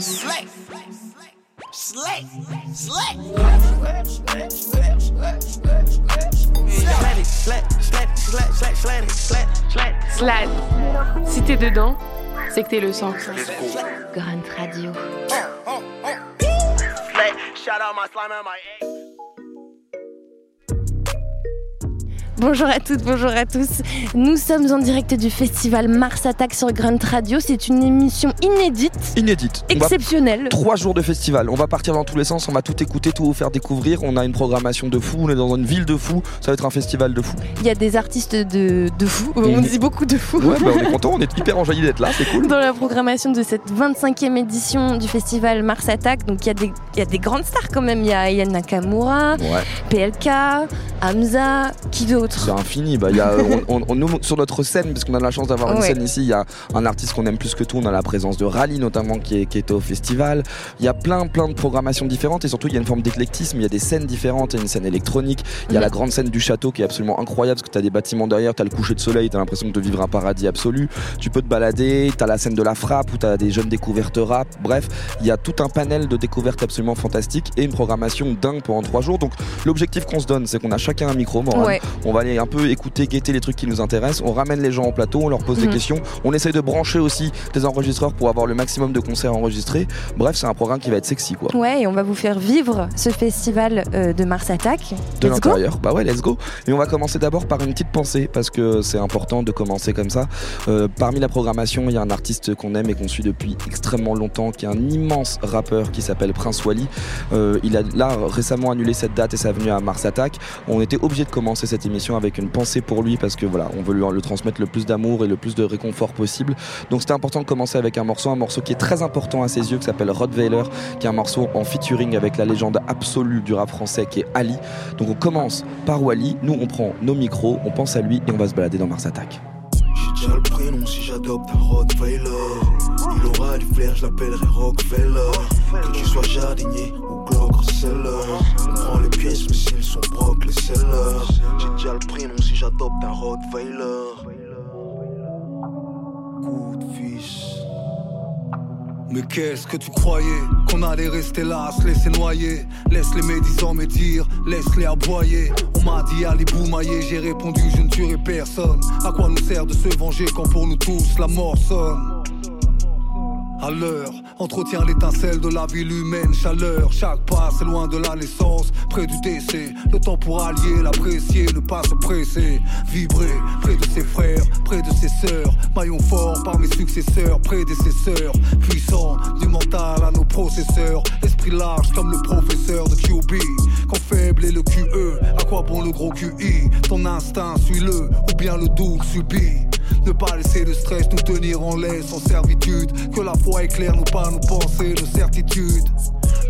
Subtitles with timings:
[0.00, 0.46] Slay.
[1.70, 2.26] Slay.
[2.72, 3.16] Slay.
[10.16, 10.48] Slad.
[11.26, 11.96] Si t'es dedans,
[12.50, 13.12] c'est que t'es le sang.
[14.12, 14.92] Grunt Radio.
[17.54, 18.83] Shout out my slime and my egg.
[22.38, 23.68] Bonjour à toutes, bonjour à tous.
[24.14, 27.38] Nous sommes en direct du festival Mars Attack sur Grunt Radio.
[27.40, 29.62] C'est une émission inédite, Inédite.
[29.70, 30.48] On exceptionnelle.
[30.50, 33.12] Trois jours de festival, on va partir dans tous les sens, on va tout écouter,
[33.12, 34.02] tout vous faire découvrir.
[34.02, 36.54] On a une programmation de fou, on est dans une ville de fou, ça va
[36.54, 37.36] être un festival de fou.
[37.60, 39.32] Il y a des artistes de, de fous.
[39.36, 39.60] On Mhm.
[39.62, 40.40] dit beaucoup de fous.
[40.40, 42.48] Ouais, bah, on est content, on est hyper enjaillé d'être là, c'est cool.
[42.48, 46.54] Dans la programmation de cette 25e édition du festival Mars Attack, donc il y, a
[46.54, 48.00] des- il y a des grandes stars quand même.
[48.00, 50.28] Il y a Ian Nakamura, Ouais, PLK,
[51.00, 52.98] Hamza, qui d'autre c'est infini.
[52.98, 53.32] Bah, il y a,
[53.68, 56.02] on, on- on- nous, sur notre scène, parce qu'on a la chance d'avoir une scène
[56.02, 57.78] ici, il y a un artiste qu'on aime plus que tout.
[57.78, 60.42] On a la présence de Rally notamment qui, est, qui était au festival.
[60.80, 63.02] Il y a plein, plein de programmations différentes et surtout il y a une forme
[63.02, 63.58] d'éclectisme.
[63.58, 64.52] Il y a des scènes différentes.
[64.52, 65.44] Il y a une scène électronique.
[65.68, 65.84] Il y a Mhm.
[65.84, 68.26] la grande scène du château qui est absolument incroyable parce que tu as des bâtiments
[68.26, 70.88] derrière, tu as le coucher de soleil, tu as l'impression de vivre un paradis absolu.
[71.18, 73.50] Tu peux te balader, tu as la scène de la frappe où tu as des
[73.50, 74.48] jeunes découvertes rap.
[74.62, 74.88] Bref,
[75.20, 78.82] il y a tout un panel de découvertes absolument fantastiques et une programmation dingue pendant
[78.82, 79.18] trois jours.
[79.18, 79.32] Donc
[79.66, 81.34] l'objectif qu'on se donne, c'est qu'on a chacun un micro.
[81.34, 81.80] Ouais.
[82.04, 84.22] On va aller un peu écouter, guetter les trucs qui nous intéressent.
[84.26, 85.72] On ramène les gens au plateau, on leur pose des Mhm.
[85.72, 85.96] questions.
[86.24, 89.86] On essaye de brancher aussi des enregistreurs pour avoir le maximum de concerts enregistrés.
[90.16, 91.54] Bref, c'est un programme qui va être sexy quoi.
[91.54, 94.94] Ouais, et on va vous faire vivre ce festival euh, de Mars Attack.
[95.20, 95.78] de l'intérieur.
[95.78, 96.38] Bah ouais, let's go.
[96.66, 99.92] Et on va commencer d'abord par une petite pensée parce que c'est important de commencer
[99.92, 100.28] comme ça.
[100.68, 103.56] Euh, parmi la programmation, il y a un artiste qu'on aime et qu'on suit depuis
[103.66, 106.86] extrêmement longtemps, qui est un immense rappeur qui s'appelle Prince Wally.
[107.32, 110.36] Euh, il a là récemment annulé cette date et sa venue à Mars Attack.
[110.68, 113.70] On était obligé de commencer cette émission avec une pensée pour lui parce que voilà,
[113.78, 116.54] on veut lui le transmettre le plus d'amour et le plus de réconfort possible.
[116.90, 119.48] Donc c'était important de commencer avec un morceau, un morceau qui est très important à
[119.48, 120.64] ses yeux, qui s'appelle Rottweiler,
[121.00, 124.26] qui est un morceau en featuring avec la légende absolue du rap français qui est
[124.34, 124.56] Ali.
[124.98, 128.30] Donc on commence par Wally, nous on prend nos micros, on pense à lui et
[128.30, 129.40] on va se balader dans Mars Attack.
[129.94, 132.20] J'ai déjà le prénom si j'adopte un Rottweiler.
[133.16, 135.32] Il aura du flair, je l'appellerai Rockefeller.
[135.82, 138.10] Que tu sois jardinier ou Glock seller.
[138.68, 141.24] On prend les pièces, mais s'ils sont brocs, les sellers.
[141.58, 144.14] J'ai déjà le prénom si j'adopte un Rottweiler.
[146.42, 147.63] Coup de fils.
[149.14, 152.66] Mais qu'est-ce que tu croyais Qu'on allait rester là, se laisser noyer?
[152.90, 155.52] Laisse les médisants médire, laisse-les aboyer.
[155.76, 158.80] On m'a dit allez boumailler, j'ai répondu je ne tuerai personne.
[159.04, 162.13] À quoi nous sert de se venger quand pour nous tous la mort sonne?
[163.60, 166.92] À l'heure, entretient l'étincelle de la ville humaine, chaleur.
[166.92, 169.72] Chaque pas, c'est loin de la naissance, près du décès.
[169.92, 172.60] Le temps pour allier, l'apprécier, ne pas se presser.
[172.88, 175.54] Vibrer près de ses frères, près de ses sœurs.
[175.74, 178.32] Maillon fort par mes successeurs, prédécesseurs.
[178.68, 181.02] Puissant, du mental à nos processeurs.
[181.22, 183.38] Esprit large comme le professeur de QB.
[183.88, 188.36] Quand faible est le QE, à quoi bon le gros QI Ton instinct, suis-le, ou
[188.36, 189.66] bien le doux subit.
[190.06, 192.90] Ne pas laisser le stress nous tenir en laisse, en servitude.
[193.10, 195.84] Que la foi éclaire nos pas, nos pensées de certitude.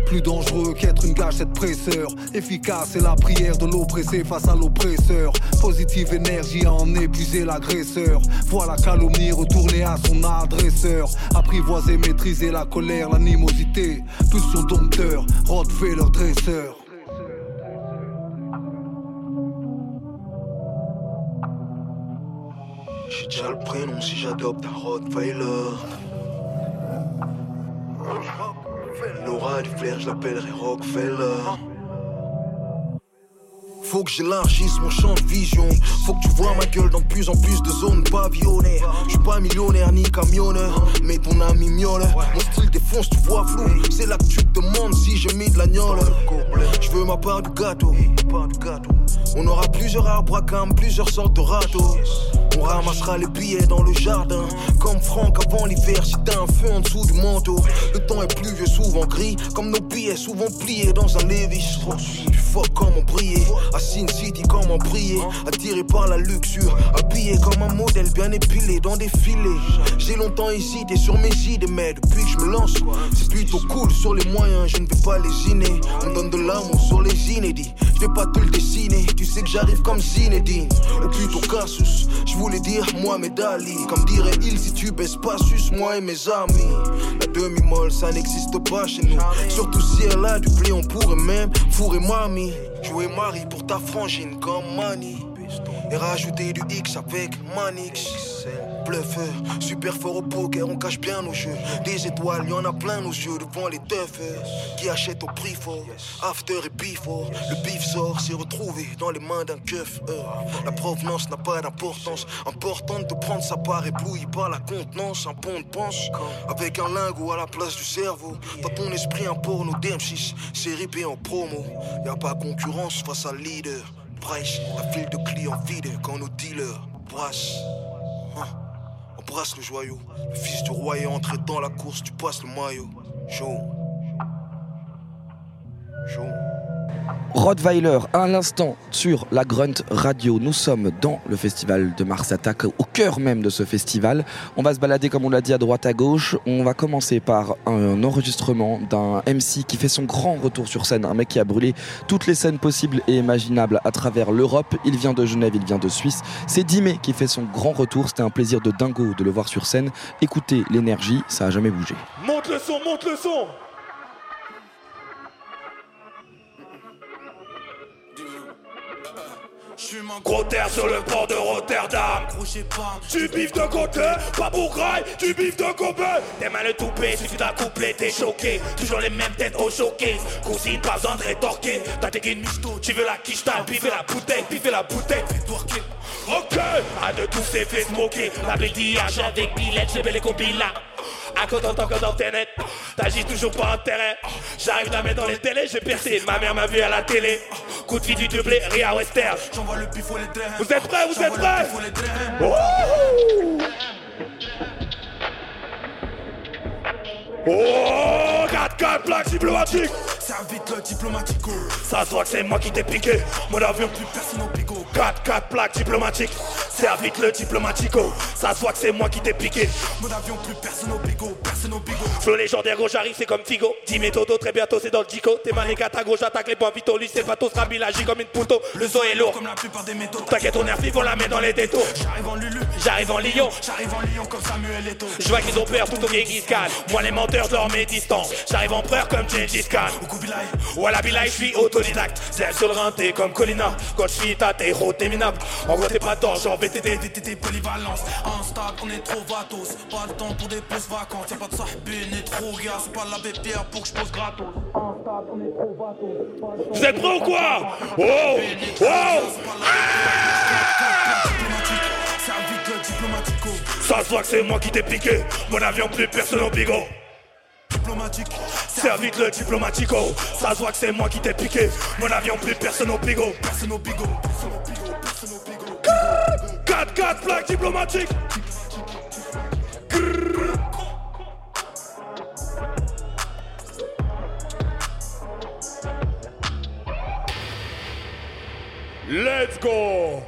[0.07, 2.09] Plus dangereux qu'être une gâchette presseur.
[2.33, 5.31] Efficace c'est la prière de l'oppressé face à l'oppresseur.
[5.61, 8.21] Positive énergie à en épuiser l'agresseur.
[8.47, 11.09] Voilà calomnie retourner à son adresseur.
[11.33, 14.03] Apprivoiser, maîtriser la colère, l'animosité.
[14.29, 15.25] Pulsion dompteur,
[15.79, 16.84] fait leur dresseur.
[23.27, 25.43] J'ai le prénom si j'adopte un Rottweiler.
[29.21, 31.41] Il aura du flair, je l'appellerai Rockefeller.
[33.83, 35.67] Faut que j'élargisse mon champ de vision.
[36.05, 38.81] Faut que tu vois ma gueule dans plus en plus de zones pavillonnées.
[39.05, 42.03] Je suis pas millionnaire ni camionneur, mais ton ami miaule.
[42.33, 43.65] Mon style défonce, tu vois flou.
[43.89, 45.99] C'est là que tu te demandes si j'ai mis de la gnole.
[46.81, 47.95] Je veux ma part du gâteau.
[49.35, 51.97] On aura plusieurs arbres à cam, plusieurs sortes de râteaux.
[52.65, 54.45] Ramassera les billets dans le jardin.
[54.79, 57.59] Comme Franck avant l'hiver, si t'as un feu en dessous du manteau.
[57.93, 59.35] Le temps est pluvieux, souvent gris.
[59.53, 61.79] Comme nos billets, souvent pliés dans un Levis.
[62.73, 63.43] Comment briller.
[63.73, 65.19] À Sin City, comment briller.
[65.45, 66.75] Attiré par la luxure.
[66.97, 69.59] Habillé comme un modèle bien épilé dans des filets.
[69.97, 72.75] J'ai longtemps hésité sur mes idées, mais depuis que je me lance,
[73.13, 74.71] c'est plutôt cool sur les moyens.
[74.71, 75.81] Je ne vais pas lésiner.
[76.03, 77.73] On me donne de l'amour sur les inédits.
[77.95, 79.05] Je vais pas te le dessiner.
[79.17, 80.69] Tu sais que j'arrive comme Zinedine.
[81.03, 82.07] Ou plutôt Casus.
[82.25, 83.75] Je voulais dire moi mes Dali.
[83.89, 86.73] Comme dirait il, si tu baisses pas, suce moi et mes amis.
[87.19, 89.19] La demi-molle, ça n'existe pas chez nous.
[89.49, 92.44] Surtout si elle a du blé, on pourrait même fourrer mamie.
[92.81, 95.17] Jouer Marie pour ta frangine comme Mani.
[95.91, 98.45] Et rajouter du X avec Manix.
[99.59, 101.55] Super fort au poker, on cache bien nos jeux.
[101.83, 104.41] Des étoiles, y en a plein nos yeux devant les toughers.
[104.77, 105.85] Qui achètent au prix fort,
[106.23, 107.29] after et before.
[107.49, 109.99] Le bif sort, s'est retrouvé dans les mains d'un keuf.
[110.09, 110.23] euh.
[110.65, 112.27] La provenance n'a pas d'importance.
[112.45, 115.25] Importante de prendre sa part éblouie par la contenance.
[115.27, 116.09] Un pont de penche
[116.47, 118.37] avec un lingot à la place du cerveau.
[118.61, 121.65] Dans ton esprit, un porno DM6, série B en promo.
[122.05, 123.81] Y a pas concurrence face à leader.
[124.21, 127.57] Brèche, la file de clients vide quand nos dealers brassent.
[128.37, 128.64] Hein.
[129.27, 129.99] Brasse le joyau.
[130.29, 132.89] Le fils du roi est entré dans la course, tu passes le maillot.
[133.27, 133.59] Chaud.
[136.07, 136.44] Chaud.
[137.33, 140.39] Rottweiler, à l'instant sur la Grunt Radio.
[140.39, 144.25] Nous sommes dans le festival de Mars Attack, au cœur même de ce festival.
[144.55, 146.37] On va se balader, comme on l'a dit, à droite à gauche.
[146.47, 151.05] On va commencer par un enregistrement d'un MC qui fait son grand retour sur scène.
[151.05, 151.73] Un mec qui a brûlé
[152.07, 154.75] toutes les scènes possibles et imaginables à travers l'Europe.
[154.85, 156.21] Il vient de Genève, il vient de Suisse.
[156.47, 158.07] C'est Dimé qui fait son grand retour.
[158.07, 159.91] C'était un plaisir de dingo de le voir sur scène.
[160.21, 161.95] Écoutez l'énergie, ça a jamais bougé.
[162.25, 163.47] Monte le son, monte le son
[170.23, 172.23] Gros terre sur le port de Rotterdam.
[173.11, 176.01] Du bif de côté, pas pour graille, du bif de Kobe
[176.39, 178.61] T'es mal le toupé, suffit d'un couplet, t'es choqué.
[178.77, 180.21] Toujours les mêmes têtes au showcase.
[180.43, 181.81] Cousine, pas besoin de rétorquer.
[181.99, 185.23] T'as tes une misto, tu veux la quiche, t'as la bouteille, piffé la bouteille.
[186.27, 186.57] Ok,
[187.03, 190.73] à de tous ces fait smoker La BDH avec Billette, j'ai les combines là
[191.35, 192.45] à en tant que d'antenne,
[192.95, 194.17] t'agis toujours pas intérêt.
[194.57, 196.21] J'arrive la mettre dans les télés, j'ai percé.
[196.25, 197.41] Ma mère m'a vu à la télé.
[197.87, 199.37] Coup de vie du doublé, Ria Western.
[199.53, 200.51] J'envoie le pif les drains.
[200.57, 201.65] Vous êtes prêts, vous êtes prêts
[207.47, 208.47] Oh,
[208.79, 211.51] 4-4 plaques diplomatiques Serre vite le diplomatico.
[211.83, 213.21] Ça se voit que c'est moi qui t'ai piqué
[213.51, 214.83] Mon avion Plus personne au bigot.
[214.95, 216.31] 4-4 plaques diplomatiques
[216.75, 219.69] Serre vite le diplomatico Ça se voit que c'est moi qui t'ai piqué
[220.01, 221.37] Mon avion, plus personne au bigot.
[221.43, 222.05] Personne au bigot.
[222.21, 223.73] Flow légendaire, gros, j'arrive, c'est comme Figo.
[223.87, 225.37] 10 méthodos, très bientôt, c'est dans le dico.
[225.43, 226.97] T'es mal les gars, gros, j'attaque les points vitaux.
[226.97, 228.61] Lui, c'est pas tous rabi, l'agit comme une pouto.
[228.75, 229.31] Le son est lourd.
[229.31, 230.19] Comme la plupart des métaux.
[230.21, 231.85] T'inquiète, on est vif, on la met dans les détours.
[231.95, 232.59] J'arrive en Lulu.
[232.83, 233.49] J'arrive en Lyon.
[233.61, 235.07] J'arrive en Lyon comme Samuel Eto'o.
[235.19, 236.55] Je vois qu'ils ont peur tout au Khan.
[236.91, 238.31] Moi, les menteurs, je leur mets distance.
[238.49, 239.87] J'arrive empereur comme Gengis Khan.
[240.01, 240.33] Au Kubilai.
[240.75, 242.21] Voilà, Bilal, je suis autodidacte.
[242.31, 243.75] C'est sur le rein, t'es comme Colina.
[243.97, 245.37] Quand je suis ta t'es héros, t'es minable.
[245.67, 246.97] En gros, t'es pas dedans, genre VTT.
[246.97, 248.01] VTT polyvalence.
[248.39, 249.75] Instable, on est trop vatos.
[249.89, 251.29] Pas le temps pour des plus vacances.
[251.31, 252.79] Y'a pas de sahbé, ni trop gars.
[252.83, 254.47] C'est pas l'abbé Pierre pour que je pose gratos.
[254.73, 256.69] Instable, on est trop vatos.
[256.73, 257.77] Vous êtes prêts ou quoi?
[257.97, 258.39] Oh
[258.81, 258.85] Oh.
[263.81, 265.23] Ça se voit que c'est moi qui t'ai piqué.
[265.49, 266.83] Mon avion, plus personne au bigot.
[267.85, 268.27] Diplomatique.
[268.67, 269.97] Serre vite le diplomatico.
[270.39, 271.69] Ça se voit que c'est moi qui t'ai piqué.
[271.99, 273.31] Mon avion, plus personne au bigot.
[273.43, 274.07] Personne au bigot.
[274.23, 274.95] Personne au bigot.
[275.01, 275.81] Personne au bigot.
[276.65, 278.09] 4-4 plaques diplomatiques.
[289.07, 290.23] Let's go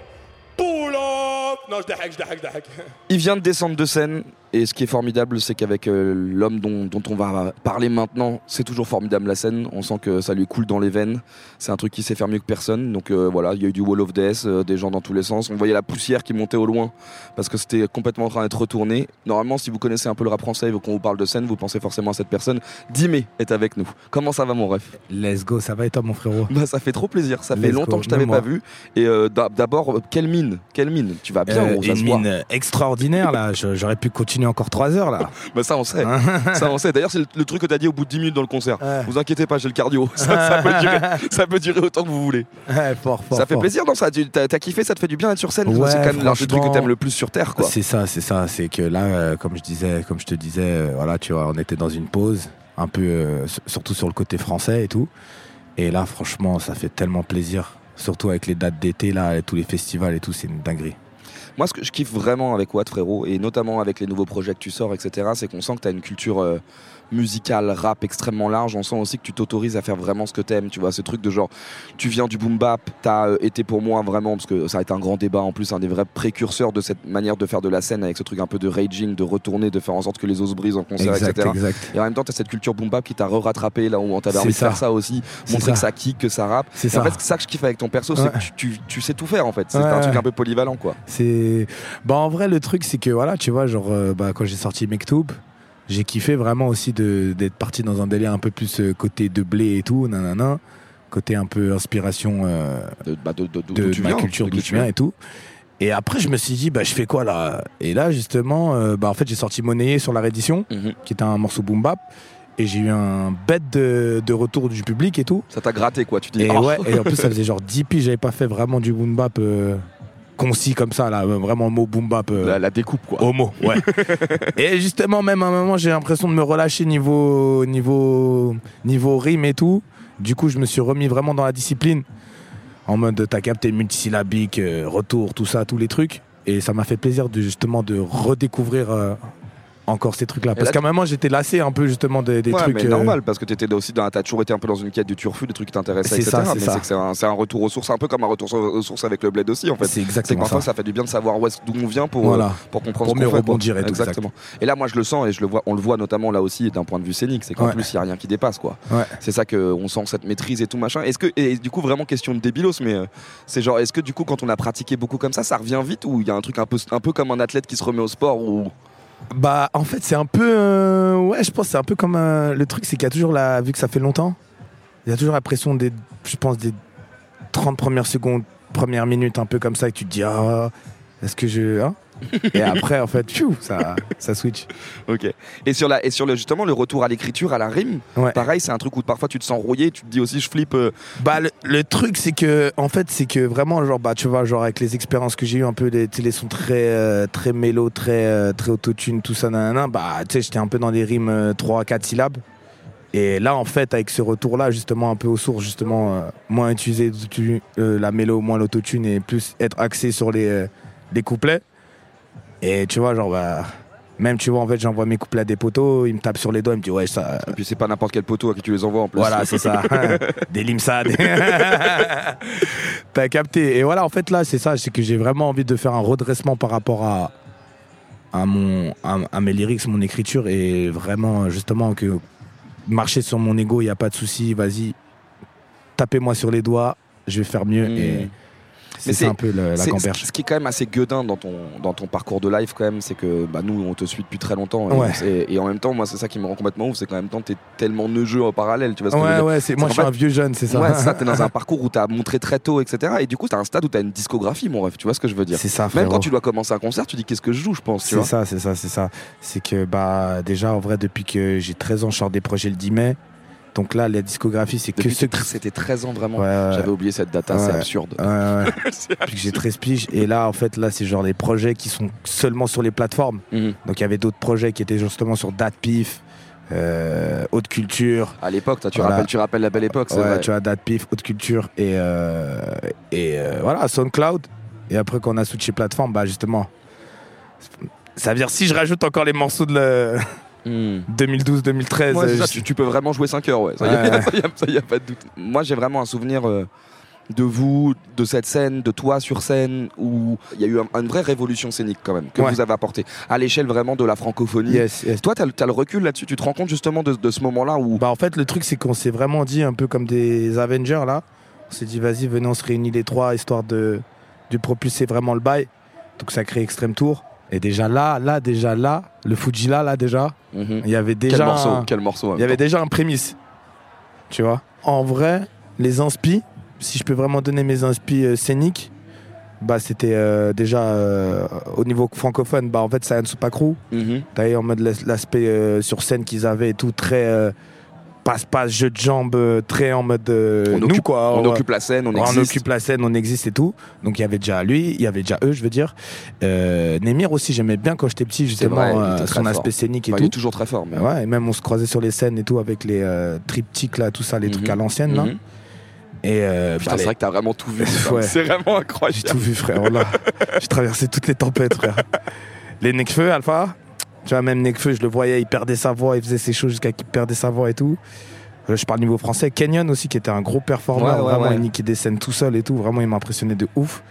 [0.56, 2.64] Pull up Non, je dahak, je dahak, je dahak.
[3.10, 4.24] Il vient de descendre de scène
[4.58, 8.42] et ce qui est formidable, c'est qu'avec euh, l'homme dont, dont on va parler maintenant,
[8.48, 9.68] c'est toujours formidable la scène.
[9.72, 11.22] On sent que ça lui coule dans les veines.
[11.60, 12.92] C'est un truc qui sait faire mieux que personne.
[12.94, 15.02] Donc euh, voilà, il y a eu du Wall of Death, euh, des gens dans
[15.02, 15.50] tous les sens.
[15.50, 16.92] On voyait la poussière qui montait au loin
[17.36, 19.08] parce que c'était complètement en train d'être retourné.
[19.26, 21.46] Normalement, si vous connaissez un peu le rap français et qu'on vous parle de scène,
[21.46, 22.60] vous pensez forcément à cette personne.
[22.92, 23.88] Dimé est avec nous.
[24.12, 24.98] Comment ça va, mon ref?
[25.10, 26.48] Let's go, ça va et toi mon frérot?
[26.52, 27.44] Bah ça fait trop plaisir.
[27.44, 28.62] Ça fait longtemps go, que je t'avais pas vu.
[28.96, 31.16] Et euh, d'a- d'abord, quelle mine, quelle mine?
[31.24, 32.18] Tu vas bien, gros, ça Une se voit.
[32.20, 35.30] mine extraordinaire là, j'aurais pu continuer encore 3 heures là.
[35.56, 36.04] Bah ça on sait.
[36.54, 36.92] ça on sait.
[36.92, 38.48] D'ailleurs c'est le, le truc que t'as dit au bout de 10 minutes dans le
[38.48, 38.78] concert.
[39.08, 40.08] Vous inquiétez pas, j'ai le cardio.
[40.16, 41.00] Ça, ça peut durer,
[41.32, 42.46] ça peut durer autant que vous voulez.
[42.70, 43.62] Ouais, fort, fort, ça fait fort.
[43.62, 44.10] plaisir dans ça.
[44.12, 45.68] T'as kiffé, ça te fait du bien d'être sur scène.
[45.70, 47.54] Ouais, c'est quand même l'un des trucs que t'aimes le plus sur terre.
[47.64, 48.48] C'est ça, c'est ça.
[48.48, 51.48] C'est que là, euh, comme je disais, comme je te disais, euh, voilà, tu vois,
[51.48, 55.08] on était dans une pause, un peu, euh, surtout sur le côté français et tout.
[55.78, 59.56] Et là, franchement, ça fait tellement plaisir, surtout avec les dates d'été là, et tous
[59.56, 60.96] les festivals et tout, c'est une dinguerie.
[61.58, 64.54] Moi, ce que je kiffe vraiment avec Watt, frérot, et notamment avec les nouveaux projets
[64.54, 66.60] que tu sors, etc., c'est qu'on sent que tu as une culture
[67.12, 68.76] musicale, rap extrêmement large.
[68.76, 70.70] On sent aussi que tu t'autorises à faire vraiment ce que t'aimes.
[70.70, 71.50] Tu vois, ce truc de genre,
[71.98, 74.82] tu viens du boom bap, t'as euh, été pour moi vraiment, parce que ça a
[74.82, 77.62] été un grand débat en plus, un des vrais précurseurs de cette manière de faire
[77.62, 80.02] de la scène avec ce truc un peu de raging, de retourner, de faire en
[80.02, 81.50] sorte que les os se brisent en concert, Exact, etc.
[81.54, 81.92] exact.
[81.96, 84.04] Et en même temps, tu as cette culture boom bap qui t'a re-rattrapé là où
[84.14, 84.68] on t'avait envie de ça.
[84.70, 85.22] faire ça aussi,
[85.52, 85.72] montrer ça.
[85.74, 86.68] que ça kick, que ça rappe.
[86.74, 87.12] C'est Et en ça.
[87.12, 89.26] fait, ça que je kiffe avec ton perso, c'est que tu, tu- tu sais tout
[89.28, 89.66] faire en fait.
[89.70, 90.96] C'est Ouais, un truc un peu polyvalent quoi.
[91.06, 91.68] C'est
[92.06, 94.56] bah en vrai le truc c'est que voilà tu vois genre euh, bah, quand j'ai
[94.56, 95.26] sorti Mektoub
[95.90, 99.30] j'ai kiffé vraiment aussi de d'être parti dans un délire un peu plus euh, côté
[99.30, 100.60] de blé et tout nanana
[101.10, 104.60] côté un peu inspiration euh, De, bah, de, de- de, tu ma viens, culture d'où
[104.62, 105.14] tu viens et tout
[105.80, 107.64] Et après, je me suis dit, bah, je fais quoi là?
[107.80, 110.94] Et là, justement, euh, bah, en fait, j'ai sorti Monnayé sur la réédition, Mhm.
[111.06, 112.00] qui était un morceau boom bap.
[112.58, 115.44] Et j'ai eu un bête de, de retour du public et tout.
[115.48, 116.42] Ça t'a gratté quoi, tu dis.
[116.42, 116.66] Et oh.
[116.66, 119.16] ouais, et en plus, ça faisait genre 10 piges, j'avais pas fait vraiment du boom
[119.16, 119.78] bap euh,
[120.38, 122.32] concis comme ça, là, euh, vraiment le mot boom bap.
[122.32, 123.22] euh, La, la découpe quoi.
[123.22, 123.76] Homo, ouais.
[124.58, 129.44] et justement, même à un moment, j'ai l'impression de me relâcher niveau, niveau, niveau rime
[129.46, 129.82] et tout.
[130.20, 132.04] Du coup, je me suis remis vraiment dans la discipline.
[132.88, 136.22] En mode, t'as capté multisyllabique, euh, retour, tout ça, tous les trucs.
[136.46, 139.16] Et ça m'a fait plaisir de justement de redécouvrir euh,
[139.88, 140.54] encore ces trucs-là.
[140.54, 142.76] Parce qu'à un moment, j'étais lassé un peu justement des, des ouais, trucs.
[142.76, 144.92] mais euh, normal parce que t'étais aussi dans, t'as toujours été un peu dans une
[144.92, 146.32] quête du turfu, des trucs qui t'intéressaient, C'est etc.
[146.32, 148.28] ça, c'est mais c'est c'est un, c'est un retour aux sources, un peu comme un
[148.28, 149.86] retour aux sources avec le bled aussi en fait.
[149.86, 150.68] C'est C'est exactement parfois ça.
[150.68, 150.74] ça.
[150.74, 152.48] fait du bien de savoir d'où on vient pour, Voilà.
[152.48, 154.32] euh, pour comprendre Pour ce qu'on mieux fait, et tout, Exactement.
[154.62, 156.42] Et là, moi, je le sens et je le vois, on le voit notamment là
[156.42, 157.74] aussi d'un point de vue scénique, c'est qu'en Ouais.
[157.74, 158.78] plus il y a rien qui dépasse quoi.
[158.92, 159.04] Ouais.
[159.22, 161.02] C'est ça que on sent cette maîtrise et tout machin.
[161.04, 163.06] Est-ce que et du coup vraiment question de débilos, mais euh,
[163.46, 165.82] c'est genre est-ce que du coup quand on a pratiqué beaucoup comme ça, ça revient
[165.84, 167.76] vite ou il y a un truc un peu un peu comme un athlète qui
[167.78, 168.70] se remet au sport ou
[169.36, 170.48] Bah, en fait, c'est un peu.
[170.58, 172.16] euh, ouais, je pense c'est un peu comme.
[172.16, 173.62] euh, le truc, c'est qu'il y a toujours la.
[173.62, 174.36] Vu que ça fait longtemps,
[175.06, 175.92] il y a toujours la pression des.
[176.24, 176.74] Je pense des
[177.52, 178.44] 30 premières secondes,
[178.74, 180.70] premières minutes, un peu comme ça, et tu te dis, ah,
[181.24, 181.82] est-ce que je.
[181.82, 181.96] hein?
[182.54, 184.66] Et après, en fait, pfiou, ça, ça switch.
[185.08, 185.28] Ok.
[185.66, 188.32] Et sur la et sur le justement le retour à l'écriture, à la rime, Ouais.
[188.32, 190.50] pareil, c'est un truc où parfois tu te sens rouillé, tu te dis aussi je
[190.50, 190.74] flippe.
[190.74, 190.92] euh,
[191.24, 194.46] Bah, le, le truc, c'est que, en fait, c'est que vraiment, genre, bah, tu vois,
[194.46, 197.54] genre, avec les expériences que j'ai eues, un peu, les, les sons très, euh, très
[197.54, 200.92] mélo, très, euh, très autotune, tout ça, nanana, bah, tu sais, j'étais un peu dans
[200.92, 202.38] des rimes euh, 3 4 syllabes.
[203.14, 206.70] Et là, en fait, avec ce retour-là, justement, un peu aux sources, justement, euh, moins
[206.72, 207.12] utiliser
[207.80, 210.68] euh, la mélo, moins l'autotune et plus être axé sur les, euh,
[211.14, 211.62] les couplets.
[212.62, 213.66] Et tu vois, genre, bah,
[214.20, 216.52] même, tu vois, en fait, j'envoie mes couplets à des potos, ils me tapent sur
[216.52, 218.56] les doigts, ils me disent, ouais, ça, Et puis c'est pas n'importe quel poteau à
[218.56, 219.20] qui tu les envoies en plus.
[219.20, 219.84] voilà, c'est ça.
[220.52, 221.16] Des limsades.
[223.14, 223.78] T'as capté.
[223.78, 224.76] Et voilà, en fait, là, c'est ça.
[224.76, 227.32] C'est que j'ai vraiment envie de faire un redressement par rapport à,
[228.34, 230.48] à, mon, à, à mes lyrics, mon écriture.
[230.48, 232.18] Et vraiment, justement, que
[232.88, 234.56] marcher sur mon ego, il n'y a pas de souci.
[234.56, 234.96] Vas-y,
[235.96, 236.98] tapez-moi sur les doigts.
[237.28, 237.88] Je vais faire mieux.
[237.88, 237.98] Mm.
[237.98, 238.30] Et
[238.98, 240.24] c'est Mais ça c'est- un peu le- la camperche.
[240.26, 242.84] Ce qui est quand même assez gueudin dans ton, dans ton parcours de live, quand
[242.84, 244.90] même, c'est que bah, nous, on te suit depuis très longtemps.
[244.90, 245.14] Et, Ouais.
[245.14, 247.16] c'est- et en même temps, moi, c'est ça qui me rend complètement ouf, c'est qu'en
[247.16, 248.96] même temps, t'es tellement neugeux en parallèle.
[248.96, 250.54] Tu vois ce que je veux Ouais, dire ouais, moi, je suis un vieux jeune,
[250.54, 250.80] c'est ça.
[250.80, 253.14] Ouais, c'est ça, t'es dans un parcours où t'as montré très tôt, etc.
[253.20, 254.98] Et du coup, t'as un stade où t'as une discographie, mon ref.
[254.98, 256.12] Tu vois ce que je veux dire C'est ça, Même frérot.
[256.12, 258.06] quand tu dois commencer un concert, tu dis qu'est-ce que je joue, je pense.
[258.06, 259.10] C'est ça, c'est ça, c'est ça.
[259.42, 262.70] C'est que bah déjà en vrai depuis que j'ai 13 ans, je sors des projets
[262.70, 263.16] le 10 mai.
[263.78, 266.40] Donc là, la discographie, c'est que c'était 13 ans vraiment.
[266.40, 266.72] Ouais.
[266.74, 267.76] J'avais oublié cette data, c'est Ouais.
[267.78, 268.16] absurde.
[268.20, 268.66] Ouais.
[269.10, 270.08] Depuis que j'ai 13 piges.
[270.12, 273.40] Et là, en fait, là, c'est genre des projets qui sont seulement sur les plateformes.
[273.52, 273.74] Mhm.
[273.86, 276.22] Donc il y avait d'autres projets qui étaient justement sur DatPif,
[276.72, 278.34] euh, Haute Culture.
[278.42, 279.14] À l'époque, toi, tu, Voilà.
[279.16, 280.40] rappelles, tu rappelles la belle époque, c'est Ouais, vrai.
[280.42, 282.60] tu vois, DatPif, Haute Culture et, euh,
[283.12, 284.48] et euh, voilà, SoundCloud.
[284.90, 286.68] Et après, quand on a switché plateforme, bah justement.
[288.16, 290.18] Ça veut dire si je rajoute encore les morceaux de le-
[290.68, 291.02] Hmm.
[291.18, 292.14] 2012-2013.
[292.16, 293.74] Ouais, c'est euh, tu, tu peux vraiment jouer 5 heures, ouais.
[293.78, 294.22] Ça, y a, Ouais.
[294.22, 295.18] ça, y a- ça, y a pas de doute.
[295.38, 296.68] Moi, j'ai vraiment un souvenir euh,
[297.36, 301.00] de vous, de cette scène, de toi sur scène, où il y a eu un-
[301.00, 302.52] une vraie révolution scénique quand même, que Ouais.
[302.52, 304.72] vous avez apporté, à l'échelle vraiment de la francophonie.
[304.72, 305.22] Yes, yes.
[305.22, 307.78] Toi, tu as, le recul là-dessus, tu te rends compte justement de, de ce moment-là
[307.78, 307.98] où.
[307.98, 311.04] Bah en fait le truc c'est qu'on s'est vraiment dit un peu comme des Avengers
[311.06, 311.24] là.
[311.70, 314.00] On s'est dit vas-y venez on se réunit les trois histoire de,
[314.52, 315.68] de propulser vraiment le bail.
[316.20, 317.26] Donc ça crée Extreme Tour.
[317.52, 320.82] Et déjà là, là déjà là, le Fuji là, là déjà, Mhm.
[320.86, 322.36] il y avait Quel déjà morceau, un- quel morceau.
[322.36, 322.64] il y avait temps.
[322.64, 323.36] déjà un prémisse.
[324.30, 324.62] Tu vois?
[324.84, 325.48] En vrai,
[325.80, 326.42] les inspi,
[326.80, 328.92] si je peux vraiment donner mes inspi euh, scéniques,
[329.62, 333.04] bah c'était euh, déjà euh, au niveau francophone, bah en fait
[333.50, 333.76] Crew.
[333.92, 334.22] Mhm.
[334.36, 335.48] T'as eu en mode l'as- l'aspect
[335.82, 337.24] sur scène qu'ils avaient et tout, très
[338.32, 341.38] passe-passe, jeu de jambes, euh, très en mode euh, On nous occupe- quoi.
[341.40, 342.52] On occupe la scène, on existe.
[342.52, 343.74] occupe la scène, on existe et tout.
[344.04, 345.96] Donc il y avait déjà lui, il y avait déjà eux, je veux dire.
[346.44, 349.48] Euh, Nemir aussi, j'aimais bien quand j'étais petit, justement, vrai, euh, son fort.
[349.48, 350.38] aspect scénique et Enfin, il est tout.
[350.40, 350.86] toujours très fort.
[350.86, 350.98] Mais...
[351.00, 353.98] Ouais, et même on se croisait sur les scènes et tout avec les euh, triptyques
[353.98, 354.54] là, tout ça, les Mhm.
[354.54, 355.24] trucs à l'ancienne là.
[355.24, 355.38] Mhm.
[356.24, 357.86] Et euh, Putain, bah, c'est vrai que t'as vraiment tout vu.
[358.12, 358.22] Ouais.
[358.24, 359.24] C'est vraiment j'ai incroyable.
[359.30, 359.90] tout vu, frère.
[359.90, 360.04] Là,
[360.60, 361.96] j'ai traversé toutes les tempêtes, frère.
[362.82, 363.76] Les Necfeu, Alpha.
[364.28, 366.72] Tu vois, même Necfeu, je le voyais, il perdait sa voix, il faisait ses choses
[366.72, 367.98] jusqu'à qu'il perdait sa voix et tout.
[368.70, 369.50] Euh, Je parle niveau français.
[369.52, 371.20] Kenyon aussi, qui était un gros performeur.
[371.24, 372.76] Ouais, ouais, vraiment, il niquait des scènes tout seul et tout.
[372.76, 374.04] Vraiment, il m'impressionnait de ouf.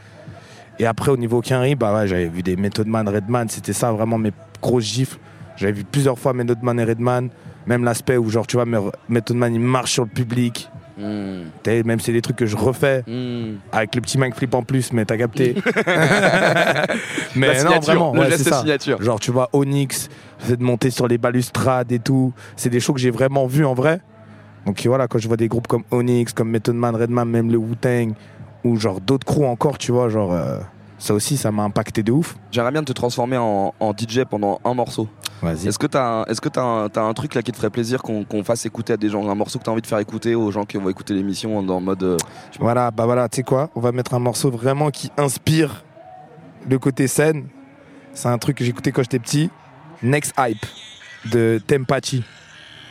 [0.78, 3.48] Et après, au niveau Quinry, bah ouais, j'avais vu des Method Man, Redman.
[3.50, 4.32] C'était ça, vraiment mes
[4.62, 5.18] grosses gifles.
[5.56, 7.28] J'avais vu plusieurs fois Method Man et Redman.
[7.66, 10.70] Même l'aspect où, genre, tu vois, Me- Method Man, il marche sur le public.
[11.62, 13.58] T'as- Même c'est des trucs que je refais Mhm.
[13.72, 15.54] avec le petit Mac Flip en plus, mais t'as capté.
[17.36, 18.60] mais La non, vraiment, le ouais, geste c'est ça.
[18.60, 19.02] signature.
[19.02, 22.32] Genre, tu vois, Onyx, c'est de monter sur les balustrades et tout.
[22.56, 24.00] C'est des shows que j'ai vraiment vus en vrai.
[24.64, 27.58] Donc voilà, quand je vois des groupes comme Onyx, comme Method Man, Redman, même le
[27.58, 28.14] Wu-Tang,
[28.64, 30.32] ou genre d'autres crews encore, tu vois, genre.
[30.32, 30.58] euh,
[30.98, 32.36] ça aussi, ça m'a impacté de ouf.
[32.50, 35.08] J'aimerais bien te transformer en, en DJ pendant un morceau.
[35.42, 35.68] Vas-y.
[35.68, 37.68] Est-ce que t'as un, est-ce que t'as un, t'as un truc là qui te ferait
[37.70, 39.98] plaisir qu'on qu'on fasse écouter à des gens, un morceau que t'as envie de faire
[39.98, 42.02] écouter aux gens qui vont écouter l'émission en, en mode.
[42.02, 42.16] euh,
[42.48, 42.64] je sais pas.
[42.64, 45.84] Voilà, bah voilà, tu sais quoi On va mettre un morceau vraiment qui inspire
[46.68, 47.48] le côté scène.
[48.14, 49.50] C'est un truc que j'écoutais quand j'étais petit.
[50.02, 50.64] Next Hype
[51.26, 52.24] de Tempachi.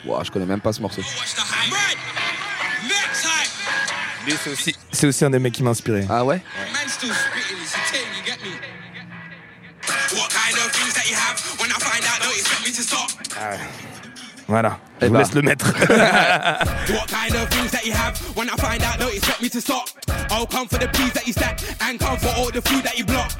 [0.06, 1.02] Ouah, je connais même pas ce morceau.
[4.28, 6.06] C'est aussi, c'est aussi un des mecs qui m'a inspiré.
[6.10, 6.42] Ah ouais?
[11.06, 13.10] That you have when I find out, don't expect me to stop.
[14.48, 15.66] Voilà, je Eh vous laisse le mettre.
[16.90, 19.60] What kind of things that you have when I find out, don't expect me to
[19.60, 19.90] stop.
[20.30, 22.98] I'll come for the peas that you stack and come for all the food that
[22.98, 23.32] you block.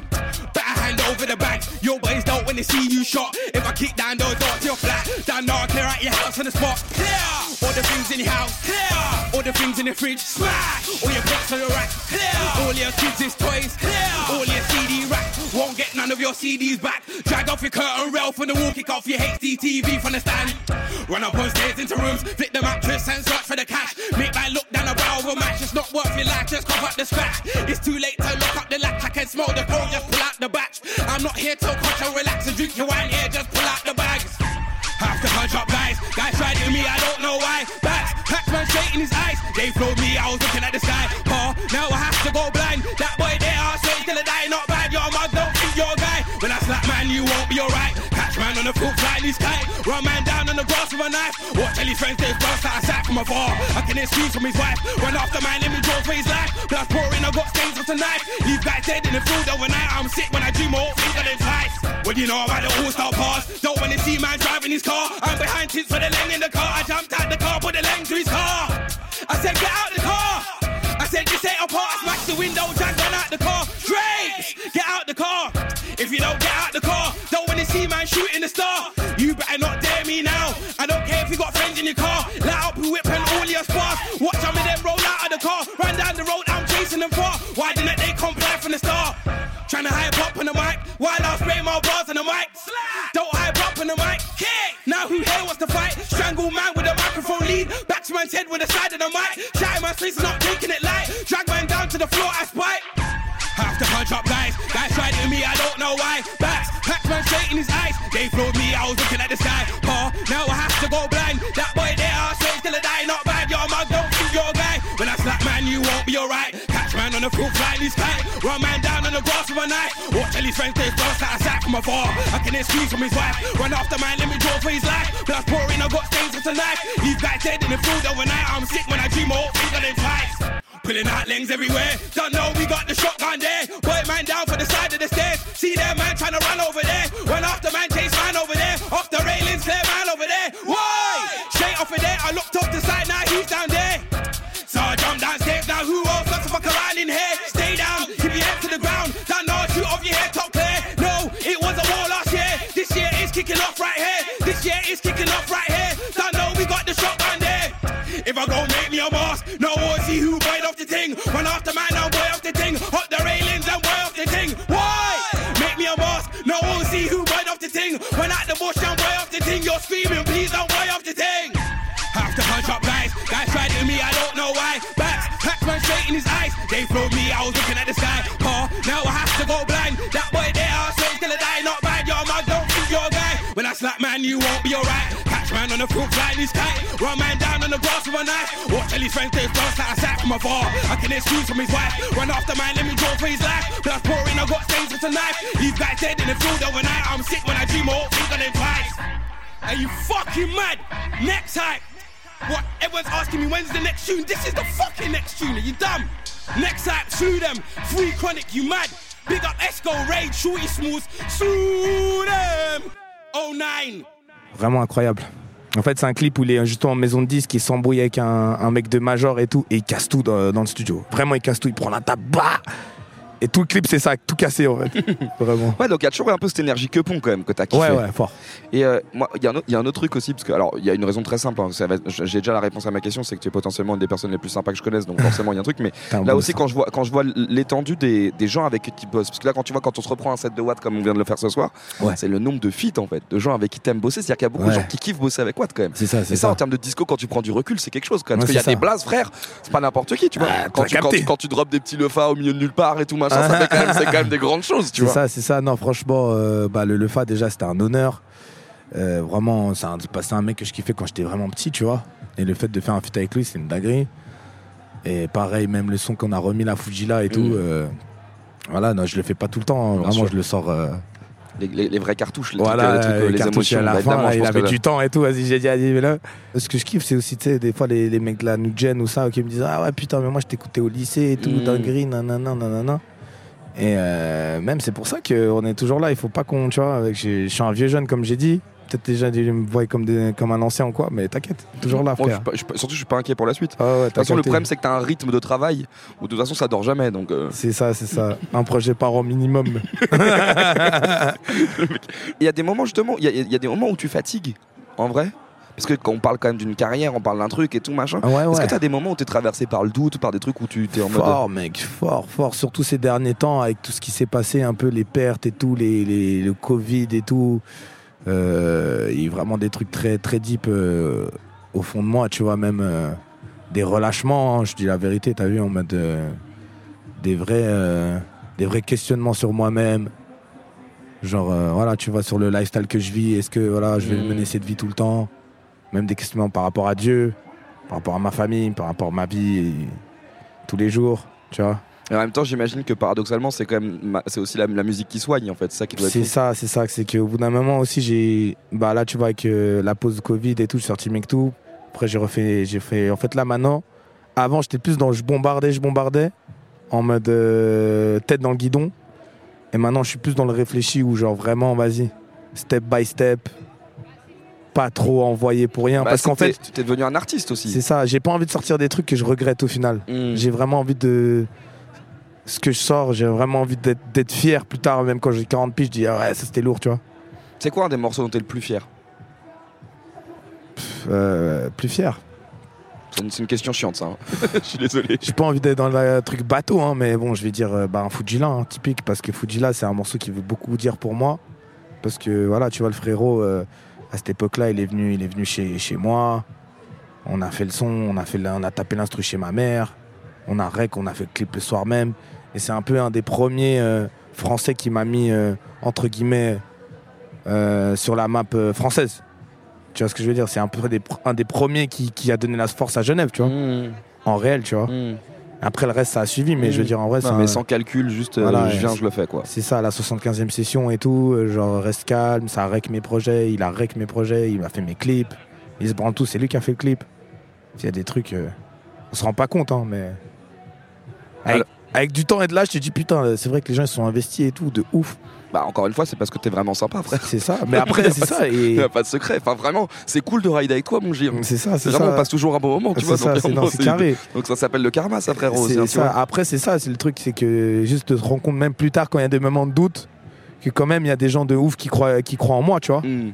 [0.52, 1.62] Better hand over the bag.
[1.80, 3.36] Your boys don't when they see you shot.
[3.54, 5.06] If I kick down those doors, you're flat.
[5.26, 6.82] Down now, clear out your house on the spot.
[6.94, 7.22] Clear
[7.62, 8.52] all the things in your house.
[8.64, 10.18] Clear all the things in the fridge.
[10.20, 11.90] Smash all your plates on the rack.
[12.10, 13.76] Clear all your kids' toys.
[13.78, 15.30] Clear all your CD rack.
[15.54, 17.04] Won't get of your CDs back.
[17.24, 20.20] Drag off your curtain rail from the wall, kick off your HD TV from the
[20.20, 20.54] stand.
[21.08, 23.94] Run up on stairs into rooms, flip the mattress and search for the cash.
[24.18, 26.66] Make my look down a barrel of a match, it's not worth your life, just
[26.66, 27.40] cough up the scratch.
[27.68, 30.22] It's too late to lock up the latch, I can smell the cold, just pull
[30.22, 30.80] out the batch.
[31.06, 33.84] I'm not here to coach and relax and drink your wine here, just pull out
[33.84, 34.36] the bags.
[34.98, 37.64] Have to punch up guys, guys tried to me, I don't know why.
[37.82, 41.06] Bats, Pac-Man straight in his eyes, they flowed me, I was looking at the sky.
[41.28, 42.05] Oh, now I
[48.66, 49.64] on foot, flying his kite.
[49.86, 51.34] Run man down on the grass with a knife.
[51.54, 53.50] Watch his friends, they burst out of sight from afar.
[53.78, 54.78] I can excuse from his wife.
[54.98, 56.50] Run after man, let me draw for his life.
[56.68, 58.22] Blood pouring, I got stains of knife.
[58.44, 59.90] Leave guys dead in the field overnight.
[59.94, 61.74] I'm sick when I dream of them twice.
[62.04, 63.60] What do you know about the all-star pass?
[63.60, 65.10] Don't wanna see man driving his car.
[65.22, 66.70] I'm behind tits for the leng in the car.
[66.74, 68.86] I jumped out the car, put the leng to his car.
[69.28, 70.55] I said, get out the car.
[71.58, 71.92] I said, this ain't a part.
[71.92, 73.64] I smashed the window, Jack ran out the car.
[73.78, 75.52] Straight, get out the car.
[75.98, 78.92] If you don't get out the car, don't wanna see man shooting the star.
[79.18, 80.54] You better not dare me now.
[80.78, 82.26] I don't care if you got friends in your car.
[82.40, 83.98] Let out the whip and all your spars.
[84.20, 85.64] Watch some of them roll out of the car.
[85.82, 87.38] Run down the road, I'm chasing them far.
[87.54, 89.16] Why didn't they comply from the start?
[89.68, 92.48] Trying to hype up on the mic while I spray my bars on the mic.
[93.14, 94.20] Don't hype up on the mic.
[94.86, 95.94] Now who here wants to fight?
[96.06, 97.05] Strangle man with a microphone
[97.64, 99.50] Back to man's head with the side of the mic.
[99.56, 101.08] Shouting my and not taking it light.
[101.26, 102.82] Drag man down to the floor, I spite.
[103.56, 104.54] Have to punch up guys.
[104.72, 106.22] Guys tried to me, I don't know why.
[106.38, 107.94] Backs, packed man straight in his eyes.
[108.12, 109.85] They flowed me, I was looking at the sky.
[117.26, 118.42] Catch man on the foot, flying.
[118.44, 119.92] Run man down on the grass with a night.
[120.14, 122.06] Watch his friends, they burst out of sight from afar.
[122.30, 123.34] I can excuse from his wife.
[123.58, 125.10] Run after man, let me draw for his life.
[125.26, 126.78] Blood pouring, I got stains of the knife.
[127.02, 128.46] Leave guys dead in the field overnight.
[128.54, 130.62] I'm sick when I dream, all of them twice.
[130.84, 131.98] Pulling out lens everywhere.
[132.14, 133.66] Don't know we got the shotgun there.
[133.82, 135.40] Boy man down for the side of the stairs.
[135.58, 137.06] See that man trying to run over there.
[137.26, 138.14] Run after man, chase
[155.24, 155.92] off right here.
[156.12, 157.72] Don't know, we got the shotgun there.
[158.26, 161.16] If I go make me a boss, no one see who bite off the thing.
[161.32, 162.76] Run after man and boy off the thing.
[162.92, 164.50] Hot the railings and boy off the thing.
[164.68, 165.16] Why?
[165.60, 167.98] Make me a boss, no one see who bite off the thing.
[168.12, 169.62] Run out the bush and boy off the thing.
[169.62, 171.52] You're screaming, please don't boy off the thing.
[172.16, 174.80] Have to punch up guys, guys tried to me, I don't know why.
[174.96, 176.52] Backs, packed man straight in his eyes.
[176.70, 178.15] They flowed me, I was looking at the sky.
[184.24, 185.10] You won't be alright.
[185.26, 187.00] Catch man on the foot, flying his kite.
[187.00, 188.70] Run man down on the grass with a knife.
[188.70, 190.64] Watch all his friends they burst out of sight from afar.
[190.88, 191.92] I can excuse from his wife.
[192.16, 193.82] Run after man, let me draw for his life.
[193.82, 195.36] Blood pouring, I got stains with a knife.
[195.60, 197.04] Leave guys dead in the field overnight.
[197.10, 198.92] I'm sick when I dream, all think of them twice.
[199.62, 200.78] Are you fucking mad?
[201.22, 201.82] Next hype.
[202.48, 202.64] What?
[202.80, 204.24] Everyone's asking me when's the next tune.
[204.24, 205.56] This is the fucking next tune.
[205.56, 206.08] Are you dumb?
[206.60, 207.56] Next hype, sue them.
[207.90, 208.88] Free chronic, you mad?
[209.28, 211.04] Big up Esco, Raid, Shorty Smooth.
[211.28, 213.05] Sue them.
[214.56, 215.22] Vraiment incroyable.
[215.76, 218.00] En fait, c'est un clip où il est justement en maison de disque, il s'embrouille
[218.00, 221.04] avec un, mec de major et tout, et il casse tout dans, dans le studio.
[221.10, 222.62] Vraiment, il casse tout, il prend la table, bah
[223.40, 224.90] Et tout le clip, c'est ça, tout cassé en fait.
[225.38, 225.74] Vraiment.
[225.78, 227.52] Ouais, donc il y a toujours un peu cette énergie que pont quand même que
[227.52, 227.82] t'as kiffé.
[227.82, 228.30] Ouais, ouais, fort.
[228.72, 230.32] Et euh, moi, il y, a un autre- il y a un autre truc aussi,
[230.32, 231.60] parce que, alors, il y a une raison très simple.
[231.60, 234.00] hein, ça J'ai déjà la réponse à ma question, c'est que tu es potentiellement une
[234.00, 235.78] des personnes les plus sympas que je connaisse, donc forcément, il y a un truc.
[235.80, 238.82] Mais un là aussi, quand je vois, quand je vois l'étendue des, des gens avec
[238.82, 240.54] qui tu bosses, parce que là, quand tu vois, quand on se reprend un set
[240.54, 241.70] de Watt comme on vient de le faire ce soir,
[242.00, 242.14] Ouais.
[242.16, 244.22] c'est le nombre de feats en fait, de gens avec qui t'aimes bosser.
[244.22, 245.92] C'est-à-dire qu'il y a beaucoup de gens qui kiffent bosser avec Watt quand même.
[245.94, 246.50] C'est ça, c'est Et ça, ça.
[246.50, 248.40] en termes de disco, quand tu prends du recul, c'est quelque chose quand même.
[248.40, 248.80] Ouais, Parce qu'il y a des ça.
[248.80, 249.30] blazes, frère,
[249.62, 250.48] c'est pas n'importe qui, tu vois.
[250.50, 250.84] Ah, quand,
[251.36, 253.68] tu, drops des petits lefa au milieu de nulle part et tout, machin, ça fait
[253.68, 255.14] quand même, c'est quand même des grandes choses, tu C'est vois.
[255.14, 255.60] ça, c'est ça.
[255.60, 258.22] Non, franchement, euh, bah, le Lefa, déjà, c'était un honneur.
[258.96, 261.70] Euh, vraiment, c'est un, bah, c'est un mec que je kiffais quand j'étais vraiment petit,
[261.70, 262.02] tu vois.
[262.38, 264.06] Et le fait de faire un feat avec lui, c'est une dinguerie.
[265.04, 267.40] Et pareil, même le son qu'on a remis, la Fujila et tout.
[267.40, 267.52] Mm.
[267.54, 267.86] euh,
[268.70, 269.80] voilà, non, je le fais pas tout le temps.
[269.80, 269.92] hein.
[269.94, 270.28] Bien Vraiment, sûr.
[270.32, 270.68] je le sors.
[270.70, 270.88] euh,
[271.60, 273.78] Les, les- les vraies cartouches, les voilà, trucs, les, trucs, les les cartouches émotions.
[273.78, 275.20] à la bah, fin, évidemment, là, je il pense avait que- du temps et tout.
[275.22, 276.18] Vas-y, j'ai dit, allez, mais là.
[276.56, 278.56] Ce que je kiffe, c'est aussi, tu sais, des fois, les, les mecs de la
[278.56, 280.88] New Gen ou ça, qui me disent, ah ouais, putain, mais moi, je t'écoutais au
[280.88, 281.64] lycée et tout, Mm.
[281.64, 283.00] dinguerie, nanana, nanana.
[283.78, 286.10] Et euh, même, c'est pour ça qu'on est toujours là.
[286.10, 288.60] Il faut pas qu'on, tu vois, avec, je suis un vieux jeune, comme j'ai dit.
[288.88, 292.04] Peut-être déjà, ils me voient comme, des- comme un ancien ou quoi, mais t'inquiète, toujours
[292.04, 292.36] là, je frère.
[292.36, 293.72] suis pas- je suis pas- surtout, je suis pas inquiet pour la suite.
[293.80, 295.38] Ah ouais, De t'as toute façon, le problème, c'est que tu as un rythme de
[295.40, 295.86] travail
[296.20, 297.10] où de toute façon, ça dort jamais.
[297.10, 298.38] Donc, euh, C'est ça, c'est ça.
[298.54, 299.66] Un projet par an minimum.
[302.40, 303.96] il y a des moments, justement, il y a, il y a des moments où
[303.96, 304.54] tu fatigues,
[304.96, 305.30] en vrai.
[305.76, 307.92] Parce que quand on parle quand même d'une carrière, on parle d'un truc et tout,
[307.92, 308.18] machin.
[308.22, 308.62] Ah ouais, Est-ce ouais.
[308.64, 310.58] que tu as des moments où tu es traversé par le doute, par des trucs
[310.62, 311.22] où tu es en mode.
[311.22, 312.54] Fort, mec, fort, fort.
[312.54, 315.52] Surtout ces derniers temps, avec tout ce qui s'est passé, un peu les pertes et
[315.52, 317.60] tout, les, les- le Covid et tout.
[318.26, 321.28] Euh, il y a vraiment des trucs très, très deep euh,
[321.74, 323.10] au fond de moi, tu vois, même euh,
[323.72, 325.94] des relâchements, hein, je dis la vérité, t'as vu, en mode
[327.22, 328.22] des, vrais,
[328.56, 330.08] des vrais questionnements sur moi-même.
[331.22, 334.08] Genre, euh, voilà, tu vois, sur le lifestyle que je vis, est-ce que voilà, je
[334.08, 334.26] vais Mm.
[334.28, 335.28] mener cette vie tout le temps?
[335.92, 337.34] Même des questionnements par rapport à Dieu,
[337.88, 339.72] par rapport à ma famille, par rapport à ma vie, et
[340.66, 341.80] tous les jours, tu vois.
[342.10, 345.08] Et en même temps, j'imagine que paradoxalement, c'est quand même, c'est aussi la, la musique
[345.08, 345.72] qui soigne, en fait.
[345.72, 346.08] C'est ça qui doit.
[346.08, 346.86] C'est ça, c'est ça.
[346.86, 348.56] C'est qu'au bout d'un moment aussi, j'ai.
[348.70, 351.52] Bah là, tu vois, avec euh, la pause Covid et tout, j'ai sorti Mektou.
[351.92, 352.64] Après, j'ai refait.
[352.64, 353.10] J'ai fait.
[353.10, 353.82] En fait, là, maintenant,
[354.36, 356.30] avant, j'étais plus dans je bombardais, je bombardais,
[356.90, 358.92] en mode euh, tête dans le guidon.
[359.72, 362.10] Et maintenant, je suis plus dans le réfléchi où, genre, vraiment, vas-y,
[362.54, 363.48] step by step,
[364.76, 366.04] pas trop envoyé pour rien.
[366.04, 367.70] Bah, parce qu'en que t'es- fait, tu es devenu un artiste aussi.
[367.70, 370.00] c'est ça, j'ai pas envie de sortir des trucs que je regrette au final.
[370.08, 370.34] Mm.
[370.34, 371.46] J'ai vraiment envie de.
[372.44, 375.74] Ce que je sors, j'ai vraiment envie d'être fier plus tard, même quand j'ai 40
[375.74, 377.00] piges, je dis, ah ouais, ça c'était lourd, tu vois.
[377.58, 378.86] C'est quoi un des morceaux dont tu es le plus fier?
[381.10, 382.20] Euh, plus fier.
[383.10, 384.04] C'est une, c'est une question chiante, ça.
[384.06, 384.16] hein.
[384.54, 385.16] Je suis désolé.
[385.20, 387.86] J'ai pas envie d'être dans le truc bateau, hein, mais bon, je vais dire euh,
[387.86, 390.96] bah, un Fujila, hein, typique, parce que Fujila, c'est un morceau qui veut beaucoup dire
[390.98, 391.38] pour moi.
[392.02, 393.64] Parce que voilà, tu vois, le frérot, euh,
[394.16, 396.42] à cette époque-là, il est venu, il est venu chez, chez moi.
[397.26, 399.94] On a fait le son, on a, fait, on a tapé l'instru chez ma mère.
[400.48, 402.14] On a rec, on a fait le clip le soir même.
[402.54, 406.56] Et c'est un peu un des premiers euh, Français qui m'a mis, euh, entre guillemets,
[407.46, 409.22] euh, sur la map française.
[409.92, 410.48] Tu vois ce que je veux dire?
[410.48, 413.30] C'est un peu des, un des premiers qui, qui a donné la force à Genève,
[413.30, 413.50] tu vois?
[413.50, 413.92] Mm.
[414.24, 414.86] En réel, tu vois?
[414.86, 415.16] Mm.
[415.62, 417.64] Après, le reste, ça a suivi, mais je veux dire, en vrai, Non, mais sans
[417.64, 419.42] calcul, juste euh, Voilà, je viens, je le fais, quoi.
[419.46, 421.32] c'est ça, la 75e session et tout.
[421.34, 424.68] euh, Genre, reste calme, ça rec mes projets, il a rec mes projets, il m'a
[424.68, 425.32] fait mes clips.
[425.80, 427.04] Il se branle tout, c'est lui qui a fait le clip.
[427.78, 428.48] Il y a des trucs, euh,
[429.12, 430.12] on se rend pas compte, hein, mais.
[431.44, 431.62] Avec,
[431.94, 433.84] avec du temps et de l'âge, tu te dis putain, c'est vrai que les gens
[433.84, 435.16] ils sont investis et tout, de ouf.
[435.52, 437.20] Bah, encore une fois, c'est parce que t'es vraiment sympa, frère.
[437.22, 437.58] C'est ça.
[437.68, 438.48] Mais après, c'est ça.
[438.48, 438.82] Il n'y Et...
[438.82, 439.38] a pas de secret.
[439.40, 441.30] Enfin, vraiment, c'est cool de ride avec toi, mon Gilles.
[441.42, 442.12] C'est ça, c'est Vraiment, ça.
[442.12, 443.16] on passe toujours un bon moment, tu vois.
[443.16, 444.16] ça, donc, non, carré.
[444.34, 445.64] donc ça s'appelle le karma, ça, frérot.
[445.64, 446.02] aussi, hein, tu ça.
[446.02, 446.20] vois.
[446.20, 448.90] Après, c'est ça, c'est le truc, c'est que juste de se rendre compte, même plus
[448.90, 450.08] tard, quand il y a des moments de doute,
[450.60, 452.62] que quand même, il y a des gens de ouf qui croient, qui croient en
[452.62, 453.02] moi, tu vois.
[453.02, 453.32] Mm.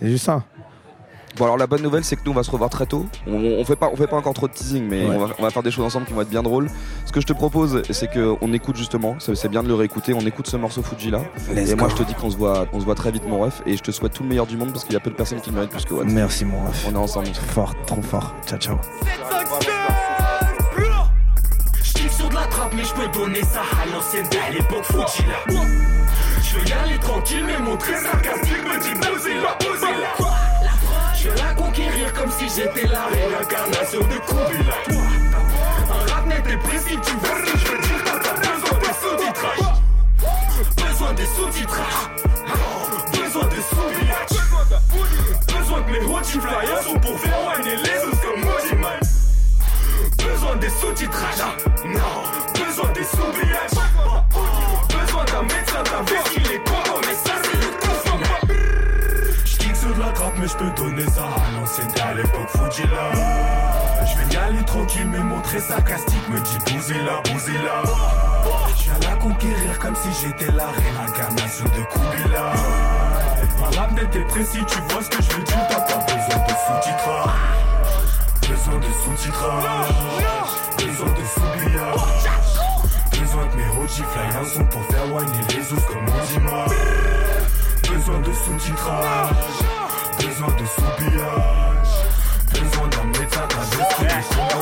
[0.00, 0.42] C'est juste ça.
[1.36, 3.06] Bon alors la bonne nouvelle c'est que nous on va se revoir très tôt.
[3.26, 5.16] On, on fait pas on fait pas encore trop de teasing mais Ouais.
[5.16, 6.68] on, va, on va faire des choses ensemble qui vont être bien drôles.
[7.06, 10.12] Ce que je te propose c'est que on écoute justement, c'est bien de le réécouter,
[10.14, 11.20] on écoute ce morceau Fuji là.
[11.54, 13.40] Let's et moi je te dis qu'on se voit on se voit très vite mon
[13.40, 15.10] ref et je te souhaite tout le meilleur du monde parce qu'il y a peu
[15.10, 16.06] de personnes qui le méritent plus que Watt.
[16.08, 16.86] Merci, mon ref.
[16.88, 17.28] On est ensemble.
[17.50, 18.34] Fort, trop fort.
[18.46, 18.76] Ciao, ciao.
[21.82, 25.62] J'kiffe sur de la trappe, mais j'peux donner ça à l'ancienne à l'époque Fujila.
[26.42, 29.86] J'veux y aller tranquille, mais mon très sarcastique me dit posez la, posez
[31.36, 31.54] la.
[31.54, 34.76] Conquérir comme si j'étais la réincarnation de Kubila.
[35.90, 38.94] Un rap net et précis, tu vois ce que je veux dire, t'as besoin des
[39.02, 39.72] sous-titrages.
[40.76, 42.10] Besoin des sous-titrages.
[43.12, 44.38] Besoin de sous-titrages.
[45.58, 49.00] Besoin que mes OG flyers sont pour faire les os comme Mojiman.
[50.18, 51.44] Besoin des sous-titrages
[51.84, 52.00] Non,
[52.54, 53.78] besoin des sous-brillages
[54.88, 56.58] Besoin d'un médecin, d'un veste qui est
[60.42, 63.12] de mais j'peux donner ça à l'ancienne à l'époque Fujila
[64.04, 67.82] J'vais y aller tranquille mais mon trait sarcastique me dit bousez-la, bousez-la.
[68.76, 72.52] J'viens la conquérir comme si j'étais la réincarnation de Kubila
[73.58, 76.44] Un rap net et précis, tu vois ce que je veux dire T'as pas besoin
[76.44, 77.30] de sous-titrage
[78.48, 79.88] Besoin de sous-titrage
[80.78, 82.00] Besoin de sous-grillage
[83.20, 86.66] Besoin que mes OG flyers sont pour faire whiner les os comme Ozima
[87.88, 89.81] Besoin de sous-titrage
[90.22, 91.88] Besoin de sous-grillage
[92.52, 94.52] Besoin d'un médecin, d'un c'est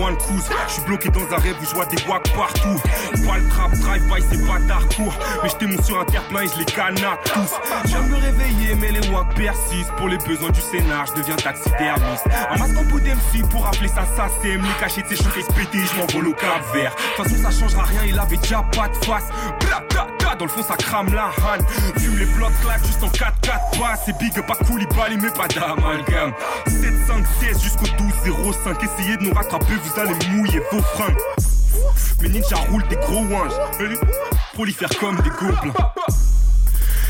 [0.00, 0.48] one cruise.
[0.66, 2.80] Je suis bloqué dans un rêve où je vois des wacks partout.
[3.26, 4.58] Pas le trap, drive-by, c'est pas
[4.96, 5.14] court.
[5.42, 7.54] Mais j'étais mon sur un terre-plein et je les tous.
[7.84, 9.92] Je de me réveiller, mais les wacks persistent.
[9.96, 12.26] Pour les besoins du scénar, je deviens taxidermiste.
[12.50, 15.42] Un masque en peau d'MC pour appeler ça ça, c'est les cachets de ses cheveux
[15.54, 16.94] pétés, je m'envole au cap vert.
[16.94, 19.28] De toute façon, ça changera rien, il avait déjà pas de face.
[19.60, 19.84] Bla,
[20.36, 21.64] dans le fond, ça crame la han.
[21.98, 23.96] Fume les blocs claques juste en 4-4 pas.
[24.04, 26.32] C'est big, pas cool, il mais pas d'amalgame.
[26.66, 27.86] 7, 5, 16 jusqu'au
[28.26, 28.76] 12, 05.
[28.82, 31.16] Essayez de nous rattraper, vous allez mouiller vos fringues.
[32.22, 33.24] Mes ninjas roulent des gros
[34.64, 35.72] les faire comme des gobelins.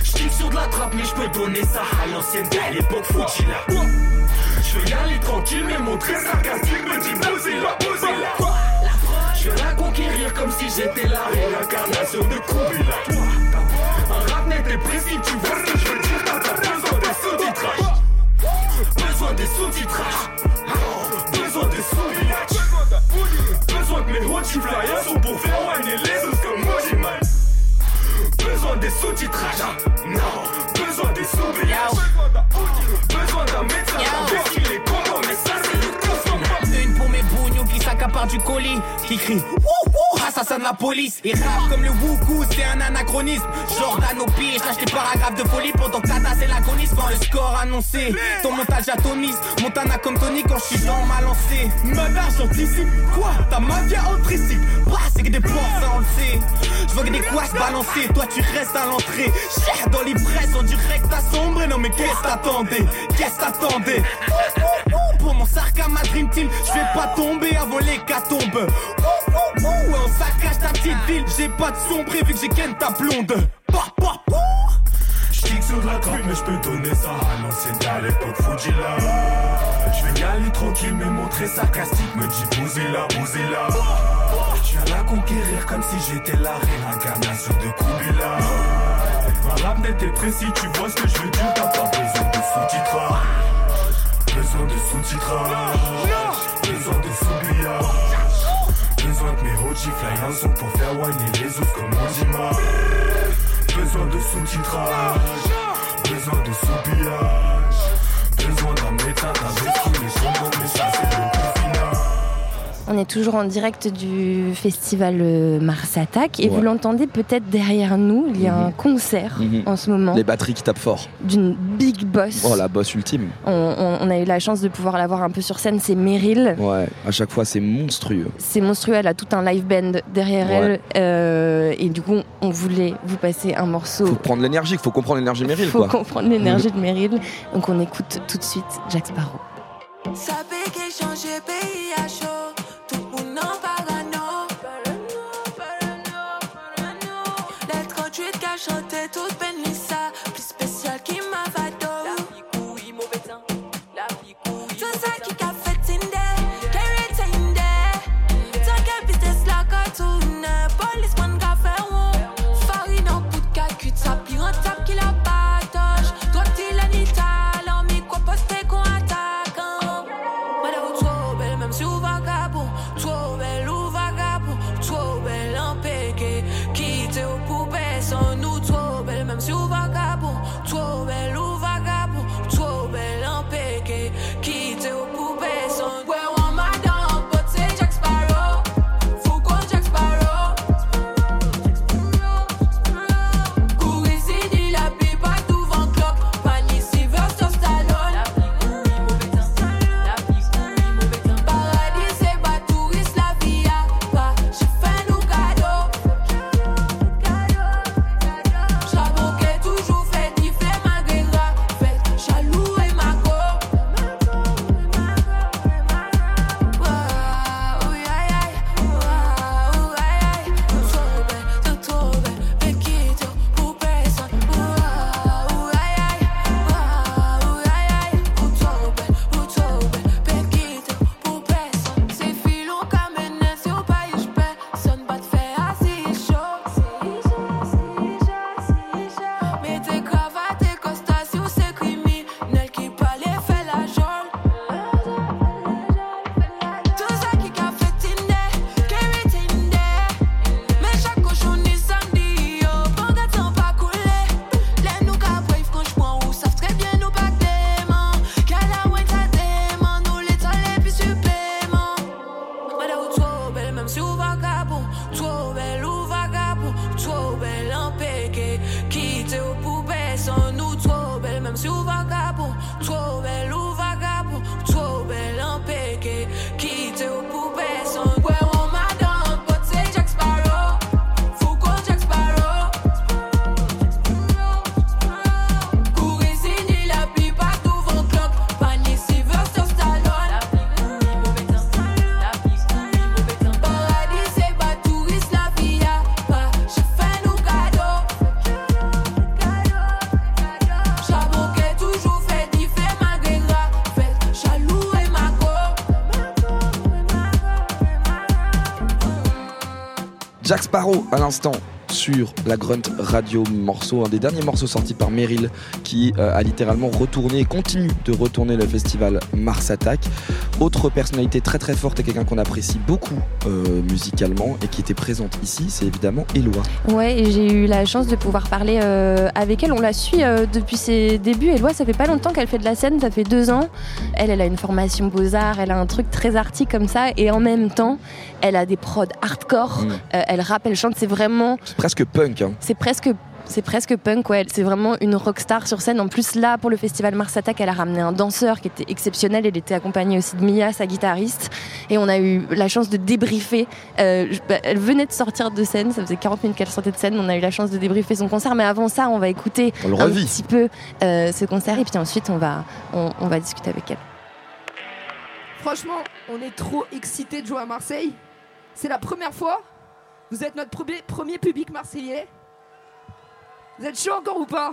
[0.04, 3.64] J'tire sur de la trappe, mais j'peux donner ça à l'ancienne à l'époque Fujila.
[3.68, 8.57] J'veux y aller tranquille, mais montrer sarcastique, me dit posez-la, posez-la.
[9.48, 12.98] Je la conquérir comme si j'étais la réincarnation de Kubila.
[14.10, 17.14] Un rap net et précis, tu vois ce que je veux dire, t'as besoin des
[17.22, 17.88] sous-titrages.
[18.96, 20.30] Besoin des sous-titrages.
[21.32, 22.58] Besoin des sous-titrages.
[23.68, 27.20] Besoin que mes hot flyers sont pour faire whiner les os comme Mojiman.
[28.38, 29.64] Besoin des sous-titrages.
[30.06, 30.42] Non,
[30.74, 32.00] besoin des sous-titrages.
[33.08, 34.07] Besoin d'un médecin,
[38.26, 39.42] du colis, qui crie
[40.28, 41.20] assassin de la police.
[41.24, 43.46] Et rap comme le Wuku, c'est un anachronisme.
[43.78, 46.96] Jordan au pied, lâche les paragraphes de folie pendant que t'as tassé l'agonisme.
[46.96, 49.38] Quand le score annoncé, ton montage atomise.
[49.62, 51.70] Montana comme Tony quand je suis dans ma lancée.
[51.84, 52.88] Madame, j'anticipe.
[53.14, 54.60] Quoi Ta mafia anticipe.
[54.86, 56.40] Bah, c'est que des portes, ça on le sait.
[56.88, 59.32] Je vois que des couasses balancer, toi tu restes à l'entrée.
[59.64, 61.64] Cher dans l'ivresse, en direct à sombre.
[61.66, 62.86] Non, mais qu'est-ce t'attendais?
[63.16, 64.02] Qu'est-ce t'attendais?
[65.18, 68.66] Pour mon sarc à ma dream team, je vais pas tomber avant l'hécatombe.
[69.64, 73.34] On saccage ta petite ville, j'ai pas de sombré vu que j'ai ken ta blonde.
[73.72, 74.36] Bah, bah, bah.
[75.32, 78.96] J'kick sur la trappe, mais j'peux donner ça à l'ancienne à l'époque Fujila.
[79.98, 83.68] J'vais y aller tranquille, mais montrer sarcastique, me dit bousez-la, bousez-la.
[84.64, 88.38] J'viens la conquérir comme si j'étais la réincarnation de Kubila.
[89.50, 92.28] Un rap net et précis, tu vois ce que je veux dire, t'as pas besoin
[92.30, 93.26] de sous-titrage.
[94.36, 95.76] Besoin de sous-titrage.
[96.62, 97.27] Besoin de sous-billard.
[99.78, 102.50] OG flyers sont pour faire whiner les os comme Mojima.
[103.76, 105.20] Besoin de sous-titrage.
[106.02, 107.80] Besoin de sous-billage.
[108.36, 110.68] Besoin d'un médecin, d'un vécu, mais son nom, mais
[112.90, 116.56] On est toujours en direct du festival euh, Mars Attack et Ouais.
[116.56, 119.62] vous l'entendez peut-être derrière nous, il y a un concert Mhm.
[119.66, 121.06] en ce moment Les batteries qui tapent fort.
[121.20, 122.46] d'une big boss.
[122.50, 123.28] Oh, la bosse ultime.
[123.44, 125.80] On, on- on a eu la chance de pouvoir la voir un peu sur scène,
[125.80, 126.56] c'est Meryl.
[126.58, 128.28] Ouais, à chaque fois, c'est monstrueux.
[128.38, 130.80] C'est monstrueux, elle a tout un live band derrière Ouais.
[130.94, 131.02] elle.
[131.02, 134.06] euh, et du coup, on voulait vous passer un morceau.
[134.06, 135.88] Faut prendre l'énergie, faut comprendre l'énergie Meryl, faut quoi.
[135.88, 137.20] comprendre l'énergie de Meryl.
[137.52, 139.38] Donc on écoute tout de suite Jack Sparrow.
[140.90, 142.37] Change pays à chaud.
[310.48, 311.52] Jack Sparrow à l'instant
[311.90, 315.50] sur la Grunt Radio morceau, un des derniers morceaux sortis par Meryl
[315.84, 320.00] qui euh, a littéralement retourné et continue de retourner le festival Mars Attack.
[320.60, 324.94] Autre personnalité très très forte et quelqu'un qu'on apprécie beaucoup euh, musicalement et qui était
[324.94, 326.62] présente ici, c'est évidemment Eloi.
[326.88, 329.72] Ouais, et j'ai eu la chance de pouvoir parler euh, avec elle.
[329.72, 331.50] On la suit depuis ses débuts.
[331.50, 333.68] Eloi, ça fait pas longtemps qu'elle fait de la scène, ça fait deux ans.
[334.14, 337.30] Elle, elle a une formation beaux-arts, elle a un truc très arty comme ça, et
[337.30, 337.98] en même temps,
[338.42, 339.82] elle a des prods hardcore.
[339.82, 339.90] Mm.
[340.14, 342.42] Euh, elle rappe, elle chante, c'est vraiment C'est presque punk.
[342.42, 342.52] Hein.
[342.60, 343.10] c'est presque
[343.50, 344.44] c'est presque punk, ouais.
[344.52, 346.00] C'est vraiment une rockstar sur scène.
[346.00, 348.84] En plus, là, pour le festival Mars Attack, elle a ramené un danseur qui était
[348.88, 349.46] exceptionnel.
[349.46, 351.48] Elle était accompagnée aussi de Mia, sa guitariste.
[351.88, 353.66] Et on a eu la chance de débriefer.
[354.00, 355.92] Euh, bah, elle venait de sortir de scène.
[355.92, 357.18] Ça faisait 40 minutes qu'elle sortait de scène.
[357.18, 358.54] On a eu la chance de débriefer son concert.
[358.54, 360.26] Mais avant ça, on va écouter On un revit.
[360.26, 360.68] petit peu
[361.02, 361.78] euh, ce concert.
[361.78, 363.96] Et puis ensuite, on va, on, on va discuter avec elle.
[365.60, 368.12] Franchement, on est trop excités de jouer à Marseille.
[368.80, 369.60] C'est la première fois.
[370.30, 370.70] Vous êtes notre
[371.08, 372.28] premier, public marseillais.
[373.76, 374.72] Vous êtes chaud encore ou pas?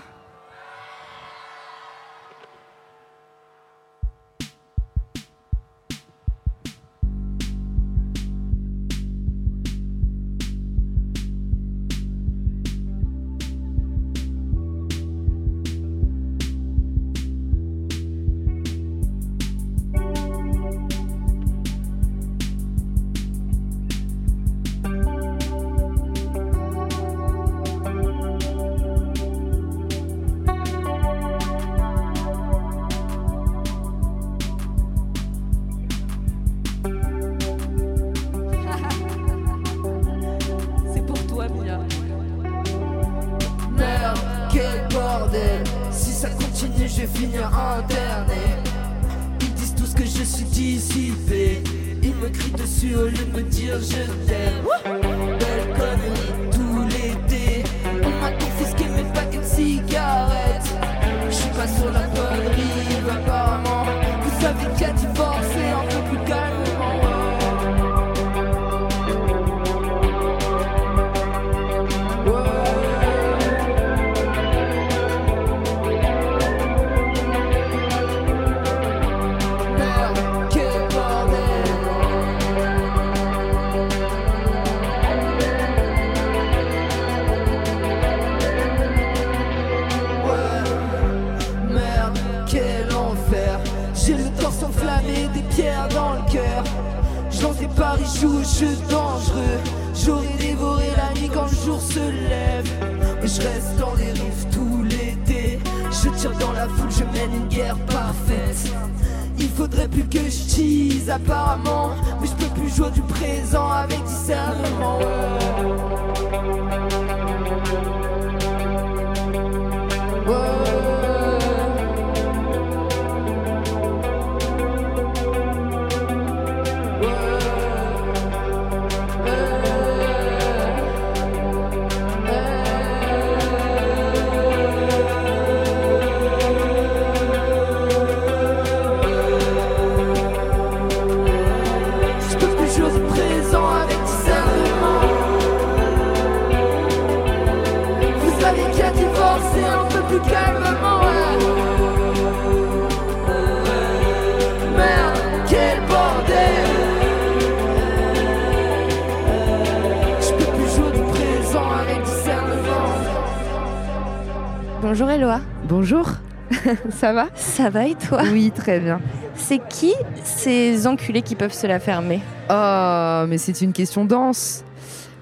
[166.95, 169.01] Ça va Ça va et toi Oui, très bien.
[169.35, 169.93] C'est qui
[170.23, 174.63] ces enculés qui peuvent se la fermer Oh, mais c'est une question dense.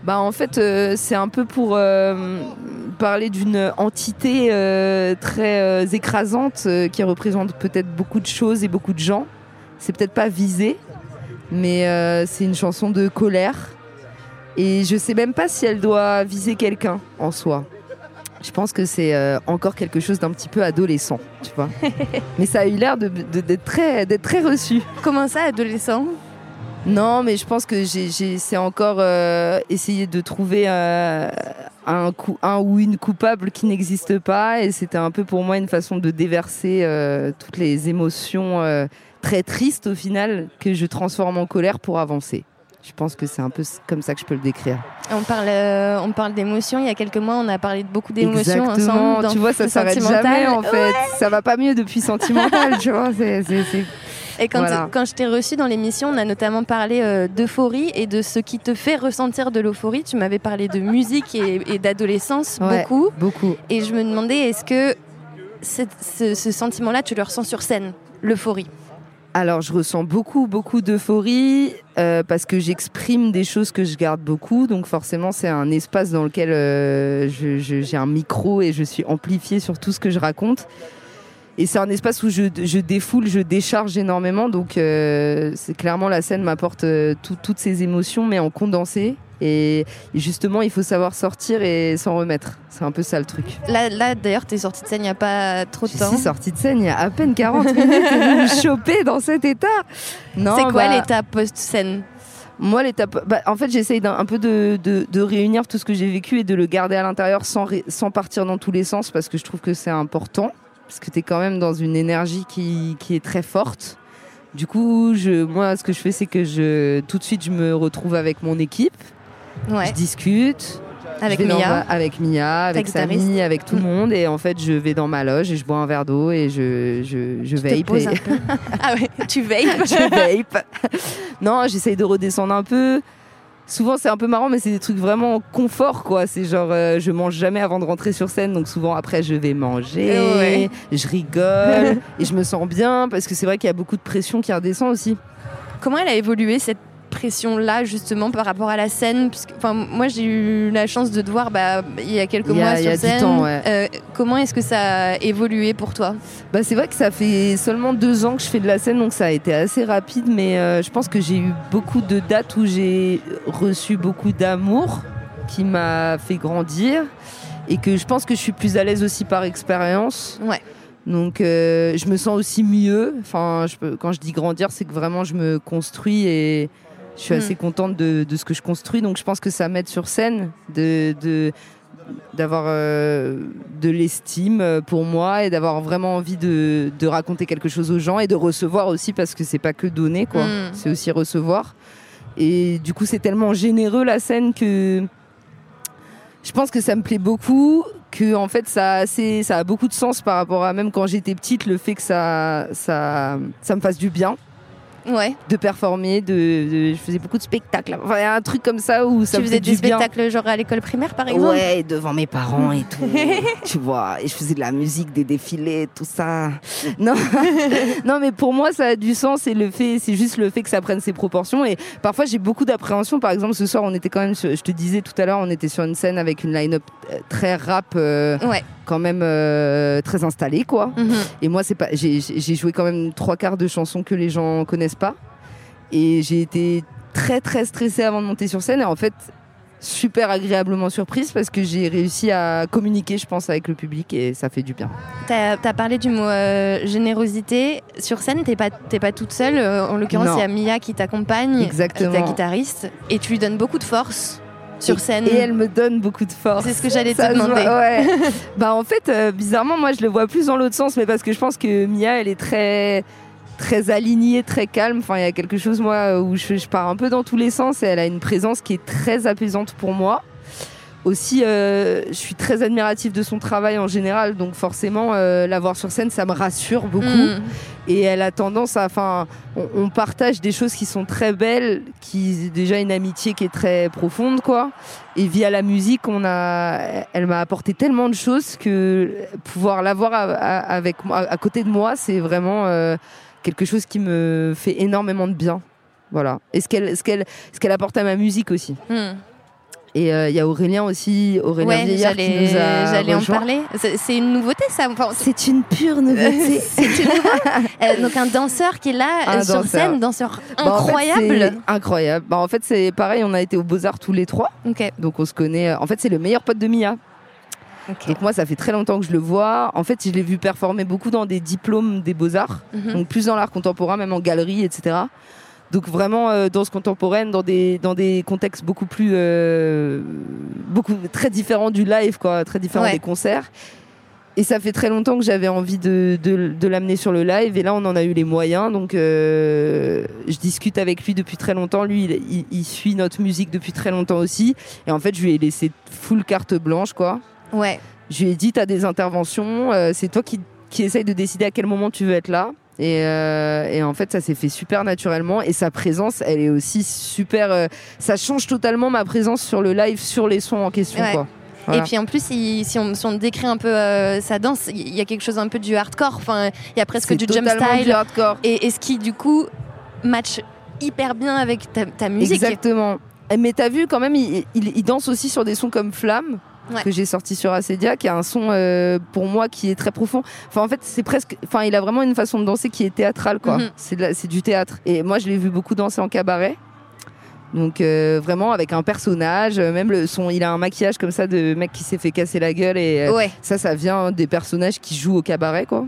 [0.03, 2.41] Bah en fait, euh, c'est un peu pour euh,
[2.99, 8.99] parler d'une entité euh, très écrasante qui représente peut-être beaucoup de choses et beaucoup de
[8.99, 9.25] gens.
[9.79, 10.77] C'est peut-être pas visé,
[11.51, 13.69] mais c'est une chanson de colère.
[14.55, 17.65] Et je sais même pas si elle doit viser quelqu'un en soi.
[18.43, 21.69] Je pense que c'est euh, encore quelque chose d'un petit peu adolescent, tu vois.
[22.37, 24.81] mais ça a eu l'air de- de- d'être très, d'être très reçu.
[25.01, 26.05] Comment ça, adolescent?
[26.85, 31.29] Non, mais je pense que c'est encore euh, essayer de trouver euh,
[31.87, 34.61] un, coup, un ou une coupable qui n'existe pas.
[34.61, 38.61] Et c'était un peu pour moi une façon de déverser euh, toutes les émotions
[39.21, 42.43] très tristes au final que je transforme en colère pour avancer.
[42.85, 44.77] Je pense que c'est un peu comme ça que je peux le décrire.
[45.09, 46.79] On parle, euh, on parle d'émotions.
[46.79, 49.27] Il y a quelques mois, on a parlé de beaucoup d'émotions ensemble.
[49.31, 50.89] Tu vois, ça dans s'arrête jamais en fait.
[50.89, 50.93] Ouais.
[51.17, 53.09] Ça va pas mieux depuis Sentimental, tu vois.
[53.17, 53.43] C'est-
[54.39, 54.89] Et quand, Voilà.
[54.91, 58.39] quand je t'ai reçu dans l'émission, on a notamment parlé euh, d'euphorie et de ce
[58.39, 60.03] qui te fait ressentir de l'euphorie.
[60.03, 63.09] Tu m'avais parlé de musique et, et d'adolescence Ouais, beaucoup.
[63.17, 63.55] Beaucoup.
[63.69, 64.95] Et je me demandais, est-ce que
[65.61, 68.67] ce sentiment-là, tu le ressens sur scène, l'euphorie?
[69.35, 74.21] Alors, je ressens beaucoup, beaucoup d'euphorie euh, parce que j'exprime des choses que je garde
[74.21, 74.67] beaucoup.
[74.67, 79.59] Donc, forcément, c'est un espace dans lequel euh, j'ai un micro et je suis amplifiée
[79.59, 80.67] sur tout ce que je raconte.
[81.57, 84.49] Et c'est un espace où je, je défoule, je décharge énormément.
[84.49, 89.15] Donc, euh, c'est clairement la scène m'apporte euh, tout- toutes ces émotions, mais en condensé.
[89.39, 89.85] Et,
[90.15, 92.57] justement, il faut savoir sortir et s'en remettre.
[92.69, 93.45] C'est un peu ça le truc.
[93.67, 96.09] Là, là d'ailleurs, t'es sortie de scène il n'y a pas trop de Je temps.
[96.09, 99.43] suis sortie de scène il y a à peine 40 minutes me chopez dans cet
[99.45, 99.67] état.
[100.35, 102.03] C'est quoi bah, l'étape post-scène?
[102.57, 103.27] Moi, l'étape.
[103.27, 106.09] bah, en fait, j'essaye d'un un peu de, de- de réunir tout ce que j'ai
[106.09, 109.11] vécu et de le garder à l'intérieur sans, ré- sans partir dans tous les sens
[109.11, 110.51] parce que je trouve que c'est important.
[110.93, 113.97] Parce que tu es quand même dans une énergie qui, qui est très forte.
[114.53, 117.49] Du coup, je, moi, ce que je fais, c'est que je, tout de suite, je
[117.49, 118.93] me retrouve avec mon équipe.
[119.71, 119.87] Ouais.
[119.87, 120.79] Je discute.
[121.19, 121.55] Avec Je Mia.
[121.57, 122.87] ma- avec Mia, avec.
[122.87, 124.13] Samy, avec tout le monde.
[124.13, 126.49] Et en fait, je vais dans ma loge et je bois un verre d'eau et
[126.51, 127.71] je, je, je vape.
[127.71, 128.07] et-.
[128.83, 130.09] Ah ouais, tu veilles je
[130.51, 130.63] vape.
[131.41, 133.01] Non, j'essaye de redescendre un peu.
[133.65, 136.27] Souvent, c'est un peu marrant, mais c'est des trucs vraiment confort, quoi.
[136.27, 139.35] C'est genre, euh, je mange jamais avant de rentrer sur scène, donc souvent après, je
[139.35, 140.69] vais manger, Eh ouais.
[140.91, 143.95] je rigole et je me sens bien parce que c'est vrai qu'il y a beaucoup
[143.95, 145.17] de pression qui redescend aussi.
[145.79, 146.77] Comment elle a évolué cette
[147.13, 151.29] pression-là justement par rapport à la scène enfin, Moi j'ai eu la chance de te
[151.31, 152.99] voir bah, il y a quelques Il y a- mois il y sur a du
[153.01, 153.21] scène.
[153.21, 153.61] temps, ouais.
[153.65, 156.15] Euh, comment est-ce que ça a évolué pour toi?
[156.51, 158.99] Bah, c'est vrai que ça fait seulement deux ans que je fais de la scène,
[158.99, 162.19] donc ça a été assez rapide, mais euh, je pense que j'ai eu beaucoup de
[162.19, 165.01] dates où j'ai reçu beaucoup d'amour
[165.47, 167.03] qui m'a fait grandir
[167.69, 170.39] et que je pense que je suis plus à l'aise aussi par expérience.
[170.43, 170.61] Ouais.
[171.05, 173.15] Donc euh, je me sens aussi mieux.
[173.19, 176.69] Enfin, je peux, quand je dis grandir, c'est que vraiment je me construis et
[177.15, 179.01] je suis assez contente de, de ce que je construis.
[179.01, 181.51] Donc je pense que ça m'aide sur scène de, de-
[182.33, 183.43] d'avoir euh,
[183.81, 187.99] de l'estime euh, pour moi et d'avoir vraiment envie de, de raconter quelque chose aux
[187.99, 190.69] gens et de recevoir aussi parce que c'est pas que donner quoi, Mm.
[190.73, 191.75] c'est aussi recevoir.
[192.35, 195.03] Et du coup c'est tellement généreux la scène que
[196.43, 199.63] je pense que ça me plaît beaucoup, que en fait ça a, assez, ça a
[199.63, 203.39] beaucoup de sens par rapport à même quand j'étais petite le fait que ça, ça,
[203.61, 204.35] ça me fasse du bien.
[205.07, 205.35] Ouais.
[205.49, 207.97] De performer, de, de- je faisais beaucoup de spectacles.
[208.03, 209.97] Enfin, un truc comme ça où ça Tu faisais du bien.
[209.97, 213.07] spectacles genre à l'école primaire par exemple Ouais, devant mes parents et tout.
[213.65, 216.51] tu vois, et je faisais de la musique, des défilés, tout ça.
[216.99, 217.13] Non,
[218.05, 220.61] non, mais pour moi, ça a du sens et le fait, c'est juste le fait
[220.63, 221.65] que ça prenne ses proportions.
[221.65, 223.19] Et parfois, j'ai beaucoup d'appréhension.
[223.19, 225.39] Par exemple, ce soir, on était quand même, sur- je te disais tout à l'heure,
[225.39, 228.37] on était sur une scène avec une line-up euh, très rap, euh,
[228.85, 230.91] quand même euh, très installée, quoi.
[230.97, 231.15] Mhm.
[231.41, 234.65] Et moi, c'est pas, j'ai joué quand même trois quarts de chansons que les gens
[234.65, 235.15] connaissent pas.
[235.91, 238.81] Et j'ai été très très stressée avant de monter sur scène.
[238.81, 239.13] Et en fait,
[239.83, 244.33] super agréablement surprise parce que j'ai réussi à communiquer, je pense, avec le public et
[244.33, 244.89] ça fait du bien.
[245.27, 247.83] T'as as parlé du mot euh, générosité.
[247.99, 249.57] Sur scène, t'es pas, t'es pas toute seule.
[249.57, 253.57] Euh, En l'occurrence, il y a Mia qui t'accompagne, ta guitariste, et tu lui donnes
[253.57, 254.41] beaucoup de force
[254.83, 255.27] sur Et- scène.
[255.27, 256.65] Et elle me donne beaucoup de force.
[256.65, 257.61] C'est ce que j'allais te demander.
[257.67, 258.07] ouais.
[258.57, 261.23] bah en fait, euh, bizarrement, moi je le vois plus dans l'autre sens, mais parce
[261.23, 263.03] que je pense que Mia, elle est très
[263.57, 264.97] très alignée, très calme.
[264.99, 267.37] Enfin, il y a quelque chose moi où je, je pars un peu dans tous
[267.37, 270.21] les sens et elle a une présence qui est très apaisante pour moi.
[271.05, 275.59] Aussi, euh, je suis très admirative de son travail en général, donc forcément, euh, la
[275.59, 277.05] voir sur scène, ça me rassure beaucoup.
[277.05, 277.41] Mm.
[277.89, 279.27] Et elle a tendance à, enfin,
[279.57, 283.51] on, on partage des choses qui sont très belles, qui déjà une amitié qui est
[283.51, 284.71] très profonde, quoi.
[285.17, 286.79] Et via la musique, on a,
[287.11, 289.11] elle m'a apporté tellement de choses que
[289.43, 292.95] pouvoir l'avoir à- à- avec moi, à côté de moi, c'est vraiment euh,
[293.43, 295.61] quelque chose qui me fait énormément de bien.
[296.13, 296.39] Voilà.
[296.53, 298.77] Et ce qu'elle, ce qu'elle, ce qu'elle apporte à ma musique aussi.
[298.89, 299.15] Hmm.
[299.95, 303.21] Et euh, il y a Aurélien aussi, Aurélien Ouais, Vieillard qui nous a j'allais en
[303.21, 303.59] parler.
[303.75, 304.87] C'est une nouveauté, ça.
[304.89, 306.61] Enfin, c'est une pure nouveauté.
[306.77, 307.03] Une nouveauté.
[307.83, 309.69] Euh, donc un danseur qui est là Un euh, sur danseur.
[309.69, 311.57] scène, danseur Bah, en fait, incroyable.
[311.67, 312.25] incroyable.
[312.27, 314.51] Bah, en fait, c'est pareil, on a été aux Beaux-Arts tous les trois.
[314.99, 315.73] Donc on se connaît.
[315.75, 316.95] En fait, c'est le meilleur pote de Mia.
[318.07, 319.71] Donc moi, ça fait très longtemps que je le vois.
[319.75, 322.61] En fait, je l'ai vu performer beaucoup dans des diplômes des Beaux-Arts.
[322.73, 322.93] Mhm.
[322.93, 324.95] Donc plus dans l'art contemporain, même en galerie, etc.
[325.73, 329.09] Donc vraiment euh, danse contemporaine, dans des, dans des contextes beaucoup plus...
[329.13, 330.01] euh,
[330.69, 332.45] beaucoup, très différents du live, quoi.
[332.45, 332.91] Très différents Ouais.
[332.93, 333.51] des concerts.
[334.37, 337.55] Et ça fait très longtemps que j'avais envie de, de, de l'amener sur le live.
[337.57, 338.71] Et là, on en a eu les moyens.
[338.71, 341.83] Donc, euh, je discute avec lui depuis très longtemps.
[341.85, 344.55] Lui, il, il- il suit notre musique depuis très longtemps aussi.
[344.87, 347.19] Et en fait, je lui ai laissé full carte blanche, quoi.
[347.51, 347.79] Ouais.
[348.09, 349.71] Je lui ai dit, t'as des interventions.
[349.71, 350.39] euh, c'est toi qui,
[350.71, 352.51] qui essaye de décider à quel moment tu veux être là.
[352.79, 355.41] Et, euh, et en fait, ça s'est fait super naturellement.
[355.41, 357.51] Et sa présence, elle est aussi super.
[357.51, 357.67] euh,
[357.99, 361.03] ça change totalement ma présence sur le live, sur les sons en question.
[361.03, 361.11] Ouais.
[361.11, 361.27] Quoi.
[361.67, 361.81] Voilà.
[361.81, 364.67] Et puis en plus, il- si, on, si on décrit un peu euh, sa danse,
[364.73, 366.15] il y a quelque chose un peu du hardcore.
[366.17, 367.85] Enfin, il y a presque du jump style.
[367.85, 368.37] du hardcore.
[368.43, 369.45] Et, et ce qui, du coup,
[370.03, 370.41] match
[370.81, 372.33] hyper bien avec ta, ta musique.
[372.43, 372.97] Exactement.
[373.29, 375.93] Eh, Mais t'as vu quand même, il, il- il danse aussi sur des sons comme
[375.93, 376.39] Flamme.
[376.71, 376.81] Ouais.
[376.81, 379.91] que j'ai sorti sur Acedia qui a un son euh, pour moi qui est très
[379.91, 382.85] profond enfin en fait c'est presque enfin il a vraiment une façon de danser qui
[382.85, 383.69] est théâtrale quoi Mhm.
[383.75, 386.55] c'est du théâtre et moi je l'ai vu beaucoup danser en cabaret
[387.53, 391.11] donc euh, vraiment avec un personnage, euh, même le son, il a un maquillage comme
[391.11, 393.29] ça de mec qui s'est fait casser la gueule et euh, Ouais.
[393.43, 395.85] ça, ça vient des personnages qui jouent au cabaret quoi.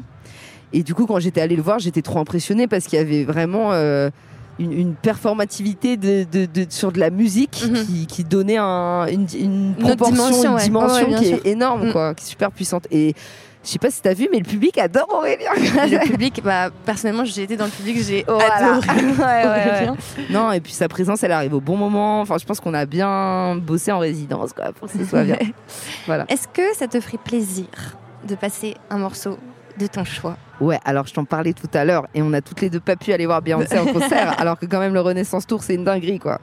[0.74, 3.24] Et du coup, quand j'étais allée le voir, j'étais trop impressionnée parce qu'il y avait
[3.24, 3.72] vraiment
[4.60, 9.28] une, une performativité de, de- de- sur de la musique qui, qui donnait un- une,
[9.38, 10.64] une Une autre proportion, dimension, une ouais.
[10.64, 11.38] dimension ouais, qui sûr.
[11.44, 11.92] est énorme, Mm.
[11.92, 12.88] quoi, qui est super puissante.
[12.92, 13.14] Et
[13.64, 15.50] je sais pas si t'as vu, mais le public adore Aurélien.
[15.56, 18.76] Le public, bah, personnellement, j'ai été dans le public, j'ai Voilà.
[18.76, 18.88] adoré.
[19.20, 19.88] Ouais.
[20.30, 22.22] Non, et puis sa présence, elle arrive au bon moment.
[22.22, 25.38] Enfin, je pense qu'on a bien bossé en résidence, quoi, pour que ce soit bien.
[26.06, 26.26] voilà.
[26.30, 27.66] Est-ce que ça te ferait plaisir
[28.28, 29.38] de passer un morceau
[29.78, 32.62] de ton choix Ouais, alors je t'en parlais tout à l'heure, et on a toutes
[32.62, 35.46] les deux pas pu aller voir Beyoncé en concert, alors que quand même le Renaissance
[35.46, 36.40] Tour, c'est une dinguerie, quoi.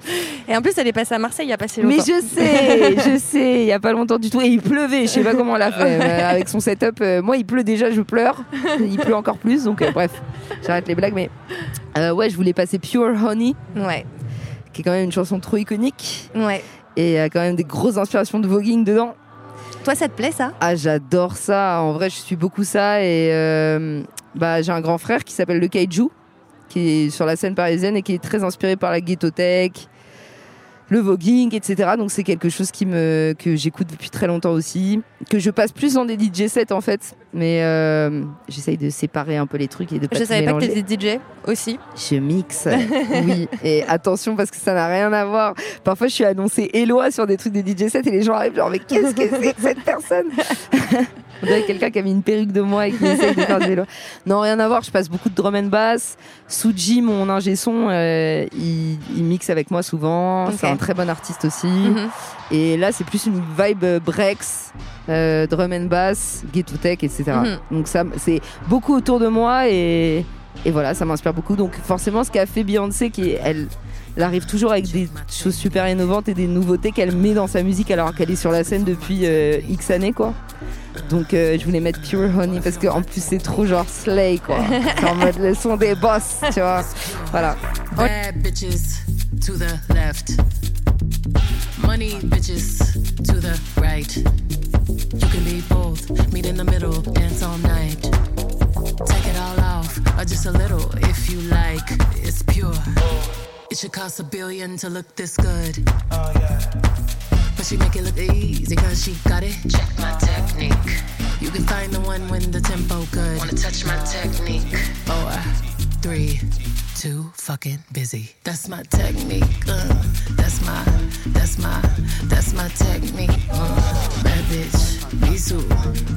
[0.46, 2.04] Et en plus, elle est passée à Marseille il y a pas si Mais longtemps.
[2.06, 4.42] je sais, je sais, il y a pas longtemps du tout.
[4.42, 5.98] Et il pleuvait, je sais pas comment on l'a fait.
[5.98, 8.42] mais avec son setup, euh, moi il pleut déjà, je pleure.
[8.80, 10.10] Il pleut encore plus, donc euh, bref,
[10.66, 11.14] j'arrête les blagues.
[11.14, 11.30] Mais
[11.96, 14.04] euh, ouais, je voulais passer Pure Honey, ouais.
[14.74, 16.28] qui est quand même une chanson trop iconique.
[16.34, 16.62] Ouais.
[16.96, 19.14] Et il y a quand même des grosses inspirations de voguing dedans.
[19.84, 20.52] Toi, ça te plaît ça?
[20.60, 21.80] Ah, j'adore ça.
[21.82, 23.02] En vrai, je suis beaucoup ça.
[23.02, 24.02] Et euh,
[24.36, 26.08] bah, j'ai un grand frère qui s'appelle le Kaiju,
[26.68, 29.72] qui est sur la scène parisienne et qui est très inspiré par la ghetto-tech,
[30.92, 31.92] le voguing, etc.
[31.96, 35.72] Donc c'est quelque chose qui me que j'écoute depuis très longtemps aussi, que je passe
[35.72, 37.16] plus dans des DJ sets en fait.
[37.32, 40.52] Mais euh, j'essaye de séparer un peu les trucs et de pas Je savais pas
[40.52, 41.78] que t'étais DJ aussi.
[41.96, 42.68] Je mixe,
[43.24, 43.48] oui.
[43.64, 45.54] Et attention parce que ça n'a rien à voir.
[45.82, 48.54] Parfois, je suis annoncée Eloi sur des trucs de DJ set et les gens arrivent
[48.54, 50.26] genre mais qu'est-ce que c'est que cette personne?
[51.42, 53.58] On dirait quelqu'un qui a mis une perruque de moi et qui essaye de faire
[53.58, 53.86] des Eloi.
[54.26, 54.82] Non, rien à voir.
[54.82, 56.16] Je passe beaucoup de drum and bass.
[56.48, 60.50] Suji, mon ingé son, euh, il, il mixe avec moi souvent.
[60.52, 61.66] C'est un très bon artiste aussi.
[61.66, 62.08] Mhm.
[62.52, 64.38] Et là, c'est plus une vibe euh, breaks,
[65.08, 67.24] euh, drum and bass, ghetto tech, etc.
[67.28, 67.58] Mhm.
[67.78, 70.24] Donc ça, c'est beaucoup autour de moi et,
[70.64, 71.56] et voilà, ça m'inspire beaucoup.
[71.56, 73.66] Donc forcément, ce qu'a fait Beyoncé, qui est- elle,
[74.16, 77.62] elle arrive toujours avec des choses super innovantes et des nouveautés qu'elle met dans sa
[77.62, 80.34] musique alors qu'elle est sur la scène depuis euh, X années, quoi.
[81.08, 84.58] Donc euh, je voulais mettre Pure Honey parce qu'en plus c'est trop genre slay quoi.
[84.98, 86.82] C'est en mode le son des boss, tu vois.
[87.30, 87.56] Voilà.
[87.96, 89.00] Bad bitches
[89.40, 90.32] to the left.
[91.86, 92.78] Money bitches
[93.24, 94.16] to the right.
[94.16, 98.02] You can both, meet in the middle, dance all night.
[99.06, 101.98] Take it all off, or just a little if you like.
[102.22, 102.72] It's pure.
[103.72, 105.82] It should cost a billion to look this good.
[106.10, 109.56] But she make it look easy cause she got it.
[109.66, 111.00] Check my technique.
[111.40, 113.38] You can find the one when the tempo good.
[113.38, 114.76] Wanna touch my technique?
[115.06, 115.32] Four,
[116.02, 116.38] three,
[117.02, 118.30] too fucking busy.
[118.44, 119.42] That's my technique.
[119.66, 119.88] Uh,
[120.36, 120.84] that's my,
[121.34, 121.80] that's my,
[122.26, 123.40] that's my technique.
[123.50, 125.62] Uh, bad bitch, Bisou,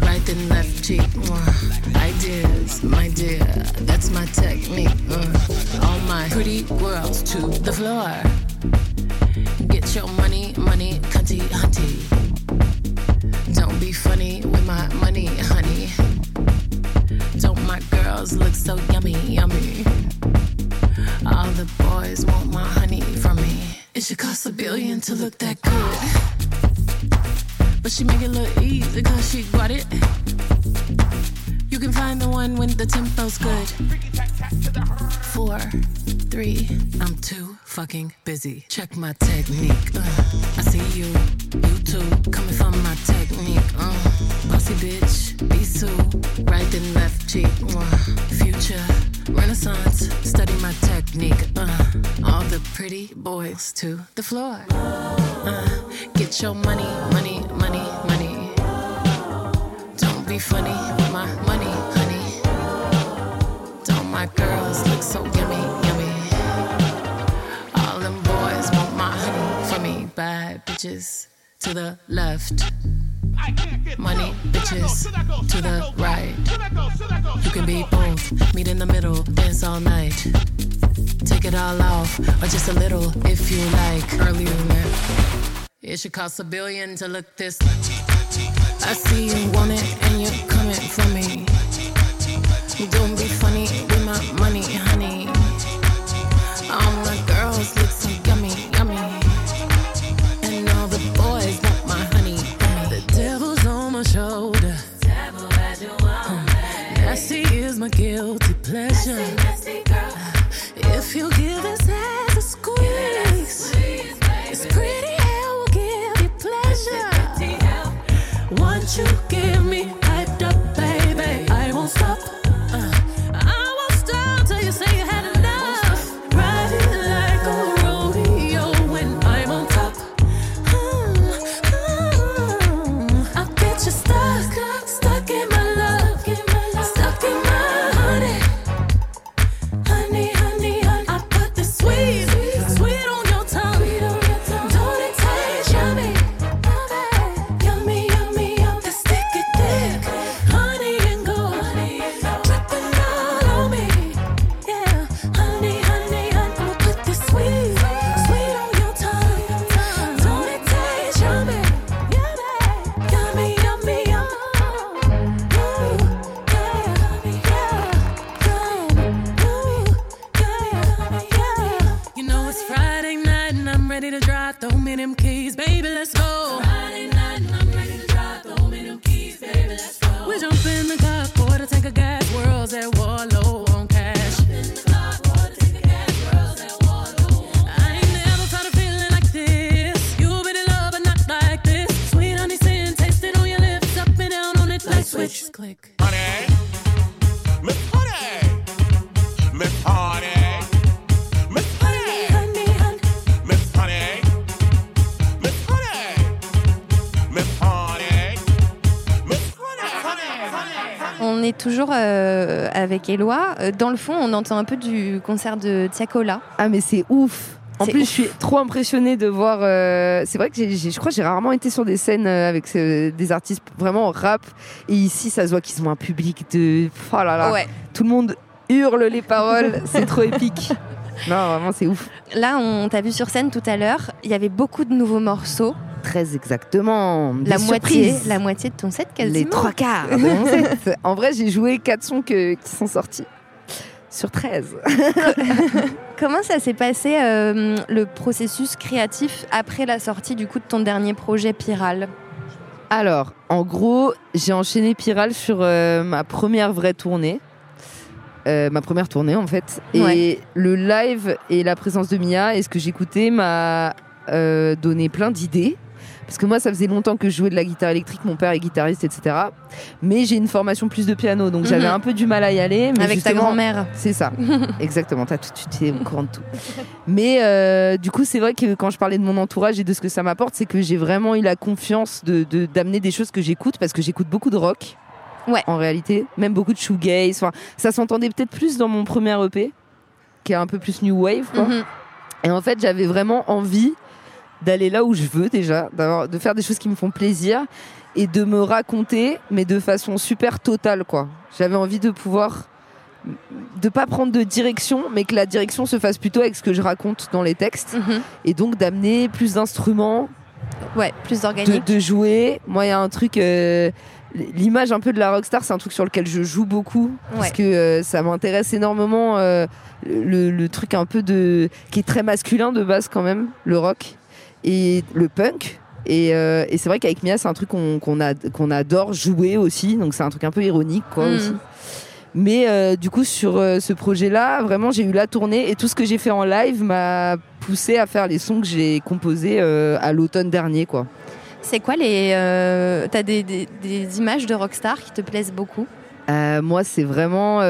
[0.05, 1.01] right and left cheek.
[1.01, 3.43] Uh, ideas, my dear,
[3.89, 4.93] that's my technique.
[5.09, 8.13] Uh, all my pretty girls to the floor.
[9.67, 11.93] Get your money, money, cunty, hunty.
[13.55, 16.14] Don't be funny with my money, honey.
[17.39, 19.83] Don't my girls look so yummy, yummy?
[21.25, 23.79] All the boys want my honey from me.
[23.93, 25.99] It should cost a billion to look that good.
[27.81, 29.85] But she make it look easy cause she got it.
[31.69, 33.67] You can find the one when the tempo's good.
[35.33, 35.59] Four,
[36.29, 36.67] three,
[37.01, 38.65] I'm too fucking busy.
[38.69, 39.91] Check my technique.
[39.95, 39.99] Uh,
[40.57, 41.07] I see you,
[41.67, 43.69] you too, coming from my technique.
[43.77, 43.93] Uh,
[44.49, 45.87] bossy bitch, be so
[46.43, 47.49] right and left cheek.
[47.75, 47.97] Uh,
[48.39, 48.85] future,
[49.31, 51.43] renaissance, study my technique.
[51.57, 51.91] Uh,
[52.25, 54.63] all the pretty boys to the floor.
[54.71, 55.81] Uh,
[56.13, 58.34] get your money, money, money, money.
[60.27, 62.41] Be funny with my money, honey.
[63.83, 66.11] Don't my girls look so yummy, yummy?
[67.75, 70.09] All them boys want my honey for me.
[70.15, 71.27] Bad bitches
[71.59, 72.63] to the left.
[73.99, 75.05] Money bitches
[75.51, 76.35] to the right.
[77.45, 80.25] You can be both, meet in the middle, dance all night.
[81.23, 84.27] Take it all off, or just a little if you like.
[84.27, 85.67] Earlier than that.
[85.83, 87.59] It should cost a billion to look this.
[88.87, 91.43] I see you want it and you're coming for me.
[92.91, 93.24] Don't be
[211.85, 213.55] toujours euh, avec Eloi.
[213.59, 216.41] Euh, Dans le fond, on entend un peu du concert de Tiakola.
[216.57, 217.57] Ah mais c'est ouf.
[217.79, 218.07] En plus, ouf.
[218.07, 219.59] je suis trop impressionnée de voir.
[219.61, 222.25] euh, c'est vrai que j'ai- j'ai- je crois que j'ai rarement été sur des scènes
[222.25, 224.41] avec des artistes vraiment rap.
[224.87, 226.87] Et ici, ça se voit qu'ils ont un public de.
[227.11, 227.51] Oh là là.
[227.51, 227.67] Ouais.
[227.93, 228.35] Tout le monde
[228.69, 229.81] hurle les paroles.
[229.85, 230.71] c'est trop épique.
[231.29, 232.09] Non, vraiment, c'est ouf.
[232.35, 234.11] Là, on t'a vu sur scène tout à l'heure.
[234.23, 235.75] Il y avait beaucoup de nouveaux morceaux.
[236.05, 237.33] Très exactement.
[237.45, 238.27] La moitié, surprises.
[238.27, 239.37] la moitié de ton set quasiment.
[239.39, 240.95] Les trois quarts de mon set.
[241.03, 243.25] En vrai, j'ai joué quatre sons que- qui sont sortis
[244.09, 244.77] sur 13.
[246.19, 250.79] Comment ça s'est passé euh, le processus créatif après la sortie du coup de ton
[250.79, 252.07] dernier projet Piral?
[252.89, 257.41] Alors, en gros, j'ai enchaîné Piral sur euh, ma première vraie tournée.
[258.47, 259.81] Euh, ma première tournée en fait.
[259.95, 263.95] Et le live et la présence de Mia et ce que j'écoutais m'a
[264.31, 265.77] donné plein d'idées.
[266.25, 268.51] Parce que moi, ça faisait longtemps que je jouais de la guitare électrique, mon père
[268.51, 269.35] est guitariste, etc.
[270.01, 271.93] Mais j'ai une formation plus de piano, donc j'avais Mhm.
[271.93, 272.91] un peu du mal à y aller.
[272.97, 273.85] mais Avec ta grand-mère.
[273.93, 274.31] C'est ça,
[274.79, 275.25] exactement.
[275.25, 276.41] T'as tout, tu es au courant de tout.
[277.07, 279.93] Mais euh, du coup, c'est vrai que quand je parlais de mon entourage et de
[279.93, 283.11] ce que ça m'apporte, c'est que j'ai vraiment eu la confiance de de- d'amener des
[283.11, 284.97] choses que j'écoute parce que j'écoute beaucoup de rock.
[285.47, 285.61] Ouais.
[285.67, 287.35] En réalité, même beaucoup de shoegaze.
[287.43, 289.71] Enfin, ça s'entendait peut-être plus dans mon premier EP,
[290.43, 291.45] qui est un peu plus new wave.
[291.53, 291.65] Quoi.
[291.65, 291.83] Mhm.
[292.45, 293.93] Et en fait, j'avais vraiment envie
[294.65, 297.61] d'aller là où je veux déjà, d'avoir, de faire des choses qui me font plaisir
[298.15, 301.27] et de me raconter, mais de façon super totale, quoi.
[301.57, 302.67] J'avais envie de pouvoir
[303.81, 306.73] de pas prendre de direction, mais que la direction se fasse plutôt avec ce que
[306.73, 307.97] je raconte dans les textes,
[308.45, 310.29] et donc d'amener plus d'instruments,
[310.95, 311.85] ouais, plus de, organique.
[311.87, 312.61] de jouer.
[312.67, 313.37] Moi, il y a un truc.
[313.37, 313.89] euh,
[314.53, 317.51] L'image un peu de la rockstar, c'est un truc sur lequel je joue beaucoup parce
[317.53, 319.37] que euh, ça m'intéresse énormément.
[319.37, 319.65] euh,
[320.05, 323.79] le, le truc un peu de qui est très masculin de base quand même, le
[323.79, 324.17] rock
[324.65, 325.79] et le punk.
[326.07, 330.13] Et, euh, et c'est vrai qu'avec Mia, c'est un truc qu'on adore jouer aussi, donc
[330.13, 331.35] c'est un truc un peu ironique quoi Mm.
[331.35, 331.53] aussi.
[332.37, 335.87] Mais euh, du coup, sur euh, ce projet-là, vraiment, j'ai eu la tournée et tout
[335.87, 339.59] ce que j'ai fait en live m'a poussé à faire les sons que j'ai composés
[339.61, 341.07] à l'automne dernier, quoi.
[341.61, 342.29] C'est quoi les.
[343.11, 345.87] T'as des, des- des images de rockstar qui te plaisent beaucoup?
[346.29, 347.61] Moi, c'est vraiment.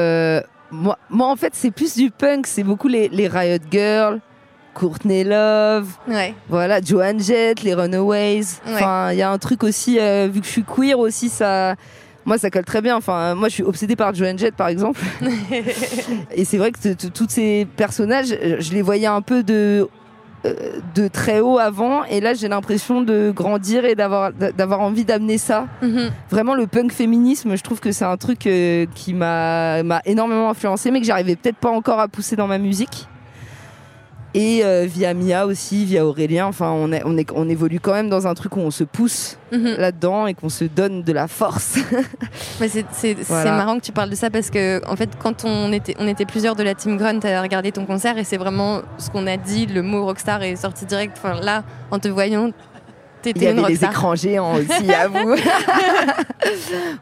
[0.70, 2.46] moi, moi, en fait, c'est plus du punk.
[2.46, 4.18] C'est beaucoup les, les Riot Girls,
[4.76, 6.34] Courtney Love, Ouais.
[6.50, 8.40] voilà, Joan Jett, les Runaways.
[8.66, 8.74] Ouais.
[8.74, 11.74] Enfin, il y a un truc aussi, euh, vu que je suis queer aussi, ça.
[12.26, 12.94] Moi, ça colle très bien.
[12.96, 15.00] Enfin, moi, je suis obsédée par Joan Jett, par exemple.
[16.34, 19.88] Et c'est vrai que tous ces personnages, euh, je les voyais un peu de
[20.44, 20.52] euh,
[20.94, 25.38] de très haut avant et là j'ai l'impression de grandir et d'avoir d'avoir envie d'amener
[25.38, 26.10] ça Mhm.
[26.30, 30.50] vraiment le punk féminisme je trouve que c'est un truc euh, qui m'a m'a énormément
[30.50, 33.08] influencé mais que j'arrivais peut-être pas encore à pousser dans ma musique
[34.36, 37.92] et euh, via Mia aussi via Aurélien enfin on, est, on, est, on évolue quand
[37.94, 39.76] même dans un truc où on se pousse Mhm.
[39.78, 41.78] là-dedans et qu'on se donne de la force
[42.60, 43.52] Mais c'est c'est- c'est Voilà.
[43.56, 46.24] marrant que tu parles de ça parce que en fait quand on était on était
[46.26, 49.36] plusieurs de la team Grunt à regarder ton concert et c'est vraiment ce qu'on a
[49.36, 51.62] dit le mot rockstar est sorti direct enfin là
[51.92, 52.50] en te voyant
[53.34, 55.34] Il y avait les écrans géants aussi, à vous.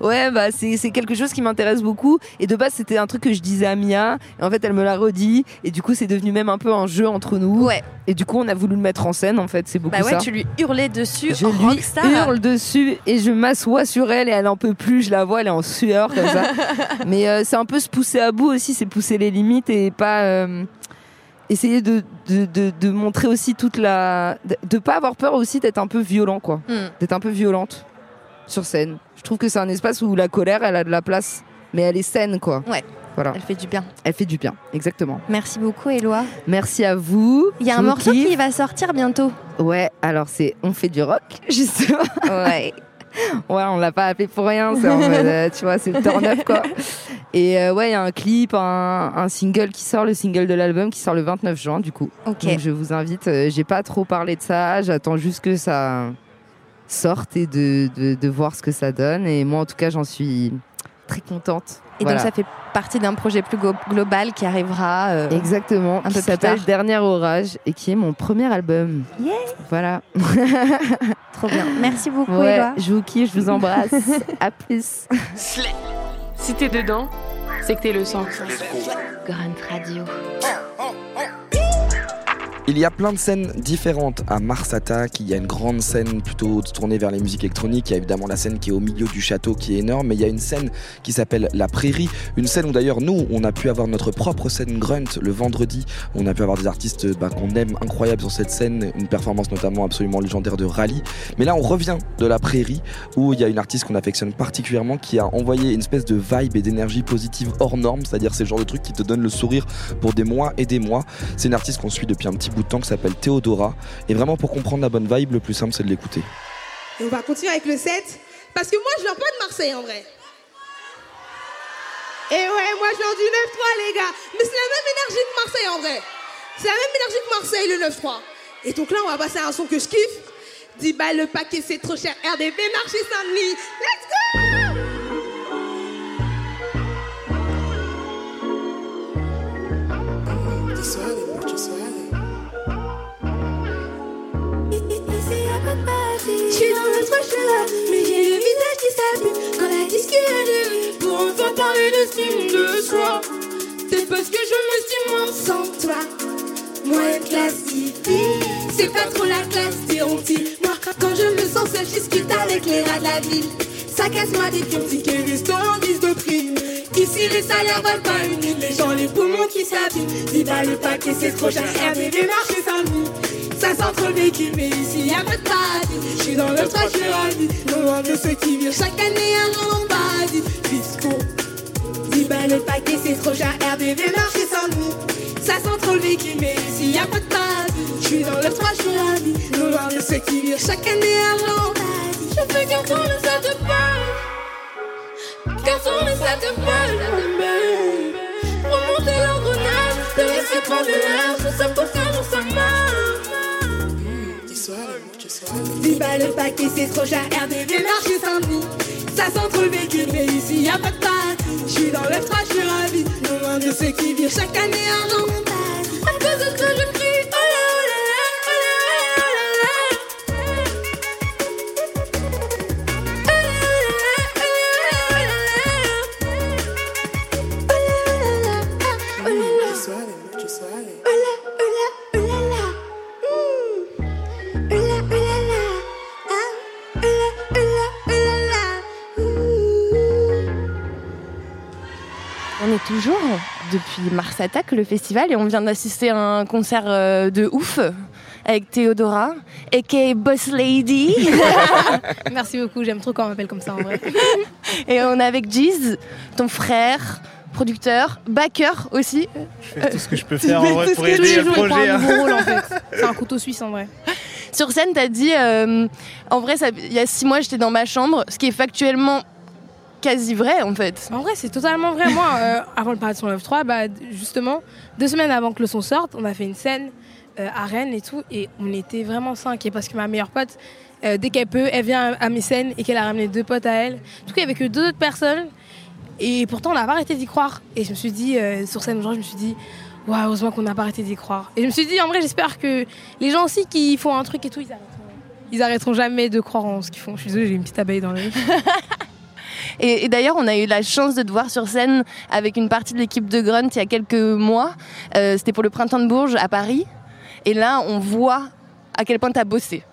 [0.01, 2.19] ouais, bah c'est quelque chose qui m'intéresse beaucoup.
[2.41, 4.19] Et de base, c'était un truc que je disais à Mia.
[4.41, 5.45] Et en fait, elle me l'a redit.
[5.65, 7.65] Et du coup, c'est devenu même un peu un jeu entre nous.
[7.65, 7.83] Ouais.
[8.07, 9.39] Et du coup, on a voulu le mettre en scène.
[9.39, 10.19] En fait, c'est beaucoup Bah ouais, ça.
[10.19, 12.05] tu lui hurlais dessus Je lui rockstar.
[12.05, 15.03] hurle dessus et je m'assois sur elle et elle en peut plus.
[15.03, 16.45] Je la vois, elle est en sueur comme ça.
[17.07, 19.91] Mais euh, c'est un peu se pousser à bout aussi, c'est pousser les limites et
[19.91, 20.65] pas euh,
[21.51, 24.39] essayer de, de, de- de montrer aussi toute la.
[24.69, 26.61] de, pas avoir peur aussi d'être un peu violent, quoi.
[26.69, 26.89] Hmm.
[27.01, 27.85] D'être un peu violente
[28.47, 28.99] sur scène.
[29.17, 31.43] Je trouve que c'est un espace où la colère, elle a de la place,
[31.73, 32.63] mais elle est saine, quoi.
[32.71, 32.83] Ouais.
[33.15, 33.33] Voilà.
[33.35, 33.85] Elle fait du bien.
[34.03, 35.21] Elle fait du bien, exactement.
[35.29, 36.25] Merci beaucoup, Éloi.
[36.49, 37.51] Merci à vous.
[37.61, 38.27] Il y a un morceau kiffe.
[38.29, 39.31] qui va sortir bientôt.
[39.61, 41.99] Ouais, alors c'est On fait du rock, justement.
[42.29, 42.73] Ouais.
[43.49, 46.03] Ouais, on l'a pas appelé pour rien, c'est en mode, euh, tu vois, c'est le
[46.03, 46.63] turn up quoi.
[47.33, 50.47] Et euh, ouais, il y a un clip, un, un single qui sort, le single
[50.47, 52.11] de l'album qui sort le 29 juin du coup.
[52.27, 56.11] Donc je vous invite, euh, j'ai pas trop parlé de ça, j'attends juste que ça
[56.89, 59.27] sorte et de, de, de voir ce que ça donne.
[59.27, 60.53] Et moi en tout cas, j'en suis
[61.07, 61.81] très contente.
[62.01, 62.19] Et Voilà.
[62.19, 63.57] donc ça fait partie d'un projet plus
[63.89, 65.09] global qui arrivera.
[65.11, 66.61] euh, Exactement, un qui s'appelle.
[66.65, 69.05] Dernier Orage et qui est mon premier album.
[69.21, 69.33] Yeah.
[69.71, 70.01] Voilà.
[71.33, 71.65] Trop bien.
[71.81, 72.73] Merci beaucoup, Ouais, Éloi.
[72.77, 73.93] je vous kiffe, je vous embrasse.
[74.41, 75.07] à plus.
[76.37, 77.09] Si t'es dedans,
[77.63, 78.25] c'est que t'es le sang.
[79.27, 80.05] Grand Radio.
[82.67, 85.21] Il y a plein de scènes différentes à Mars Attack.
[85.21, 87.91] Il y a une grande scène plutôt tournée vers les musiques électroniques.
[87.91, 90.07] Il y a évidemment la scène qui est au milieu du château qui est énorme.
[90.07, 90.71] Mais il y a une scène
[91.03, 92.09] qui s'appelle La Prairie.
[92.39, 95.85] Une scène où d'ailleurs nous, on a pu avoir notre propre scène Grunt le vendredi.
[96.15, 98.93] On a pu avoir des artistes bah, qu'on aime incroyables sur cette scène.
[98.99, 101.03] Une performance notamment absolument légendaire de Rally.
[101.37, 102.81] Mais là, on revient de La Prairie
[103.19, 106.15] où il y a une artiste qu'on affectionne particulièrement qui a envoyé une espèce de
[106.15, 108.01] vibe et d'énergie positive hors norme.
[108.07, 109.67] C'est-à-dire c'est le genre de truc qui te donne le sourire
[110.01, 111.05] pour des mois et des mois.
[111.37, 113.75] C'est une artiste qu'on suit depuis un petit bout de temps qui s'appelle Théodora.
[114.09, 116.23] Et vraiment, pour comprendre la bonne vibe, le plus simple, c'est de l'écouter.
[117.01, 117.93] Et on va continuer avec le 7.
[118.55, 120.05] Parce que moi, je viens pas de Marseille en vrai.
[122.31, 124.13] Et ouais, moi, je viens du 9-3, les gars.
[124.33, 126.03] Mais c'est la même énergie que Marseille en vrai.
[126.59, 127.77] C'est la même énergie que Marseille, le
[128.09, 128.21] 9-3.
[128.65, 130.21] Et donc là, on va passer à un son que je kiffe.
[130.79, 132.15] 10 balles le paquet, c'est trop cher.
[132.25, 133.57] RDB, marché Saint-Denis.
[140.77, 141.24] Let's go!
[146.55, 150.99] Je suis dans le là, mais j'ai le visage qui s'abîme quand la disque allume
[151.01, 153.21] pour enfin parler d'estime de soi.
[153.91, 155.99] C'est parce que je m'estime moins sans toi.
[156.85, 157.97] Moi, classique,
[158.77, 159.79] c'est pas trop la classe,
[160.09, 160.57] honti.
[160.63, 163.51] Moi, quand je me sens seule, je discute avec les rats de la ville.
[163.89, 166.55] Ça casse moi des pions, tickets restaurant, 10 de prime.
[166.97, 170.25] Ici, les salaires valent pas une les gens, les poumons qui s'abîment.
[170.33, 173.24] 10 balles le paquet, c'est trop cher, RDV, marché Saint-Denis.
[173.59, 176.01] Ça sent trop le vécu, mais ici y'a pas de paradis.
[176.19, 177.49] Je suis dans le suis ravi.
[177.71, 180.43] Non loin de ceux qui virent chaque année en paradis.
[180.65, 181.09] Fisco.
[182.11, 183.55] 10 balles le paquet, c'est trop cher.
[183.61, 184.93] RDV, marché sans nous.
[185.43, 187.87] Ça sent trop le vécu, mais ici y'a pas de paradis.
[188.03, 189.33] Je suis dans le suis ravi.
[189.59, 191.37] Non loin de ceux qui virent chaque année en
[191.73, 192.31] paradis.
[192.31, 194.05] Je fais qu'un tour, ça te parle.
[195.65, 196.99] Qu'un tour, mais ça te parle.
[199.07, 201.34] L'engrenage,
[204.67, 207.23] 10 balles le paquet, c'est trop cher.
[207.31, 208.65] RDV, marché Saint-Denis.
[209.15, 211.45] Ça sent trop le vécu, mais ici y'a pas de paradis.
[211.67, 213.05] Je suis dans le 3, je suis ravi.
[213.43, 215.27] Loin de ceux qui virent chaque année un an.
[216.07, 217.34] À cause de toi, je crie.
[242.75, 243.21] Est toujours
[243.73, 247.79] depuis Mars Attack, le festival, et on vient d'assister à un concert euh, de ouf
[248.45, 249.35] avec Théodora,
[249.73, 251.15] aka Boss Lady.
[252.33, 254.01] Merci beaucoup, j'aime trop quand on m'appelle comme ça en vrai.
[254.89, 255.99] et on est avec Giz,
[256.37, 257.21] ton frère,
[257.53, 259.29] producteur, backer aussi.
[259.63, 261.37] Je fais tout ce que je peux faire en vrai tout pour ce que aider
[261.43, 261.89] le projet.
[261.89, 262.01] Hein.
[262.01, 262.75] en fait.
[262.93, 263.89] C'est un couteau suisse en vrai.
[264.53, 265.87] Sur scène, t'as dit, euh,
[266.31, 268.53] en vrai, ça- il y a six mois, j'étais dans ma chambre, ce qui est
[268.53, 269.23] factuellement
[270.05, 271.09] quasi vrai en fait.
[271.13, 272.13] En vrai, c'est totalement vrai.
[272.13, 274.63] Moi, euh, avant le parade sur 9-3, bah, justement,
[274.99, 276.91] deux semaines avant que le son sorte, on a fait une scène
[277.41, 279.65] euh, à Rennes et tout, et on était vraiment cinq.
[279.65, 280.59] Et parce que ma meilleure pote,
[281.05, 283.65] euh, dès qu'elle peut, elle vient à mes scènes et qu'elle a ramené deux potes
[283.65, 283.99] à elle.
[284.29, 285.47] Il n'y avait que deux autres personnes,
[286.21, 287.63] et pourtant, on n'a pas arrêté d'y croire.
[287.75, 289.57] Et je me suis dit, euh, sur scène aujourd'hui, je me suis dit,
[290.07, 291.51] waouh, heureusement qu'on n'a pas arrêté d'y croire.
[291.57, 292.85] Et je me suis dit, en vrai, j'espère que
[293.21, 295.03] les gens aussi qui font un truc et tout, ils arrêteront.
[295.51, 297.17] ils arrêteront jamais de croire en ce qu'ils font.
[297.17, 298.31] Je suis désolée, j'ai une petite abeille dans l'œil.
[299.81, 302.69] Et, et d'ailleurs, on a eu la chance de te voir sur scène avec une
[302.69, 304.73] partie de l'équipe de Grunt il y a quelques mois.
[305.17, 306.87] Euh, C'était pour le printemps de Bourges à Paris.
[307.45, 308.49] Et là, on voit
[308.97, 309.85] à quel point tu as bossé.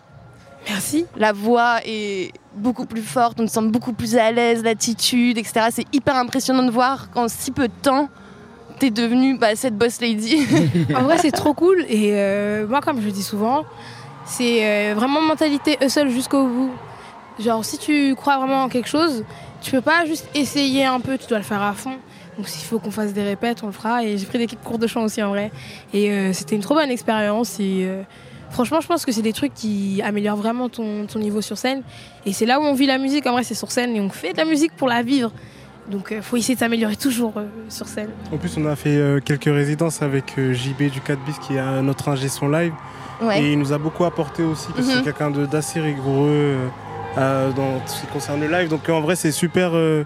[0.70, 1.06] Merci.
[1.18, 5.68] La voix est beaucoup plus forte, on te sent beaucoup plus à l'aise, l'attitude, etc.
[5.72, 8.10] C'est hyper impressionnant de voir qu'en si peu de temps,
[8.80, 10.46] t'es devenue bah, cette boss lady.
[10.96, 11.86] en vrai, c'est trop cool.
[11.90, 13.64] Et euh, moi, comme je le dis souvent,
[14.26, 16.72] c'est euh, vraiment mentalité hustle jusqu'au bout.
[17.40, 19.24] Genre, si tu crois vraiment en quelque chose,
[19.62, 21.96] tu peux pas juste essayer un peu, tu dois le faire à fond.
[22.38, 24.04] Donc, s'il faut qu'on fasse des répètes, on le fera.
[24.04, 25.52] Et j'ai pris des cours de chant aussi en vrai.
[25.94, 27.60] Et euh, c'était une trop bonne expérience.
[27.60, 28.02] Et euh,
[28.52, 31.82] franchement, je pense que c'est des trucs qui améliorent vraiment ton, ton niveau sur scène.
[32.26, 33.26] Et c'est là où on vit la musique.
[33.28, 33.96] En vrai, c'est sur scène.
[33.96, 35.32] Et on fait de la musique pour la vivre.
[35.90, 38.10] Donc, il faut essayer de s'améliorer toujours euh, sur scène.
[38.32, 41.56] En plus, on a fait euh, quelques résidences avec euh, JB du 4 bis qui
[41.56, 42.74] est notre ingé son live.
[43.22, 43.42] Ouais.
[43.44, 44.98] Et il nous a beaucoup apporté aussi parce que Mhm.
[44.98, 46.68] c'est quelqu'un d'assez rigoureux euh, euh,
[47.16, 48.70] dans tout ce qui concerne le live.
[48.70, 50.04] Donc en vrai, c'est super, euh,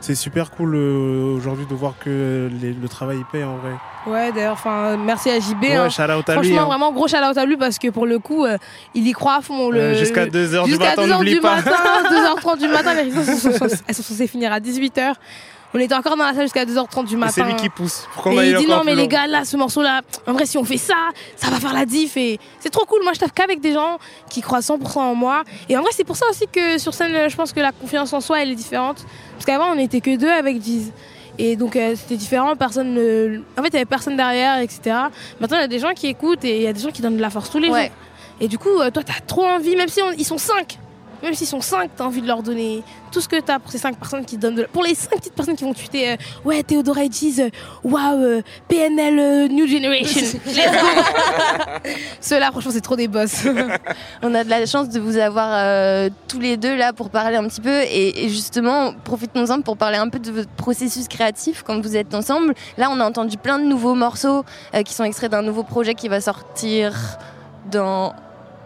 [0.00, 3.72] c'est super cool euh, aujourd'hui de voir que les- le travail il paye en vrai.
[4.06, 5.62] Ouais, d'ailleurs, enfin, merci à JB.
[5.64, 5.88] Ouais, hein.
[5.88, 6.64] shout out à Franchement, lui, hein.
[6.64, 8.56] vraiment gros shout out à lui parce que pour le coup, euh,
[8.94, 9.68] il y croit à fond.
[9.70, 11.56] Le, Euh, jusqu'à 2 heures du jusqu'à matin, 2 heures n'oublie du pas.
[11.56, 11.72] matin,
[12.10, 13.12] 2h30 du matin, les elles
[13.94, 15.14] sont, censées finir à 18h.
[15.76, 17.32] On était encore dans la salle jusqu'à 2h30 du matin.
[17.34, 18.06] c'est lui qui pousse.
[18.22, 20.56] Pour Et il dit non mais les gars là ce morceau là en vrai si
[20.58, 20.94] on fait ça
[21.36, 23.02] ça va faire la diff et c'est trop cool.
[23.02, 23.98] Moi je taffe qu'avec des gens
[24.30, 25.44] qui croient 100% en moi.
[25.68, 28.12] Et en vrai c'est pour ça aussi que sur scène je pense que la confiance
[28.12, 29.04] en soi elle est différente.
[29.34, 30.92] Parce qu'avant on était que deux avec Diz
[31.38, 32.56] et donc euh, c'était différent.
[32.56, 33.40] Personne ne...
[33.58, 34.96] en fait il y avait personne derrière etc
[35.40, 37.02] maintenant il y a des gens qui écoutent et il y a des gens qui
[37.02, 37.82] donnent de la force tous les Ouais.
[37.88, 37.92] jours.
[38.40, 40.78] Et du coup euh, toi t'as trop envie même si on- ils sont cinq
[41.22, 43.78] même s'ils sont 5, t'as envie de leur donner tout ce que t'as pour ces
[43.78, 46.10] 5 personnes qui te donnent de la- Pour les 5 petites personnes qui vont tweeter
[46.12, 47.48] euh, Ouais, Théodora et Giz, euh,
[47.84, 50.38] waouh, euh, PNL euh, New Generation.
[52.20, 53.44] Ceux-là, franchement, c'est trop des boss.
[54.22, 57.36] On a de la chance de vous avoir euh, tous les deux là pour parler
[57.36, 61.62] un petit peu et, et justement profitons-en pour parler un peu de votre processus créatif
[61.66, 62.54] quand vous êtes ensemble.
[62.76, 64.44] Là on a entendu plein de nouveaux morceaux
[64.84, 66.94] qui sont extraits d'un nouveau projet qui va sortir
[67.70, 68.12] dans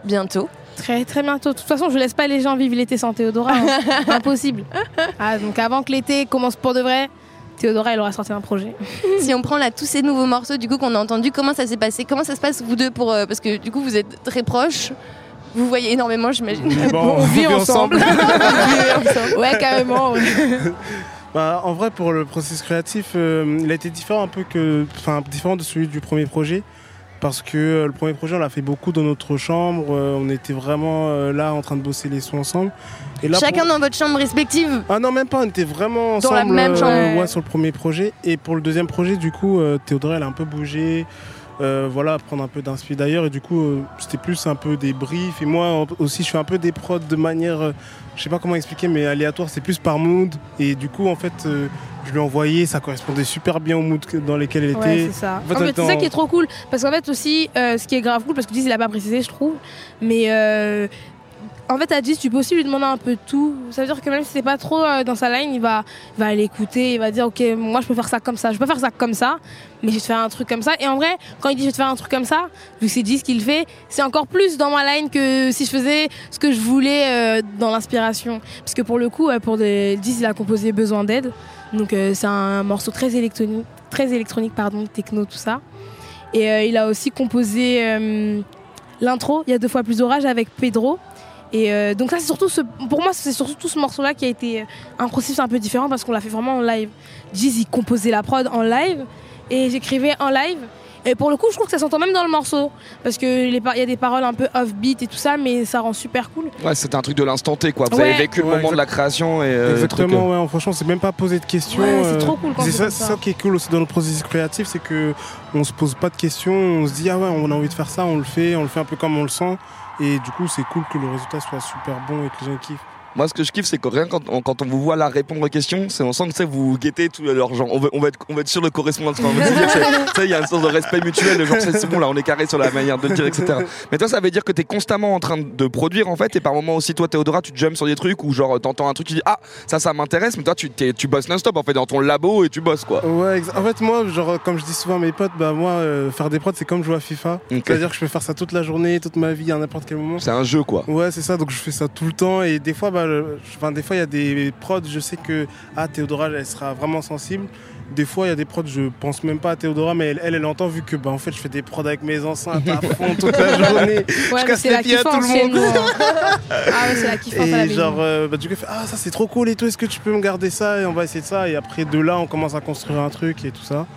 [0.03, 0.49] bientôt.
[0.81, 1.49] Très, très bientôt.
[1.53, 3.53] De toute façon, je laisse pas les gens vivre l'été sans Théodora.
[3.53, 3.65] hein.
[4.07, 4.63] Impossible.
[5.19, 7.09] Ah, donc avant que l'été commence pour de vrai,
[7.57, 8.75] Théodora, elle aura sorti un projet.
[9.19, 11.67] si on prend là tous ces nouveaux morceaux du coup qu'on a entendus, comment ça
[11.67, 12.05] s'est passé?
[12.05, 14.43] Comment ça se passe vous deux pour euh, parce que du coup vous êtes très
[14.43, 14.91] proches.
[15.53, 16.63] Vous voyez énormément, j'imagine.
[16.91, 17.97] Bon, on vit ensemble.
[19.37, 20.13] ouais, carrément.
[20.13, 20.21] ouais.
[21.33, 24.85] Bah, en vrai, pour le processus créatif, euh, il a été différent un peu que,
[24.97, 26.61] enfin, différent de celui du premier projet,
[27.21, 29.85] parce que euh, le premier projet, on l'a fait beaucoup dans notre chambre.
[29.91, 32.71] euh, on était vraiment euh, là en train de bosser les sons ensemble.
[33.23, 34.81] Et là, Chacun pour- dans votre chambre respective.
[34.89, 35.39] Ah non, même pas.
[35.41, 36.35] On était vraiment Dans ensemble.
[36.35, 37.19] la même chambre.
[37.19, 38.11] ouais, sur le premier projet.
[38.23, 41.05] Et pour le deuxième projet, du coup, Théodora, elle a un peu bougé.
[41.61, 43.25] Euh, voilà, prendre un peu d'inspi d'ailleurs.
[43.25, 45.41] Et du coup, euh, c'était plus un peu des briefs.
[45.41, 47.71] Et moi aussi, je fais un peu des prods de manière, euh,
[48.15, 49.49] je sais pas comment expliquer, mais aléatoire.
[49.49, 50.33] C'est plus par mood.
[50.59, 51.67] Et du coup, en fait, euh,
[52.05, 52.65] je lui ai envoyé.
[52.65, 55.11] Ça correspondait super bien au mood dans lequel elle Ouais, était.
[55.13, 55.41] c'est ça.
[55.45, 56.47] En fait, En on fait, était c'est ça qui est trop cool.
[56.69, 58.89] Parce qu'en fait, aussi, ce qui est grave cool, parce que Diz, il a pas
[58.89, 59.53] précisé, je trouve.
[60.01, 60.87] Mais euh,
[61.71, 63.55] en fait, à Diz, tu peux aussi lui demander un peu tout.
[63.71, 65.83] Ça veut dire que même si c'est pas trop euh, dans sa line, il va,
[66.17, 68.51] il va aller écouter, il va dire, OK, moi, je peux faire ça comme ça.
[68.51, 69.37] Je peux faire ça comme ça,
[69.81, 70.73] mais je vais te faire un truc comme ça.
[70.79, 72.49] Et en vrai, quand il dit, je vais te faire un truc comme ça,
[72.81, 75.65] vu que c'est Diz qui le fait, c'est encore plus dans ma line que si
[75.65, 78.41] je faisais ce que je voulais euh, dans l'inspiration.
[78.59, 79.97] Parce que pour le coup, pour des...
[80.01, 81.31] Diz, il a composé Besoin d'aide.
[81.71, 85.61] Donc, euh, c'est un morceau très électronique, très électronique, pardon, techno, tout ça.
[86.33, 87.81] Et il a aussi composé
[89.01, 90.99] l'intro, il y a deux fois plus d'orage avec Pedro.
[91.53, 94.13] Et euh, donc ça c'est surtout ce, pour moi c'est surtout tout ce morceau là
[94.13, 94.65] qui a été euh,
[94.99, 96.89] un processus un peu différent parce qu'on l'a fait vraiment en live.
[97.33, 99.05] Il composait la prod en live
[99.49, 100.59] et j'écrivais en live.
[101.03, 102.71] Et pour le coup je trouve que ça s'entend même dans le morceau
[103.03, 105.15] parce que les par- il y a des paroles un peu off beat et tout
[105.17, 106.45] ça mais ça rend super cool.
[106.63, 107.87] Ouais, c'était un truc de l'instant T quoi.
[107.91, 108.03] Vous Ouais.
[108.09, 110.85] avez vécu le Ouais, moment de la création et euh, Exactement, euh, ouais, franchement, c'est
[110.87, 111.81] même pas poser de questions.
[111.81, 113.07] Ouais, c'est euh, trop cool quand C'est c'est ça, ça.
[113.07, 115.13] ça qui est cool aussi dans le processus créatif, c'est que
[115.55, 117.73] on se pose pas de questions, on se dit ah ouais, on a envie de
[117.73, 119.57] faire ça, on le fait, on le fait un peu comme on le sent,
[119.99, 122.57] et du coup c'est cool que le résultat soit super bon et que les gens
[122.59, 122.79] kiffent.
[123.15, 125.09] Moi, ce que je kiffe, c'est que rien quand on, quand on vous voit là
[125.09, 127.67] répondre aux questions, c'est on sent que tu vous guettez tout leur genre.
[127.71, 129.11] On veut, on va être, on être sûr de correspondre.
[129.11, 129.23] Veut
[130.15, 131.37] tu il y a une sorte de respect mutuel.
[131.37, 133.59] Le genre, c'est bon là, on est carré sur la manière de le dire, etc.
[133.91, 136.39] Mais toi, ça veut dire que t'es constamment en train de produire en fait, et
[136.39, 139.07] par moments aussi, toi, Théodora, tu jumps sur des trucs où genre t'entends un truc,
[139.07, 141.85] tu dis ah ça, ça m'intéresse, mais toi, tu, tu bosses non-stop en fait dans
[141.85, 143.05] ton labo et tu bosses quoi.
[143.05, 146.11] Ouais, en fait moi, genre comme je dis souvent à mes potes, bah moi euh,
[146.11, 148.51] faire des prods c'est comme jouer à FIFA, c'est-à-dire que je peux faire ça toute
[148.51, 150.19] la journée, toute ma vie à n'importe quel moment.
[150.19, 150.83] C'est un jeu quoi.
[150.87, 153.00] Ouais, c'est ça, donc je fais ça tout le temps et des fois, bah,
[153.57, 156.73] enfin, des fois il y a des prods, je sais que ah, Théodora elle sera
[156.73, 157.47] vraiment sensible
[157.95, 160.21] des fois, il y a des prods, je pense même pas à Théodora, mais elle,
[160.23, 162.67] elle, elle entend vu que bah, en fait, je fais des prods avec mes enceintes
[162.67, 163.97] à fond toute la journée.
[164.31, 165.61] Ouais, je casse les la pieds à tout le monde.
[166.53, 168.65] Ah ouais, c'est la kiffance à la Et genre, euh, bah, du coup, elle fait
[168.69, 170.81] Ah, ça c'est trop cool et tout, est-ce que tu peux me garder ça?
[170.81, 171.47] Et on va essayer de ça.
[171.47, 173.87] Et après, de là, on commence à construire un truc et tout ça.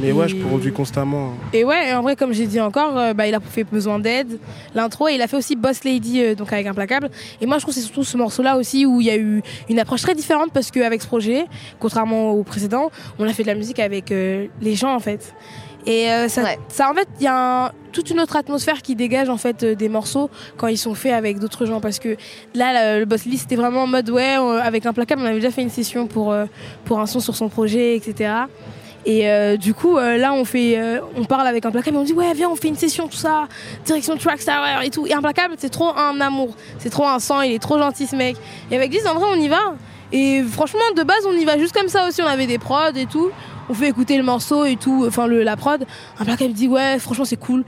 [0.00, 1.34] Mais ouais, je produis constamment.
[1.52, 4.38] Et ouais, en vrai, comme j'ai dit encore, euh, bah, il a fait besoin d'aide,
[4.74, 7.10] l'intro, et il a fait aussi Boss Lady, euh, donc avec Implacable.
[7.40, 9.42] Et moi, je trouve que c'est surtout ce morceau-là aussi où il y a eu
[9.68, 11.44] une approche très différente parce qu'avec ce projet,
[11.78, 15.34] contrairement au précédent, on a fait de la musique avec euh, les gens en fait.
[15.84, 18.94] Et euh, ça, ça, en fait, il y a un- toute une autre atmosphère qui
[18.94, 21.80] dégage en fait euh, des morceaux quand ils sont faits avec d'autres gens.
[21.80, 22.16] Parce que
[22.54, 25.34] là, le, le Boss Lady, c'était vraiment en mode ouais, euh, avec Implacable, on avait
[25.40, 26.46] déjà fait une session pour, euh,
[26.84, 28.30] pour un son sur son projet, etc.
[29.04, 32.04] Et euh, du coup, euh, là, on fait, euh, on parle avec Implacable et on
[32.04, 33.48] dit ouais, viens, on fait une session, tout ça,
[33.84, 35.06] direction Trackstar et tout.
[35.06, 38.14] Et Implacable, c'est trop un amour, c'est trop un sang, il est trop gentil ce
[38.14, 38.36] mec.
[38.70, 39.74] Et avec Liz, en vrai, on y va.
[40.12, 42.22] Et franchement, de base, on y va juste comme ça aussi.
[42.22, 43.30] On avait des prods et tout.
[43.68, 45.84] On fait écouter le morceau et tout, enfin la prod.
[46.20, 47.64] Implacable dit ouais, franchement, c'est cool.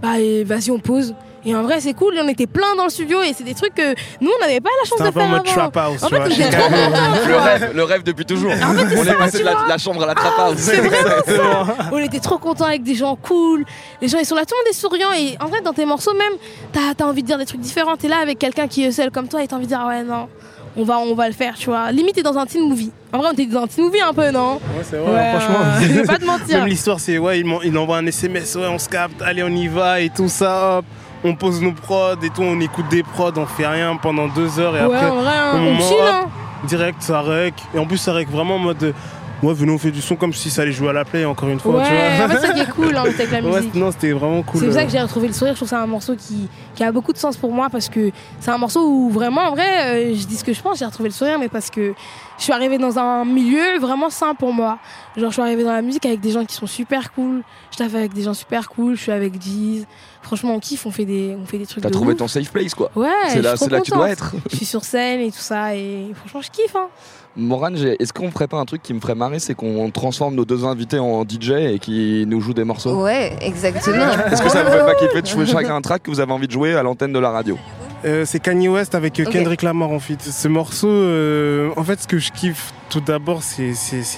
[0.00, 0.14] Bah,
[0.44, 1.14] vas-y, on pose.
[1.44, 2.14] Et en vrai, c'est cool.
[2.20, 4.70] On était plein dans le studio et c'est des trucs que nous, on n'avait pas
[4.82, 5.70] la chance de un peu faire en mode avant.
[5.70, 6.28] trap house, en fait, vois.
[6.28, 8.50] Le rêve, le rêve depuis toujours.
[8.52, 10.56] En fait, on est passé de la, chambre à la trap house.
[10.58, 11.88] C'est vraiment ça.
[11.92, 13.64] On était trop contents avec des gens cool.
[14.00, 15.12] Les gens, ils sont là, tout le monde est souriant.
[15.16, 16.32] Et en vrai, dans tes morceaux, même,
[16.72, 17.96] t'as as envie de dire des trucs différents.
[17.96, 19.88] T'es là avec quelqu'un qui est seul comme toi et t'as envie de dire, ah
[19.88, 20.28] ouais, non,
[20.76, 21.92] on va, on va le faire, tu vois.
[21.92, 22.90] Limite, t'es dans un teen movie.
[23.12, 24.54] En vrai, on était dans un teen movie un peu, non?
[24.54, 25.64] Ouais, c'est vrai, Ouais, franchement.
[25.80, 26.58] Je vais pas te mentir.
[26.58, 29.42] Même l'histoire, c'est ouais, il, m'en- il envoie un SMS, ouais, on se capte, allez,
[29.42, 30.84] on y va et tout ça, hop.
[31.24, 34.58] On pose nos prods et tout, on écoute des prods, on fait rien pendant deux
[34.60, 36.28] heures et Ouais, après, vrai, hein, au on moment, hop, hein.
[36.64, 37.54] direct, ça rec.
[37.74, 38.94] Et en plus, ça rec vraiment en mode.
[39.42, 41.48] Ouais, venez, on fait du son comme si ça allait jouer à la play encore
[41.48, 41.76] une fois.
[41.78, 42.24] Ouais, tu vois.
[42.24, 43.74] en fait, c'est ça qui est cool, hein, avec la Ouais, musique.
[43.74, 44.60] non, c'était vraiment cool.
[44.60, 45.52] C'est pour ça que j'ai retrouvé le sourire.
[45.54, 47.88] Je trouve que c'est un morceau qui, qui a beaucoup de sens pour moi parce
[47.88, 48.10] que
[48.40, 50.84] c'est un morceau où vraiment, en vrai, euh, je dis ce que je pense, j'ai
[50.86, 51.92] retrouvé le sourire, mais parce que
[52.38, 54.78] je suis arrivée dans un milieu vraiment sain pour moi.
[55.16, 57.42] Genre, je suis arrivée dans la musique avec des gens qui sont super cool.
[57.72, 58.96] Je taffe avec des gens super cool.
[58.96, 59.84] Je suis avec Jeez.
[60.22, 62.18] Franchement, on kiffe, on fait des, on fait des trucs T'as de trouvé ouf.
[62.18, 62.90] ton safe place quoi.
[62.96, 64.34] Ouais, c'est je là, là que tu dois être.
[64.50, 66.74] Je suis sur scène et tout ça, et franchement, je kiffe.
[66.74, 66.88] Hein.
[67.36, 70.34] Morane, j'ai- est-ce qu'on ferait pas un truc qui me ferait marrer, c'est qu'on transforme
[70.34, 73.02] nos deux invités en DJ et qui nous jouent des morceaux?
[73.02, 74.10] Ouais, exactement.
[74.30, 76.32] Est-ce que ça vous fait pas kiffer de jouer chacun un track que vous avez
[76.32, 77.58] envie de jouer à l'antenne de la radio?
[78.04, 79.24] Euh, c'est Kanye West avec euh.
[79.24, 80.20] Kendrick Lamar en fait.
[80.22, 83.72] Ce morceau, euh, en fait, ce que je kiffe tout d'abord, c'est,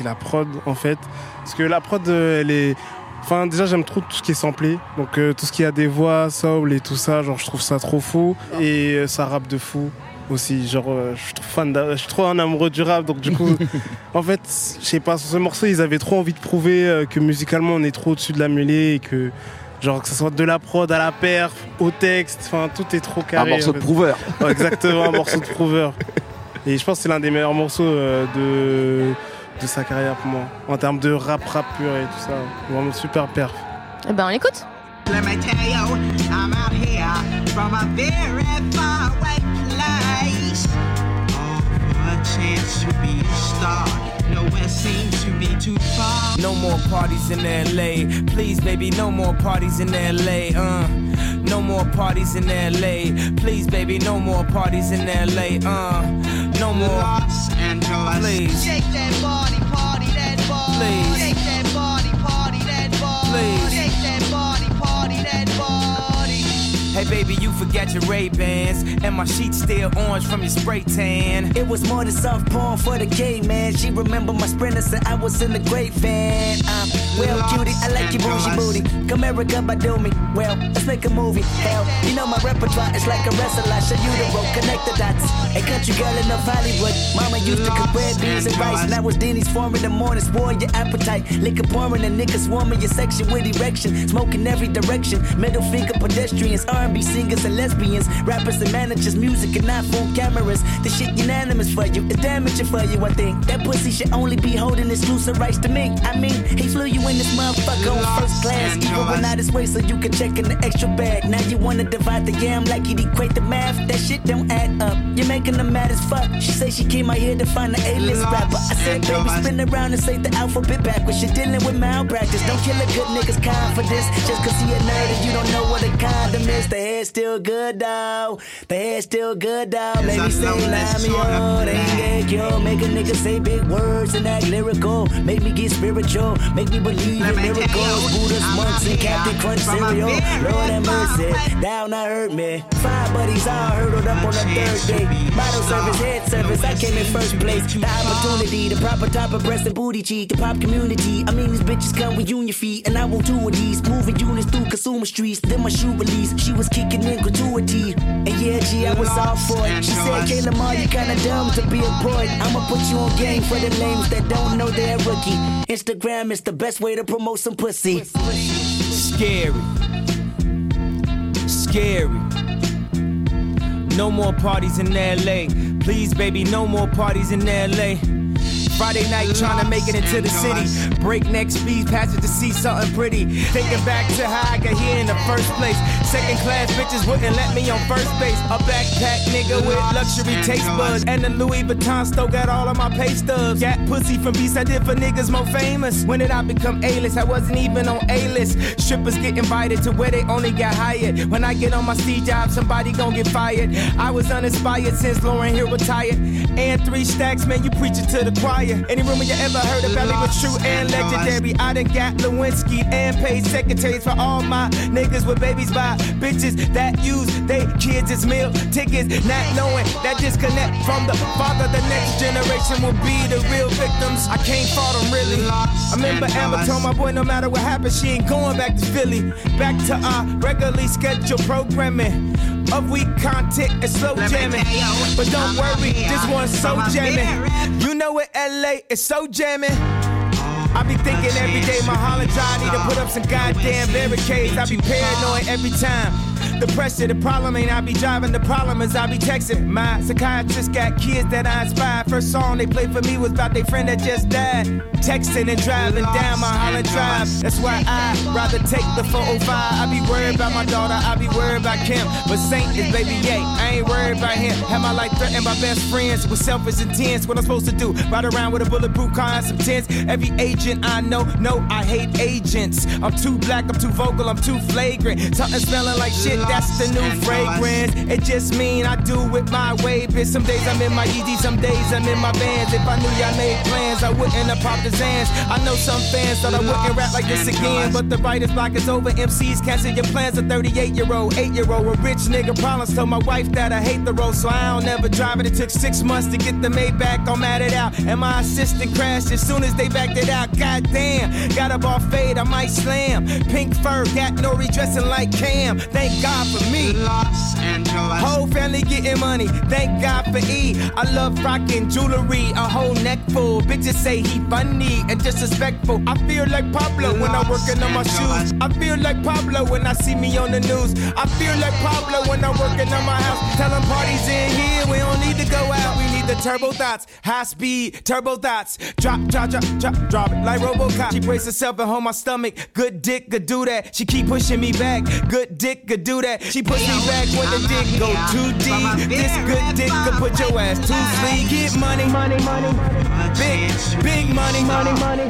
[0.04, 0.98] la prod en fait.
[1.38, 2.74] Parce que la prod, euh, elle est.
[3.22, 4.78] Enfin, déjà, j'aime trop tout ce qui est samplé.
[4.96, 7.60] Donc, euh, tout ce qui a des voix, soul et tout ça, genre, je trouve
[7.60, 8.36] ça trop fou.
[8.60, 9.90] Et euh, ça rappe de fou
[10.30, 10.66] aussi.
[10.68, 13.04] Genre, euh, je suis trop fan, de- je suis trop un amoureux du rap.
[13.04, 13.48] Donc, du coup,
[14.14, 14.40] en fait,
[14.80, 17.74] je sais pas, sur ce morceau, ils avaient trop envie de prouver euh, que musicalement,
[17.74, 19.30] on est trop au-dessus de la mêlée et que.
[19.80, 23.00] Genre que ce soit de la prod à la perf, au texte, enfin tout est
[23.00, 23.48] trop carré.
[23.48, 24.18] Un morceau en de prouveur.
[24.40, 25.92] Ouais, exactement, un morceau de prouveur.
[26.66, 29.12] Et je pense que c'est l'un des meilleurs morceaux euh, de,
[29.62, 30.40] de sa carrière pour moi.
[30.66, 32.32] En termes de rap, rap pur et tout ça.
[32.68, 33.52] Vraiment super perf.
[34.10, 34.66] Eh ben, on l'écoute.
[35.12, 35.96] Let me tell you,
[36.28, 39.44] I'm out here from a very far away place.
[39.44, 39.57] All for
[42.18, 43.86] a chance to be a star.
[44.30, 46.36] Nowhere seems to be too far.
[46.38, 47.92] No more parties in LA.
[48.34, 50.40] Please, baby, no more parties in LA.
[50.58, 50.86] Uh,
[51.52, 52.96] no more parties in LA.
[53.36, 55.58] Please, baby, no more parties in LA.
[55.68, 56.02] Uh,
[56.58, 56.88] no more.
[56.88, 58.18] Los Angeles.
[58.18, 58.64] Please.
[58.64, 60.27] Shake that body, party that
[66.98, 70.80] Hey baby, you forgot your Ray Bans, and my sheets still orange from your spray
[70.80, 71.56] tan.
[71.56, 73.76] It was more than soft porn for the gay man.
[73.76, 76.58] She remember my sprinters and I was in the great van.
[76.66, 79.06] Um, well, cutie, I like your bougie booty.
[79.06, 80.10] Come America, by do me.
[80.34, 81.42] Well, let's make a movie.
[81.62, 83.72] Hell, you know my repertoire is like a wrestler.
[83.72, 85.22] I show you the road, connect the dots.
[85.54, 86.94] A country girl in North Hollywood.
[87.14, 88.90] Mama used to cook red beans and rice.
[88.90, 91.30] Now it's Denny's form in the morning, spoil your appetite.
[91.38, 94.08] Liquor pouring and niggas swarming your section with erection.
[94.08, 95.22] Smoking every direction.
[95.40, 98.08] Middle finger pedestrians, R&B singers and lesbians.
[98.24, 100.62] Rappers and managers, music and iPhone cameras.
[100.82, 102.04] The shit unanimous for you.
[102.06, 103.46] It's damaging for you, I think.
[103.46, 105.94] That pussy should only be holding exclusive rights to me.
[106.02, 108.76] I mean, he flew you in this motherfucker on first class.
[108.76, 111.28] Even went out his way so you can check in the extra bag.
[111.28, 113.76] Now you wanna divide the yam like you'd equate the math.
[113.88, 114.96] That shit don't add up.
[115.16, 116.28] You're making them mad as fuck.
[116.40, 118.56] She say she came out here to find the A-list rapper.
[118.56, 121.22] I said, baby, spin around and say the alphabet backwards.
[121.22, 122.44] You're dealing with malpractice.
[122.46, 124.06] Don't kill a good nigga's confidence.
[124.26, 126.68] Just cause he a nerd and you don't know what a condom is.
[126.68, 128.40] The hair's still good, though.
[128.68, 129.94] The head still good, though.
[130.04, 131.64] Maybe say Lamio.
[131.64, 132.58] They ain't get yo.
[132.60, 135.06] Make a nigga say big words and act lyrical.
[135.22, 136.36] Make me get spiritual.
[136.54, 138.00] Make me believe in miracles.
[138.12, 140.08] Buddhas, monks, Listen, Captain Crunch cereal.
[140.08, 141.32] Lord have mercy.
[141.60, 142.62] Down I hurt me.
[142.82, 145.30] Five buddies all hurdled up on the third day.
[145.36, 146.64] Bottle service, head service.
[146.64, 147.72] I came in first place.
[147.72, 150.28] The opportunity, the proper type of breast and booty cheek.
[150.30, 151.24] The pop community.
[151.26, 152.86] I mean, these bitches come with union feet.
[152.86, 153.82] And I won't do with these.
[153.88, 155.40] Moving units through consumer streets.
[155.40, 156.38] Then my shoe release.
[156.38, 157.92] She was kicking in gratuity.
[157.92, 159.84] And yeah, G, I was all for it.
[159.84, 162.26] She said, Kayla Ma, you kinda dumb to be a boy.
[162.40, 165.38] I'ma put you on game for the lames that don't know they're rookie.
[165.68, 168.04] Instagram is the best way to promote some pussy.
[168.04, 169.52] Scary.
[171.48, 172.20] Scary.
[173.96, 175.48] No more parties in LA.
[175.80, 177.96] Please, baby, no more parties in LA.
[178.78, 180.94] Friday night trying to make it into the city.
[181.00, 183.24] Breakneck speed, passage to see something pretty.
[183.50, 185.76] Thinking back to how I got here in the first place.
[186.08, 188.38] Second class bitches wouldn't let me on first base.
[188.54, 191.04] A backpack nigga with luxury taste buds.
[191.06, 193.60] And the Louis Vuitton still got all of my pay stubs.
[193.60, 196.04] Got pussy from beats I did for niggas more famous.
[196.04, 197.18] When did I become A-list?
[197.18, 198.80] I wasn't even on A-list.
[198.80, 201.24] Strippers get invited to where they only got hired.
[201.24, 203.74] When I get on my C job, somebody gon' get fired.
[203.98, 206.18] I was uninspired since Lauren Hill retired.
[206.56, 208.67] And three stacks, man, you preaching to the choir.
[208.68, 211.54] Any rumor you ever heard about me was true and legendary.
[211.58, 216.54] I done got Lewinsky and paid secretaries for all my niggas with babies by bitches
[216.74, 219.08] that use they kids as meal tickets.
[219.24, 224.28] Not knowing that disconnect from the father, the next generation will be the real victims.
[224.28, 225.40] I can't fault them really.
[225.48, 228.84] I remember Amber told my boy no matter what happens, she ain't going back to
[228.84, 229.32] Philly.
[229.56, 232.36] Back to our regularly scheduled programming
[232.72, 234.64] of weak content and slow jamming.
[235.16, 237.80] But don't worry, this one's so jamming.
[237.80, 239.70] You know it, LA is so jamming.
[239.70, 244.56] I be thinking every day my holiday I need to put up some goddamn barricades.
[244.56, 246.27] I be paranoid every time.
[246.60, 248.32] The pressure, the problem ain't I be driving.
[248.32, 249.66] The problem is I be texting.
[249.66, 252.02] My psychiatrist got kids that I inspire.
[252.04, 254.66] First song they played for me was about their friend that just died.
[254.98, 257.28] Texting and driving down my Holland Drive.
[257.40, 259.48] That's why I rather take the 405.
[259.48, 260.94] I be worried about my daughter.
[260.94, 262.04] I be worried about Kim.
[262.26, 263.38] But Saint is baby yay.
[263.38, 264.56] I ain't worried about him.
[264.66, 267.28] Have my life threatened by best friends with selfish intents.
[267.28, 267.92] What I'm supposed to do?
[268.10, 269.86] Ride around with a bulletproof car and some tents.
[270.08, 272.84] Every agent I know, no, I hate agents.
[273.00, 275.36] I'm too black, I'm too vocal, I'm too flagrant.
[275.36, 277.92] Something smelling like shit, that's the new fragrance.
[278.10, 280.26] It just mean I do it my way, bitch.
[280.26, 282.72] Some days I'm in my Yeezy, some days I'm in my vans.
[282.72, 285.28] If I knew y'all made plans, I wouldn't have popped the Zans.
[285.50, 288.74] I know some fans thought I wouldn't rap like this again, but the writer's block
[288.74, 289.10] is over.
[289.10, 290.38] MCs cancel your plans.
[290.38, 292.94] A 38 year old, 8 year old, a rich nigga problems.
[292.94, 295.46] Told my wife that I hate the road, so I don't never drive it.
[295.46, 297.98] It took six months to get the Maybach, I'm at it out.
[298.00, 300.56] And my assistant crashed as soon as they backed it out.
[300.58, 303.26] God damn, got a ball fade, I might slam.
[303.26, 305.78] Pink fur, got no redressing like Cam.
[305.78, 306.92] Thank God for me.
[306.92, 308.22] Los Angeles.
[308.22, 310.74] Whole family getting money, thank God for E.
[310.96, 313.60] I love rocking jewelry, a whole neck full.
[313.62, 316.02] Bitches say he funny and disrespectful.
[316.06, 318.52] I feel like Pablo when I'm working on my shoes.
[318.60, 320.94] I feel like Pablo when I see me on the news.
[321.16, 323.56] I feel like Pablo when I'm working on my house.
[323.56, 325.96] Tell 'em parties in here, we don't need to go out.
[325.98, 328.78] We the turbo thoughts, high speed turbo thoughts.
[328.96, 331.12] Drop, drop, drop, drop, drop it like Robocop.
[331.12, 332.54] She brace herself and hold my stomach.
[332.74, 333.94] Good dick could do that.
[333.94, 335.04] She keep pushing me back.
[335.28, 336.42] Good dick could do that.
[336.42, 339.08] She push me back when the dick go too deep.
[339.08, 341.48] This good dick could put your ass to sleep.
[341.48, 342.72] Get money, money, money.
[343.38, 343.72] Big,
[344.04, 345.22] big money, money, money.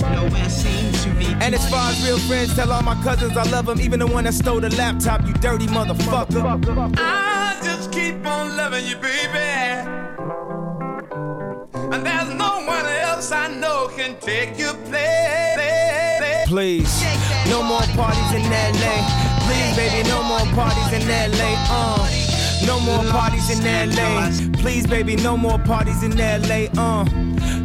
[1.41, 3.81] And as far as real friends, tell all my cousins I love them.
[3.81, 6.95] Even the one that stole the laptop, you dirty motherfucker.
[6.99, 10.08] I just keep on loving you, baby.
[11.93, 16.47] And there's no one else I know can take your place.
[16.47, 17.03] Please,
[17.49, 18.95] no more parties in LA.
[19.47, 21.51] Please, baby, no more parties in LA.
[21.69, 22.09] Uh.
[22.67, 24.31] No more parties in LA.
[24.61, 26.69] Please, baby, no more parties in LA.
[26.77, 27.05] Uh.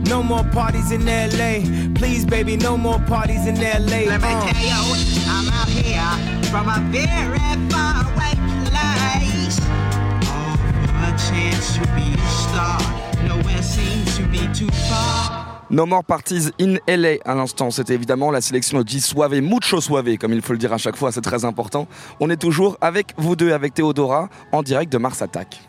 [0.08, 1.64] No more parties in LA.
[1.96, 4.06] Please, baby, no more parties in LA.
[4.08, 4.52] Let me Uh.
[4.52, 4.82] tell you,
[5.28, 7.40] I'm out here from a very
[7.70, 8.36] far away
[8.70, 9.60] place.
[10.24, 10.56] Oh,
[10.88, 12.80] for a chance to be a star.
[15.70, 19.82] No More Parties in LA à l'instant, c'était évidemment la sélection de G Suave, mucho
[19.82, 21.88] suave, comme il faut le dire à chaque fois, c'est très important.
[22.20, 25.60] On est toujours avec vous deux, avec Théodora, en direct de Mars Attack.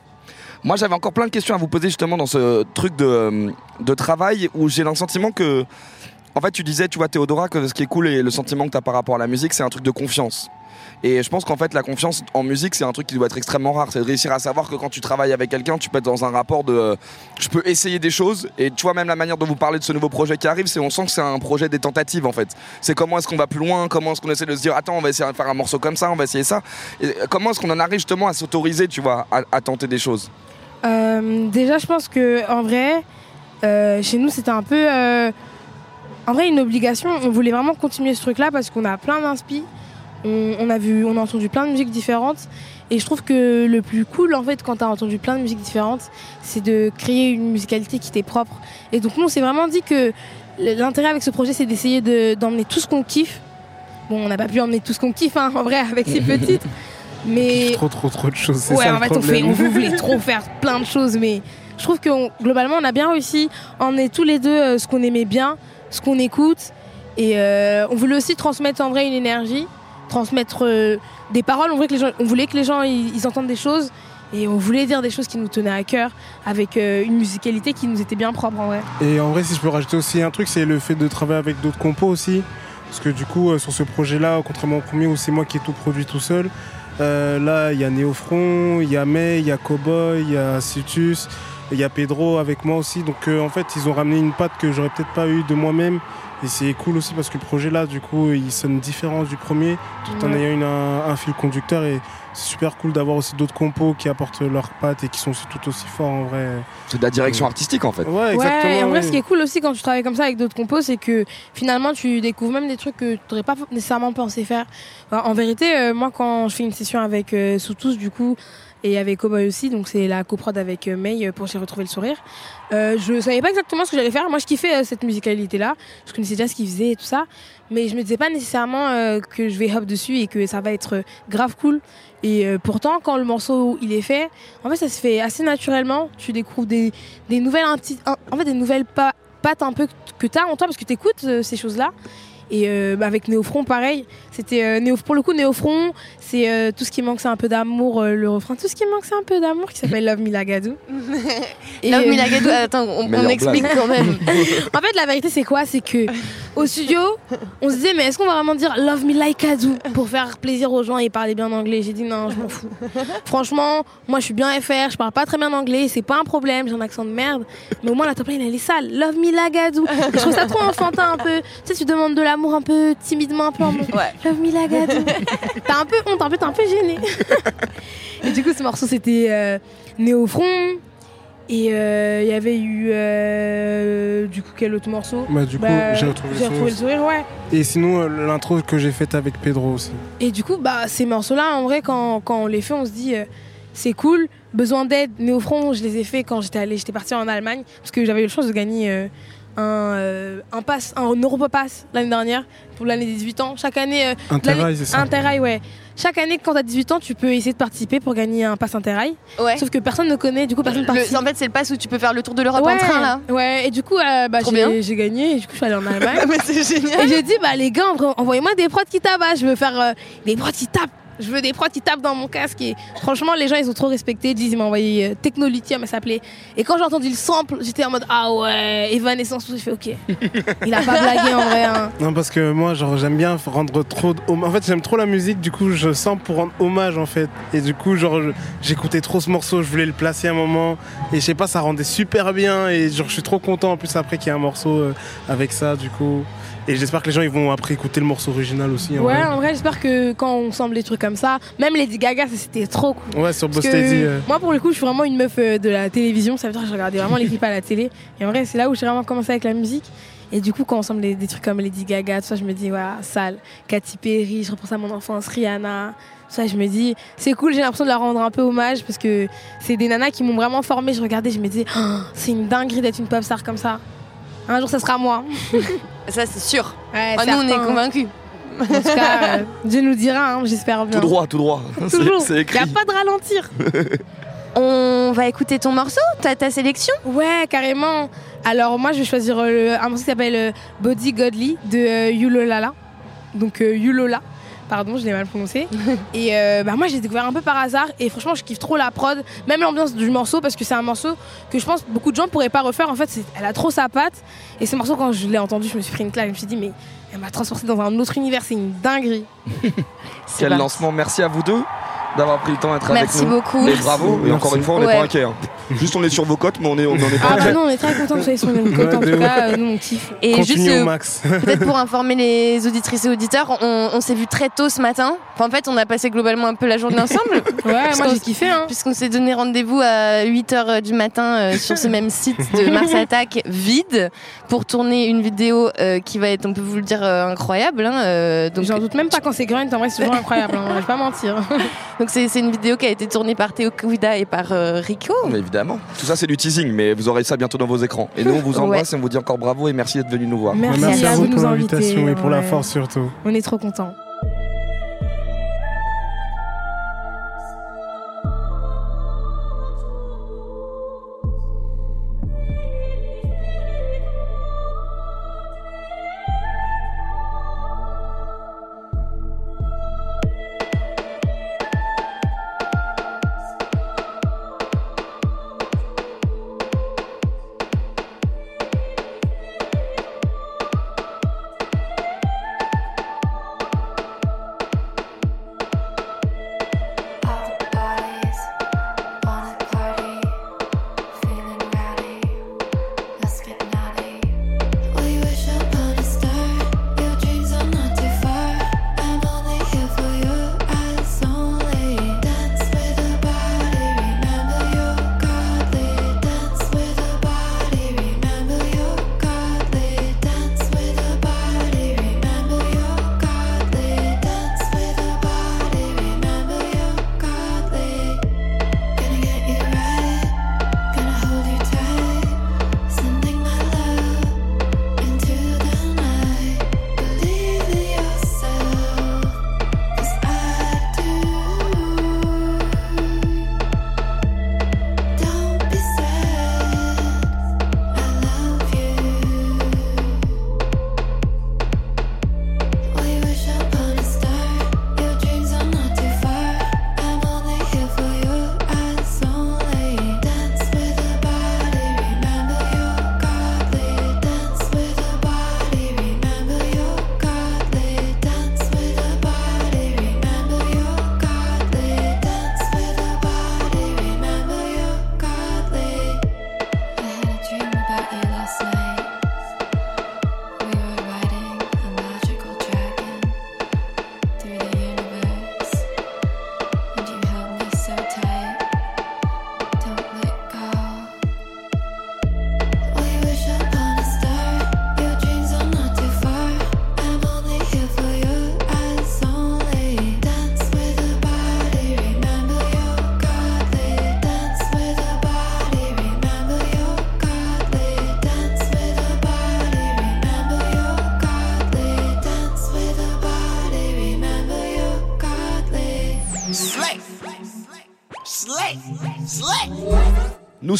[0.62, 3.94] Moi j'avais encore plein de questions à vous poser justement dans ce truc de, de
[3.94, 5.64] travail où j'ai le sentiment que,
[6.34, 8.66] en fait tu disais, tu vois Théodora, que ce qui est cool et le sentiment
[8.66, 10.50] que tu as par rapport à la musique, c'est un truc de confiance.
[11.06, 13.36] Et je pense qu'en fait, la confiance en musique, c'est un truc qui doit être
[13.36, 13.88] extrêmement rare.
[13.92, 16.24] C'est de réussir à savoir que quand tu travailles avec quelqu'un, tu peux être dans
[16.24, 16.72] un rapport de.
[16.72, 16.96] euh,
[17.38, 18.48] je peux essayer des choses.
[18.56, 20.66] Et tu vois, même la manière dont vous parlez de ce nouveau projet qui arrive,
[20.66, 22.48] c'est on sent que c'est un projet des tentatives en fait.
[22.80, 24.96] C'est comment est-ce qu'on va plus loin, comment est-ce qu'on essaie de se dire, attends,
[24.96, 26.62] on va essayer de faire un morceau comme ça, on va essayer ça.
[27.02, 30.30] Et comment est-ce qu'on en arrive justement à s'autoriser, tu vois, à, tenter des choses?
[30.86, 33.02] Euh, déjà, je pense que en vrai,
[33.62, 35.30] euh, chez nous, c'était un peu, euh,
[36.26, 37.10] en vrai, une obligation.
[37.10, 39.64] On voulait vraiment continuer ce truc-là parce qu'on a plein d'inspi.
[40.24, 42.48] On, on a vu, on a entendu plein de musiques différentes.
[42.90, 45.60] Et je trouve que le plus cool, en fait, quand t'as entendu plein de musiques
[45.62, 46.02] différentes,
[46.42, 48.60] c'est de créer une musicalité qui t'est propre.
[48.92, 50.12] Et donc, nous, on s'est vraiment dit que
[50.58, 53.40] l'intérêt avec ce projet, c'est d'essayer de- d'emmener tout ce qu'on kiffe.
[54.10, 56.20] Bon, on n'a pas pu emmener tout ce qu'on kiffe, hein, en vrai, avec ces
[56.20, 56.62] petites.
[57.26, 58.58] Mais Trop, trop, trop de choses.
[58.58, 61.16] c'est ouais, ça en le fait, on, fait, on voulait trop faire plein de choses,
[61.16, 61.40] mais
[61.78, 63.48] je trouve que on- globalement, on a bien réussi
[63.80, 65.56] à emmener tous les deux euh, ce qu'on aimait bien,
[65.88, 66.58] ce qu'on écoute,
[67.16, 69.66] et euh, on voulait aussi transmettre en vrai une énergie,
[70.08, 70.96] transmettre euh,
[71.32, 71.70] des paroles.
[71.72, 73.90] On voulait que les gens, ils, entendent des choses,
[74.32, 76.10] et on voulait dire des choses qui nous tenaient à cœur,
[76.46, 78.80] avec euh, une musicalité qui nous était bien propre en vrai.
[79.00, 81.38] Et en vrai, si je peux rajouter aussi un truc, c'est le fait de travailler
[81.38, 82.42] avec d'autres compos aussi.
[82.86, 85.56] Parce que du coup, euh, sur ce projet-là, contrairement au premier où c'est moi qui
[85.56, 86.48] ai tout produit tout seul,
[87.00, 90.36] là, il y a Néofront, il y a May, il y a Cowboy, il y
[90.36, 91.28] a Citus,
[91.72, 93.02] il y a Pedro avec moi aussi.
[93.02, 95.98] Donc en fait, ils ont ramené une patte que j'aurais peut-être pas eu de moi-même.
[96.42, 99.36] Et c'est cool aussi parce que le projet là, du coup, il sonne différent du
[99.36, 100.38] premier, tout en Ouais.
[100.40, 101.84] ayant une- un, un fil conducteur.
[101.84, 102.00] Et
[102.34, 105.46] c'est super cool d'avoir aussi d'autres compos qui apportent leur patte et qui sont aussi
[105.46, 106.48] tout aussi forts en vrai.
[106.88, 108.02] C'est de la direction artistique en fait.
[108.04, 109.02] Ouais, Ouais, et en vrai, ouais.
[109.02, 111.24] ce qui est cool aussi quand tu travailles comme ça avec d'autres compos, c'est que
[111.54, 114.66] finalement, tu découvres même des trucs que tu n'aurais pas nécessairement pensé faire.
[115.10, 118.36] Enfin, en vérité, euh, moi, quand je fais une session avec euh, Soutous, du coup,
[118.84, 121.84] et avec Cowboy aussi, donc c'est la coprod avec euh, May euh, pour J'ai retrouvé
[121.84, 122.22] le sourire,
[122.72, 124.28] euh, je savais pas exactement ce que j'allais faire.
[124.28, 125.74] Moi, je kiffais euh, cette musicalité-là.
[126.06, 127.24] Je connaissais déjà ce qu'il faisait et tout ça.
[127.70, 130.70] Mais je me disais pas nécessairement que je vais hop dessus et que ça va
[130.70, 131.80] être grave cool.
[132.22, 134.28] Et pourtant, quand le morceau il est fait,
[134.64, 136.10] en fait, ça se fait assez naturellement.
[136.18, 136.92] Tu découvres des,
[137.30, 139.88] nouvelles, en fait, des nouvelles pa- pattes un peu
[140.18, 141.92] que tu as en toi parce que tu écoutes ces choses-là.
[142.50, 144.04] Et bah, avec Néofront, pareil.
[144.30, 145.92] C'était euh, pour le coup Néofront,
[146.26, 148.02] c'est euh, tout ce qui manque, c'est un peu d'amour.
[148.02, 150.30] euh, le refrain, tout ce qui manque, c'est un peu d'amour, qui s'appelle Love Me
[150.30, 150.74] Lagadou.
[151.82, 153.76] Et, Love euh, Me Lagadou, attends, on, on explique blague.
[153.76, 154.18] quand même.
[154.74, 155.66] en fait, la vérité, c'est quoi?
[155.66, 156.06] C'est que
[156.56, 157.00] au studio,
[157.60, 160.38] on se disait, mais est-ce qu'on va vraiment dire Love Me Like Adou pour faire
[160.38, 161.82] plaisir aux gens et parler bien anglais?
[161.82, 162.68] J'ai dit non, je m'en fous.
[163.24, 166.24] Franchement, moi, je suis bien FR, je parle pas très bien anglais, c'est pas un
[166.24, 167.44] problème, j'ai un accent de merde,
[167.82, 168.88] mais au moins la top line, elle est sale.
[168.96, 169.86] Love Me Like Adou.
[170.12, 171.40] Je trouve ça trop enfantin un peu.
[171.40, 173.88] Tu sais, tu demandes de l'amour un peu timidement, un peu en mode
[174.24, 175.04] Love Me Like Adou.
[175.66, 176.96] T'as un peu honte, un peu, t'es un peu gêné.
[178.24, 179.58] et du coup, ce morceau, c'était euh,
[179.98, 180.42] Néofront.
[181.50, 185.26] Et euh, il y avait eu euh, du coup quel autre morceau?
[185.28, 187.04] Bah, du coup, j'ai retrouvé retrouvé le sourire.
[187.04, 187.22] ouais.
[187.52, 189.90] Et sinon, euh, l'intro que j'ai faite avec Pedro aussi.
[190.20, 192.90] Et du coup, bah, ces morceaux-là, en vrai, quand, quand on les fait, on se
[192.92, 193.24] dit, euh,
[193.74, 194.26] c'est cool.
[194.54, 197.90] Besoin d'aide, Néofront, je les ai fait quand j'étais allée, j'étais partie en Allemagne, parce
[197.90, 199.06] que j'avais eu la chance de gagner euh,
[199.58, 202.44] un, euh, un pass, un Europa Pass l'année dernière,
[202.76, 203.54] pour l'année des 18 ans.
[203.58, 204.06] Chaque année.
[204.06, 205.60] euh, Interrail, c'est ça Interrail, ouais.
[205.96, 208.74] Chaque année, quand t'as 18 ans, tu peux essayer de participer pour gagner un pass
[208.74, 209.14] Interrail.
[209.58, 211.16] Sauf que personne ne connaît, du coup, personne ne participe.
[211.16, 212.78] En fait, c'est le pass où tu peux faire le tour de l'Europe ouais, en
[212.78, 213.20] train là.
[213.28, 214.40] Ouais, et du coup, euh, bah,
[214.82, 216.18] j'ai gagné, et du coup, je suis allée en Allemagne.
[216.28, 217.00] Mais c'est génial.
[217.04, 219.22] Et j'ai dit, bah, les gars, env- envoyez-moi des prods qui tapent.
[219.22, 219.34] hein.
[219.38, 219.92] Je veux faire euh,
[220.26, 220.90] des prods qui tapent.
[221.20, 222.60] Je veux des prods qui tapent dans mon casque.
[222.60, 224.30] Et franchement, les gens, ils ont trop respecté.
[224.30, 226.20] Ils disent, ils m'ont envoyé euh, Technolithium, elle s'appelait.
[226.56, 229.90] Et quand j'ai entendu le sample, j'étais en mode, ah ouais, Evanescence, j'ai fait, ok.
[230.66, 231.64] Il a pas blagué en vrai.
[231.64, 231.90] hein.
[232.00, 234.14] Non, parce que moi, genre, j'aime bien rendre trop.
[234.28, 237.28] En fait, j'aime trop la musique, du coup, je sens pour rendre hommage, en fait.
[237.52, 238.30] Et du coup, genre, je-
[238.62, 240.76] j'écoutais trop ce morceau, je voulais le placer un moment.
[241.12, 242.68] Et je sais pas, ça rendait super bien.
[242.68, 244.94] Et genre, je suis trop content, en plus, après qu'il y ait un morceau euh,
[245.28, 246.24] avec ça, du coup.
[246.66, 248.98] Et j'espère que les gens, ils vont après écouter le morceau original aussi.
[248.98, 249.24] en Ouais, vrai.
[249.24, 252.66] en vrai, j'espère que quand on semble des trucs comme ça, même Lady Gaga, c'était
[252.66, 253.20] trop cool.
[253.22, 254.20] Ouais, sur Boss euh.
[254.26, 256.38] Moi, pour le coup, je suis vraiment une meuf euh, de la télévision.
[256.38, 257.90] Ça veut dire que je regardais vraiment les clips à la télé.
[258.18, 259.84] Et en vrai, c'est là où j'ai vraiment commencé avec la musique.
[260.32, 262.44] Et du coup, quand on semble des, des trucs comme Lady Gaga, tout ça, je
[262.44, 263.36] me dis, voilà, sale.
[263.68, 265.92] Katy Perry, je repense à mon enfance, Rihanna.
[266.28, 268.82] Tout ça, je me dis, c'est cool, j'ai l'impression de leur rendre un peu hommage
[268.84, 269.28] parce que
[269.60, 270.94] c'est des nanas qui m'ont vraiment formée.
[270.94, 273.78] Je regardais, je me disais, Oh, c'est une dinguerie d'être une pop star comme ça.
[274.48, 275.22] Un jour, ça sera moi.
[276.08, 276.74] Ça, c'est sûr.
[276.92, 278.06] Ouais, Ah, nous, on est convaincus.
[278.60, 281.00] En tout cas, euh, Dieu nous dira, hein, j'espère bien.
[281.00, 281.60] Tout droit, tout droit.
[281.90, 282.20] Toujours.
[282.20, 283.50] C'est Il n'y a pas de ralentir.
[284.56, 288.08] On va écouter ton morceau, t'as ta sélection Ouais, carrément.
[288.44, 291.78] Alors moi, je vais choisir euh, le- un morceau qui s'appelle euh, Body Godly de
[291.78, 292.72] euh, Yulolala.
[293.34, 294.20] Donc euh, Yulola.
[294.68, 295.68] Pardon, je l'ai mal prononcé.
[296.14, 297.86] et euh, bah, moi, j'ai découvert un peu par hasard.
[298.00, 300.82] Et franchement, je kiffe trop la prod, même l'ambiance du morceau, parce que c'est un
[300.82, 301.10] morceau
[301.50, 302.88] que je pense beaucoup de gens pourraient pas refaire.
[302.90, 304.22] En fait, elle a trop sa patte.
[304.60, 306.26] Et ce morceau, quand je l'ai entendu, je me suis pris une claque.
[306.26, 306.72] Je me suis dit, mais
[307.12, 308.42] elle m'a transporté dans un autre univers.
[308.42, 309.24] C'est une dinguerie.
[310.38, 310.90] Quel lancement.
[310.92, 311.62] Merci à vous deux
[312.16, 313.30] d'avoir pris le temps d'être avec Merci nous.
[313.30, 313.66] beaucoup.
[313.68, 314.14] Et bravo.
[314.14, 314.32] Et Merci.
[314.32, 314.96] encore une fois, on n'est Ouais.
[314.98, 315.24] pas inquiets.
[315.24, 315.34] hein.
[315.70, 317.28] Juste, on est sur vos côtes, mais on est, on en est pas.
[317.32, 318.96] Ah bah non, on est très contents que vous soyez sur même côté.
[318.96, 320.12] En tout cas, euh, nous on kiffe.
[320.22, 320.84] Et juste euh,
[321.44, 325.16] peut-être pour informer les auditrices et auditeurs, on, on s'est vu très tôt ce matin.
[325.34, 327.42] Enfin, en fait, on a passé globalement un peu la journée ensemble.
[327.64, 328.46] Ouais, moi, j'ai kiffé.
[328.50, 328.64] Hein.
[328.66, 332.94] Puisqu'on s'est donné rendez-vous à 8h du matin euh, sur ce même site de Mars
[332.94, 334.10] Attack vide
[334.48, 337.86] pour tourner une vidéo euh, qui va être, on peut vous le dire, euh, incroyable.
[337.86, 340.54] hein, euh, donc J'en doute même pas quand c'est grunt, en vrai c'est toujours incroyable,
[340.56, 341.36] hein, je vais pas mentir.
[341.98, 344.80] Donc c'est c'est une vidéo qui a été tournée par Théo Kouida et par euh,
[344.84, 345.14] Rico.
[345.30, 345.78] Mais évidemment.
[345.98, 348.10] Tout ça, c'est du teasing, mais vous aurez ça bientôt dans vos écrans.
[348.16, 350.26] Et nous, on vous embrasse et on vous dit encore bravo et merci d'être venu
[350.26, 350.54] nous voir.
[350.54, 353.10] Merci, à vous pour l'invitation et pour la force surtout.
[353.24, 353.94] On est trop contents.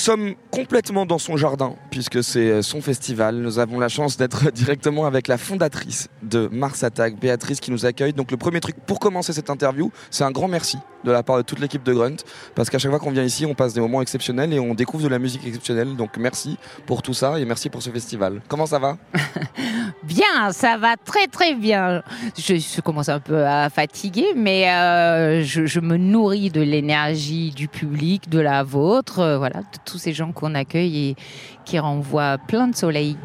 [0.05, 3.37] Sommes complètement dans son jardin, puisque c'est son festival.
[3.37, 7.87] Nous avons la chance d'être directement avec la fondatrice de Mars Attack, Béatrice, qui nous
[7.87, 8.13] accueille.
[8.13, 11.37] Donc le premier truc pour commencer cette interview, c'est un grand merci de la part
[11.37, 12.17] de toute l'équipe de Grunt,
[12.55, 15.05] parce qu'à chaque fois qu'on vient ici, on passe des moments exceptionnels et on découvre
[15.05, 15.97] de la musique exceptionnelle.
[15.97, 18.41] Donc merci pour tout ça et merci pour ce festival.
[18.49, 18.97] Comment ça va
[20.03, 22.03] Bien, ça va très très bien.
[22.37, 27.69] Je, commence un peu à fatiguer, mais euh, je, je me nourris de l'énergie du
[27.69, 31.17] public, de la vôtre, euh, voilà, de tous ces gens qu'on accueille et
[31.65, 33.17] qui renvoient plein de soleil.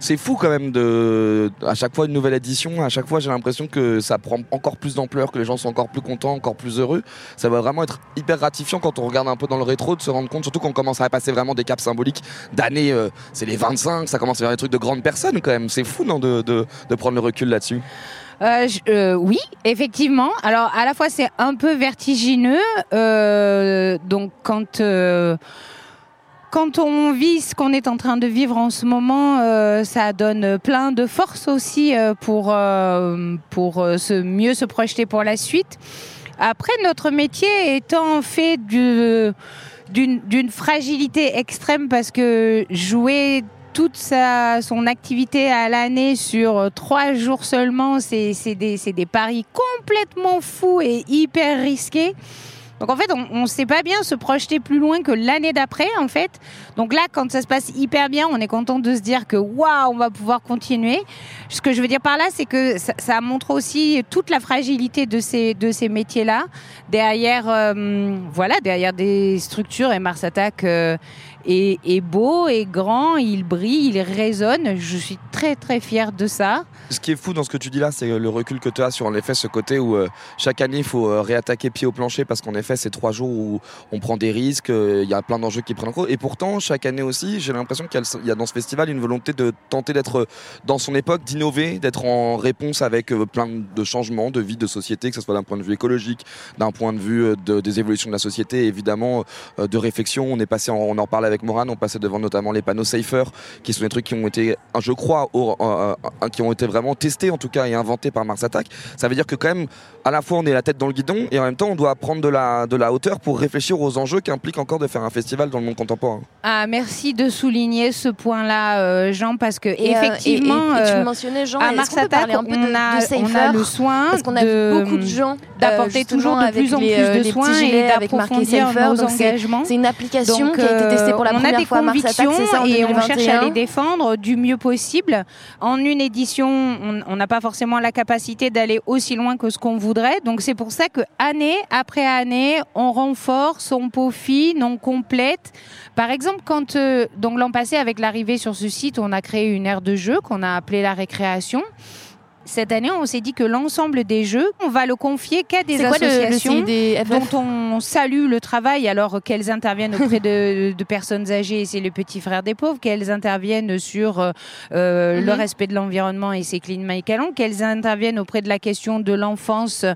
[0.00, 3.30] C'est fou quand même de à chaque fois une nouvelle édition, à chaque fois j'ai
[3.30, 6.56] l'impression que ça prend encore plus d'ampleur, que les gens sont encore plus contents, encore
[6.56, 7.02] plus heureux.
[7.36, 10.02] Ça va vraiment être hyper gratifiant quand on regarde un peu dans le rétro de
[10.02, 12.22] se rendre compte, surtout quand on commence à passer vraiment des caps symboliques
[12.52, 15.50] d'années, euh, c'est les 25, ça commence à faire des trucs de grandes personnes quand
[15.50, 15.68] même.
[15.68, 16.66] C'est fou non de,
[16.96, 17.80] prendre le recul là-dessus.
[18.40, 20.30] Euh, euh, oui, effectivement.
[20.42, 22.58] Alors, à la fois, c'est un peu vertigineux.
[22.90, 24.80] donc, quand,
[26.52, 30.12] quand on vit ce qu'on est en train de vivre en ce moment, euh, ça
[30.12, 35.24] donne plein de force aussi euh, pour, euh, pour euh, se, mieux se projeter pour
[35.24, 35.78] la suite.
[36.38, 39.32] Après, notre métier étant fait du-
[39.90, 47.14] d'une d'une fragilité extrême parce que jouer toute sa, son activité à l'année sur trois
[47.14, 52.14] jours seulement, c'est des, des paris complètement fous et hyper risqués.
[52.82, 55.86] Donc en fait, on ne sait pas bien se projeter plus loin que l'année d'après,
[56.00, 56.32] en fait.
[56.76, 59.36] Donc là, quand ça se passe hyper bien, on est content de se dire que
[59.36, 61.00] waouh, on va pouvoir continuer.
[61.48, 64.40] Ce que je veux dire par là, c'est que ça, ça montre aussi toute la
[64.40, 66.46] fragilité de ces, de ces métiers-là.
[66.90, 70.96] Derrière, euh, voilà, derrière des structures, et Mars Attack euh,
[71.46, 74.76] est, beau, est grand, il brille, il résonne.
[74.76, 76.64] Je suis très très fière de ça.
[76.90, 78.82] Ce qui est fou dans ce que tu dis là, c'est le recul que tu
[78.82, 80.08] as sur en effet ce côté où euh,
[80.38, 83.28] chaque année il faut euh, réattaquer pied au plancher parce qu'en effet c'est trois jours
[83.30, 83.60] où
[83.92, 86.10] on prend des risques, euh, il y a plein d'enjeux qui prennent en compte.
[86.10, 89.32] Et pourtant chaque année aussi, j'ai l'impression qu'il y a dans ce festival une volonté
[89.32, 90.26] de tenter d'être
[90.66, 95.08] dans son époque, d'innover, d'être en réponse avec plein de changements de vie, de société,
[95.08, 96.20] que ce soit d'un point de vue écologique,
[96.58, 99.24] d'un point de vue de- des évolutions de la société, évidemment
[99.58, 100.26] de réflexion.
[100.30, 103.24] On est passé, on en parlait avec Morane, on passait devant notamment les panneaux Safer,
[103.62, 106.66] qui sont des trucs qui ont été, je crois, au- euh, euh, qui ont été
[106.66, 108.66] vraiment testés en tout cas et inventés par Mars Attack.
[108.96, 109.66] Ça veut dire que quand même,
[110.04, 111.76] à la fois on est la tête dans le guidon et en même temps on
[111.76, 115.02] doit prendre de la, de la hauteur pour réfléchir aux enjeux qu'implique encore de faire
[115.02, 116.20] un festival dans le monde contemporain.
[116.42, 120.90] Ah, merci de souligner ce point-là, euh, Jean, parce que Et, euh, effectivement, et- et
[120.90, 123.22] tu le mentionnais, Jean, à Mars Attack, parler un peu de- on a, de Safer
[123.22, 126.74] on a le soin Parce qu'on a de- beaucoup de gens d'apporter toujours de plus
[126.74, 129.62] en avec plus les, de soins et avec d'approfondir nos engagements.
[129.64, 131.82] C'est une application Donc, qui a été testée pour la on a des fois à
[131.82, 133.44] Mars Attack, convictions ça et on cherche à 2021.
[133.44, 135.24] les défendre du mieux possible.
[135.60, 139.58] En une édition, on- on n'a pas forcément la capacité d'aller aussi loin que ce
[139.58, 140.20] qu'on voudrait.
[140.24, 145.52] Donc c'est pour ça que année après année, on renforce, on peaufine, on complète.
[145.94, 149.52] Par exemple, quand euh, donc l'an passé, avec l'arrivée sur ce site, on a créé
[149.54, 151.62] une aire de jeu qu'on a appelée la récréation.
[152.44, 155.78] Cette année, on s'est dit que l'ensemble des jeux, on va le confier qu'à des
[155.78, 156.64] C'est quoi le- le associations
[157.08, 161.80] dont on salue le travail, alors qu'elles interviennent auprès de, de personnes âgées, et c'est
[161.80, 164.32] le petit frère des pauvres, qu'elles interviennent sur euh,
[165.20, 165.38] le Mhm.
[165.38, 169.12] respect de l'environnement, et c'est Clean My Calon, qu'elles interviennent auprès de la question de
[169.12, 169.86] l'enfance,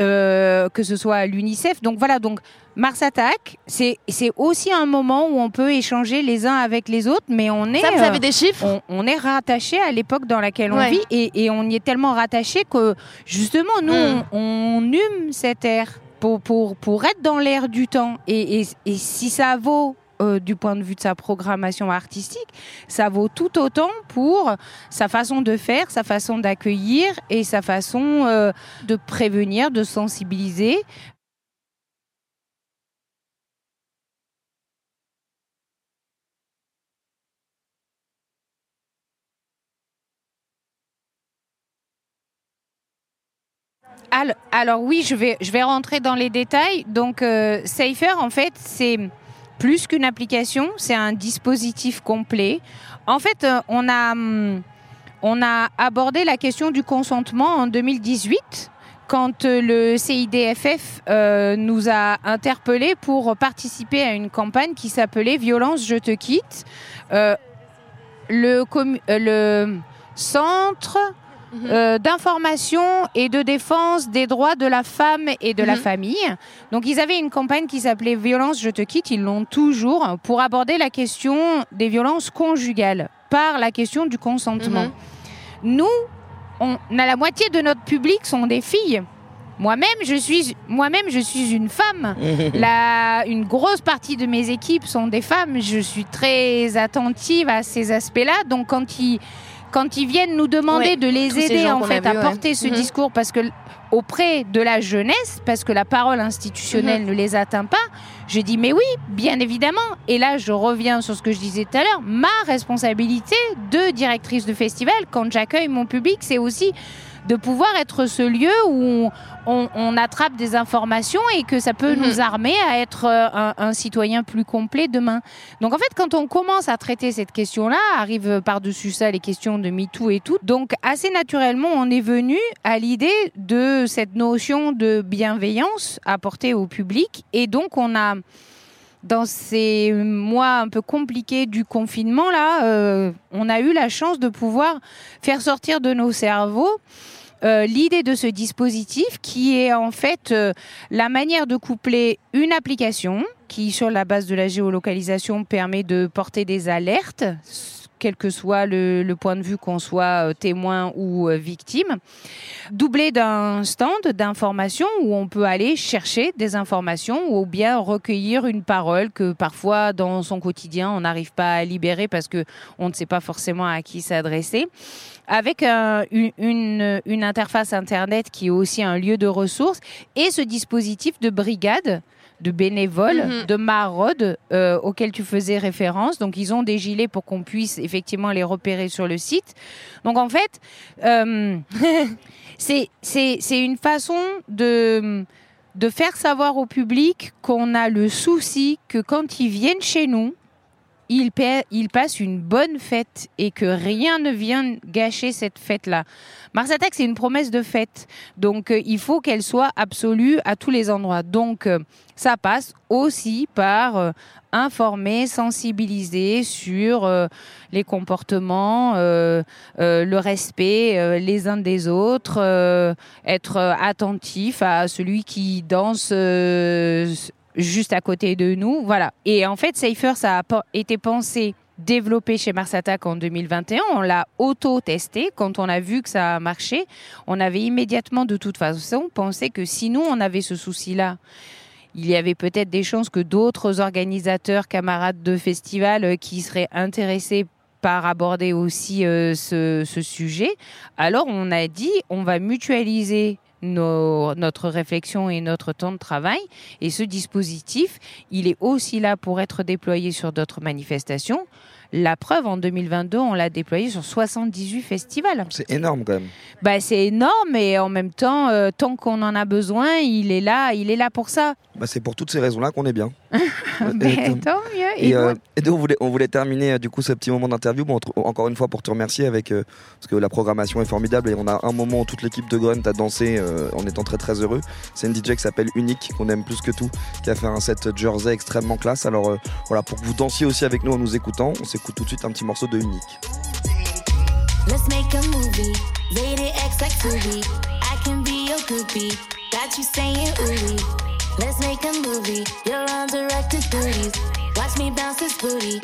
[0.00, 1.82] euh, que ce soit à l'UNICEF.
[1.82, 2.40] Donc voilà, donc
[2.76, 3.96] Mars Attack, c'est
[4.36, 7.80] aussi un moment où on peut échanger les uns avec les autres, mais on est.
[7.80, 8.64] Ça, vous euh, avez des chiffres?
[8.64, 10.90] on, on est rattaché à l'époque dans laquelle on Ouais.
[10.90, 12.94] vit et, et on y est tellement rattaché que
[13.26, 14.24] justement, nous, Mm.
[14.32, 14.38] on,
[14.80, 18.16] on hume cette ère pour, pour, pour être dans l'air du temps.
[18.26, 19.94] Et, et, et si ça vaut.
[20.22, 22.46] euh, du point de vue de sa programmation artistique,
[22.86, 24.54] ça vaut tout autant pour
[24.88, 28.52] sa façon de faire, sa façon d'accueillir et sa façon euh,
[28.86, 30.78] de prévenir, de sensibiliser.
[44.16, 46.84] Al- Alors oui, je vais, rentrer dans les détails.
[46.86, 48.98] Donc euh, Safer, en fait, c'est
[49.58, 52.60] plus qu'une application, c'est un dispositif complet.
[53.08, 54.62] En fait, euh, on, a, hum,
[55.22, 58.70] on a abordé la question du consentement en 2018
[59.08, 61.02] quand euh, le CIDFF
[61.58, 66.64] nous a interpellés pour participer à une campagne qui s'appelait Violence, je te quitte.
[68.30, 68.64] Le
[70.14, 70.98] centre
[71.66, 72.82] euh, d'information
[73.14, 75.80] et de défense des droits de la femme et de la Mhm.
[75.80, 76.36] famille.
[76.72, 80.40] Donc ils avaient une campagne qui s'appelait Violence, je te quitte, ils l'ont toujours, pour
[80.40, 81.36] aborder la question
[81.72, 84.84] des violences conjugales par la question du consentement.
[84.84, 84.90] Mhm.
[85.76, 85.86] Nous,
[86.60, 89.02] on a la moitié de notre public sont des filles.
[89.58, 92.16] Moi-même, je suis moi-même je suis une femme.
[92.54, 95.60] La, une grosse partie de mes équipes sont des femmes.
[95.60, 98.42] Je suis très attentive à ces aspects-là.
[98.48, 99.20] Donc quand ils
[99.74, 102.20] quand ils viennent nous demander Ouais, de les aider en fait à ouais.
[102.20, 102.74] porter ce Mhm.
[102.74, 103.40] discours parce que
[103.90, 107.08] auprès de la jeunesse parce que la parole institutionnelle Mhm.
[107.08, 107.84] ne les atteint pas,
[108.28, 109.80] je dis mais oui, bien évidemment.
[110.06, 112.00] Et là, je reviens sur ce que je disais tout à l'heure.
[112.04, 113.36] Ma responsabilité
[113.72, 116.72] de directrice de festival quand j'accueille mon public, c'est aussi
[117.26, 119.10] de pouvoir être ce lieu où
[119.46, 122.02] on, attrape des informations et que ça peut Mhm.
[122.06, 125.20] nous armer à être euh, un, un citoyen plus complet demain.
[125.60, 129.58] Donc en fait, quand on commence à traiter cette question-là, arrive par-dessus ça les questions
[129.58, 130.38] de MeToo et tout.
[130.42, 136.66] Donc assez naturellement, on est venu à l'idée de cette notion de bienveillance apportée au
[136.66, 138.14] public et donc on a
[139.02, 144.18] dans ces mois un peu compliqués du confinement là, euh, on a eu la chance
[144.18, 144.80] de pouvoir
[145.20, 146.80] faire sortir de nos cerveaux
[147.42, 150.52] euh, l'idée de ce dispositif qui est en fait euh,
[150.90, 156.08] la manière de coupler une application qui, sur la base de la géolocalisation, permet de
[156.12, 157.24] porter des alertes,
[157.98, 161.98] quel que soit le, point de vue qu'on soit euh, témoin ou victime,
[162.70, 168.62] doublé d'un stand d'information où on peut aller chercher des informations ou bien recueillir une
[168.62, 172.44] parole que parfois dans son quotidien on n'arrive pas à libérer parce que
[172.78, 174.66] on ne sait pas forcément à qui s'adresser.
[175.26, 179.80] Avec un- une, interface Internet qui est aussi un lieu de ressources
[180.16, 182.02] et ce dispositif de brigade
[182.40, 183.46] de bénévoles, Mhm.
[183.46, 186.18] de maraude euh, auquel tu faisais référence.
[186.18, 189.54] Donc, ils ont des gilets pour qu'on puisse effectivement les repérer sur le site.
[190.04, 190.60] Donc, en fait,
[191.04, 191.56] euh,
[192.58, 192.88] c'est
[193.50, 194.18] une façon
[194.48, 195.24] de,
[195.74, 200.34] de faire savoir au public qu'on a le souci que quand ils viennent chez nous,
[201.08, 206.04] ils, pa- ils passent une bonne fête et que rien ne vient gâcher cette fête-là.
[206.54, 208.06] Mars Attack, c'est une promesse de fête.
[208.36, 211.22] Donc, euh, il faut qu'elle soit absolue à tous les endroits.
[211.22, 211.78] Donc, euh,
[212.14, 214.12] ça passe aussi par euh,
[214.52, 217.10] informer, sensibiliser sur
[217.72, 222.38] les comportements, le respect les uns des autres,
[223.26, 226.12] être attentif à celui qui danse
[227.56, 228.82] juste à côté de nous.
[228.84, 229.12] Voilà.
[229.24, 233.80] Et en fait, Safer, ça a été pensé développé chez Mars Attack en 2021.
[233.94, 235.30] On l'a auto-testé.
[235.34, 236.86] Quand on a vu que ça a marché,
[237.26, 241.18] on avait immédiatement, de toute façon, pensé que si nous, on avait ce souci-là,
[241.96, 246.68] il y avait peut-être des chances que d'autres organisateurs, camarades de festival euh, qui seraient
[246.72, 247.46] intéressés
[247.80, 250.56] par aborder aussi euh, ce sujet.
[250.96, 256.38] Alors on a dit, on va mutualiser nos- notre réflexion et notre temps de travail.
[256.80, 257.98] Et ce dispositif,
[258.30, 261.40] il est aussi là pour être déployé sur d'autres manifestations.
[261.92, 265.46] La preuve, en 2022, on l'a déployé sur 78 festivals.
[265.50, 266.26] C'est énorme quand même.
[266.60, 270.40] Bah, c'est énorme et en même temps, euh, tant qu'on en a besoin, il est
[270.40, 271.54] là, il est là pour ça.
[271.76, 273.12] Bah, c'est pour toutes ces raisons-là qu'on est bien.
[273.94, 274.86] Ben, tant mieux.
[274.96, 277.30] Et Et, euh, et donc, on voulait, on voulait terminer euh, du coup ce petit
[277.30, 277.84] moment d'interview.
[277.84, 279.64] Bon, encore une fois pour te remercier avec euh,
[279.98, 282.56] parce que la programmation est formidable et on a un moment où toute l'équipe de
[282.58, 284.60] Grunt a dansé euh, en étant très très heureux.
[284.94, 286.90] C'est une DJ qui s'appelle Unique qu'on aime plus que tout,
[287.22, 289.06] qui a fait un set Jersey extrêmement classe.
[289.06, 289.38] Alors euh,
[289.68, 292.08] voilà pour que vous dansiez aussi avec nous en nous écoutant, on s'écoute tout de
[292.08, 293.02] suite un petit morceau de Unique.
[294.66, 295.74] Let's make a movie.
[296.14, 297.44] Rated X like Tubi.
[297.82, 299.16] I can be your groupie.
[299.52, 301.13] Got you saying.
[301.38, 302.44] Let's make a movie.
[302.64, 304.12] You're on directed duties.
[304.54, 305.80] Watch me bounce this booty.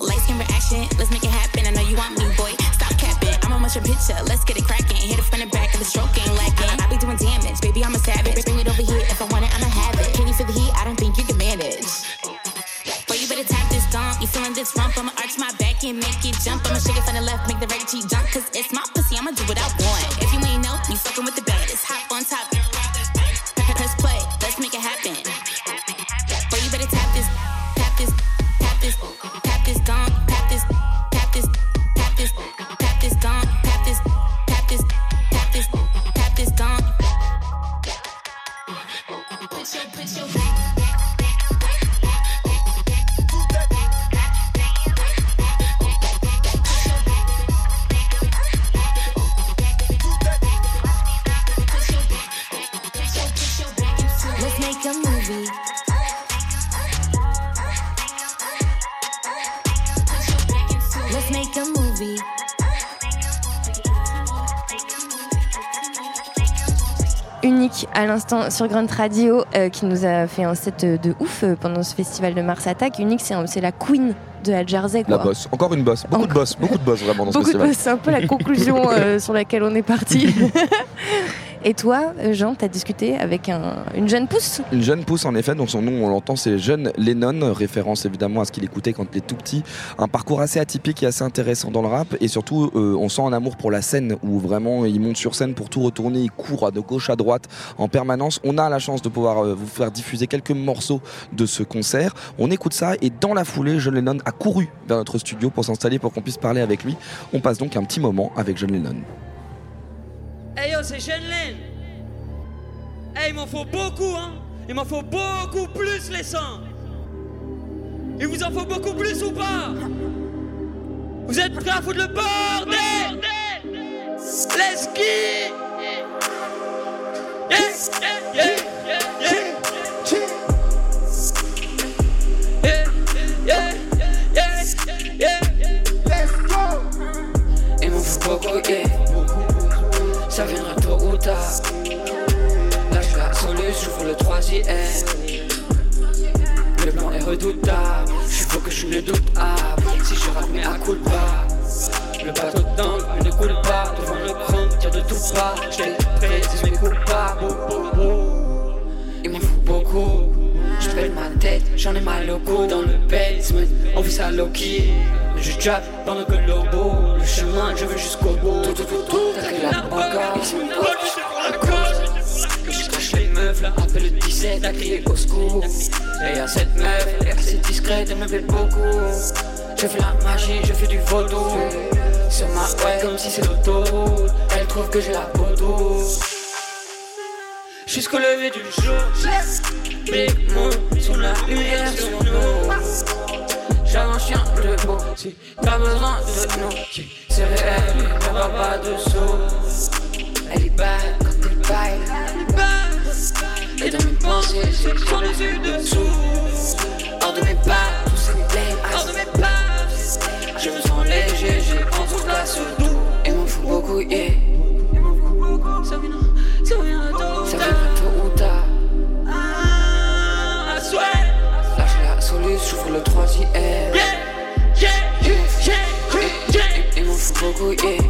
[0.00, 1.66] Light skin reaction, let's make it happen.
[1.66, 2.56] I know you want me, boy.
[2.72, 3.36] Stop capping.
[3.44, 4.96] I'm a motion picture, let's get it cracking.
[4.96, 6.72] Hit it front and back if the stroke ain't lacking.
[6.80, 8.44] I be doing damage, baby, I'm a savage.
[8.44, 10.14] Bring it over here if I want it, I'ma have it.
[10.14, 10.72] Can you feel the heat?
[10.74, 11.84] I don't think you can manage.
[13.06, 14.20] Boy, you better tap this dump.
[14.20, 14.96] You feeling this rump?
[14.96, 16.64] I'ma arch my back and make it jump.
[16.64, 18.24] I'ma shake it from the left, make the right cheek jump.
[18.32, 20.08] Cause it's my pussy, I'ma do what I want.
[20.24, 21.84] If you ain't know, you fucking with the baddest.
[21.86, 22.51] Hop on top.
[67.42, 71.42] Unique à l'instant sur Grunt Radio euh, qui nous a fait un set de, ouf
[71.42, 72.98] euh, pendant ce festival de Mars Attack.
[72.98, 74.14] Unique, c'est la queen
[74.44, 75.04] de la Jersey.
[75.08, 75.24] La Quoi.
[75.24, 77.58] boss, encore une boss, beaucoup de boss, beaucoup de boss vraiment dans ce Beaucoup de
[77.58, 77.68] festival.
[77.68, 80.34] boss, c'est un peu la conclusion euh, sur laquelle on est parti.
[81.64, 85.54] Et toi, Jean, t'as discuté avec un- une jeune pousse Une jeune pousse en effet,
[85.54, 89.04] donc son nom on l'entend c'est Jeune Lennon, référence évidemment à ce qu'il écoutait quand
[89.12, 89.62] il était tout petit.
[89.98, 93.22] Un parcours assez atypique et assez intéressant dans le rap et surtout euh, on sent
[93.22, 96.30] un amour pour la scène où vraiment il monte sur scène pour tout retourner, il
[96.32, 97.44] court de gauche à droite
[97.78, 98.40] en permanence.
[98.42, 101.00] On a la chance de pouvoir euh, vous faire diffuser quelques morceaux
[101.32, 102.12] de ce concert.
[102.40, 105.64] On écoute ça et dans la foulée, John Lennon a couru vers notre studio pour
[105.64, 106.96] s'installer pour qu'on puisse parler avec lui.
[107.32, 108.96] On passe donc un petit moment avec John Lennon.
[110.54, 111.56] Hey yo, c'est Jeune Len.
[113.16, 114.32] Hey, il m'en faut beaucoup, hein.
[114.68, 116.60] Il m'en faut beaucoup plus, les sangs.
[118.20, 119.70] Il vous en faut beaucoup plus ou pas?
[121.26, 123.20] Vous êtes prêts à foutre le bordel?
[124.56, 125.52] Let's get
[127.50, 127.76] Yeah,
[128.34, 129.32] yeah, yeah, yeah,
[130.04, 130.32] yeah.
[132.62, 132.84] Yeah,
[133.46, 133.74] yeah,
[134.34, 135.82] yeah, yeah.
[136.06, 136.64] Let's go
[137.82, 139.11] Il m'en faut beaucoup, yeah.
[140.32, 141.36] Ça viendra tôt ou tard.
[142.90, 144.64] Lâche la solution, j'ouvre le troisième.
[146.86, 148.10] Le plan est redoutable.
[148.26, 149.54] Je suis que je ne doute pas.
[150.02, 151.46] Si je rate, mais à coup pas.
[152.24, 153.92] Le bateau d'angle ne coule pas.
[154.00, 155.54] Devant le chrome, tire de tout pas.
[155.70, 157.54] J't'ai prédit mes coupables.
[160.94, 163.60] Je ma tête, j'en ai mal au cou dans le basement.
[163.96, 164.90] On vit ça low key.
[165.38, 167.18] Je jappe pendant que bout.
[167.18, 168.60] Le chemin, je veux jusqu'au bout.
[168.62, 170.04] Tout, tout, tout, tout, avec la pote,
[172.68, 175.64] je crache les meufs, là, appelle le 17 à crier au secours.
[176.22, 179.00] Et y'a cette meuf, elle est assez discrète, elle me fait beaucoup.
[179.78, 181.56] Je fais la magie, je fais du vaudou.
[182.28, 184.30] Sur ma ouais, comme si c'est l'autoroute.
[184.58, 186.31] Elle trouve que j'ai la peau douce.
[187.94, 188.94] Jusqu'au lever du jour,
[190.10, 192.72] Big Moon sous la lumière sur nous.
[193.84, 194.96] J'avance, un de beau.
[195.14, 196.70] Si t'as besoin de nous,
[197.28, 199.36] c'est réel, il n'y aura pas de saut.
[200.50, 202.00] Elle est belle quand elle baille.
[203.84, 205.98] Et dans mes pensées, c'est son dessus dessous.
[207.20, 208.78] Hors de mes pas, tous ces blame.
[208.94, 212.96] Hors de mes pas, je me sens léger, j'ai en tout cas ce doux.
[213.26, 214.30] Et m'en fout beaucoup, yeah.
[215.84, 216.12] Ça vient,
[216.64, 217.41] ça vient ça vient tôt
[222.92, 223.48] le troisième.
[223.54, 224.02] Yeah,
[224.76, 224.90] yeah,
[225.22, 225.32] yeah,
[225.64, 225.74] yeah,
[226.52, 226.62] yeah.
[226.96, 228.02] Il m'en fout beaucoup, yeah.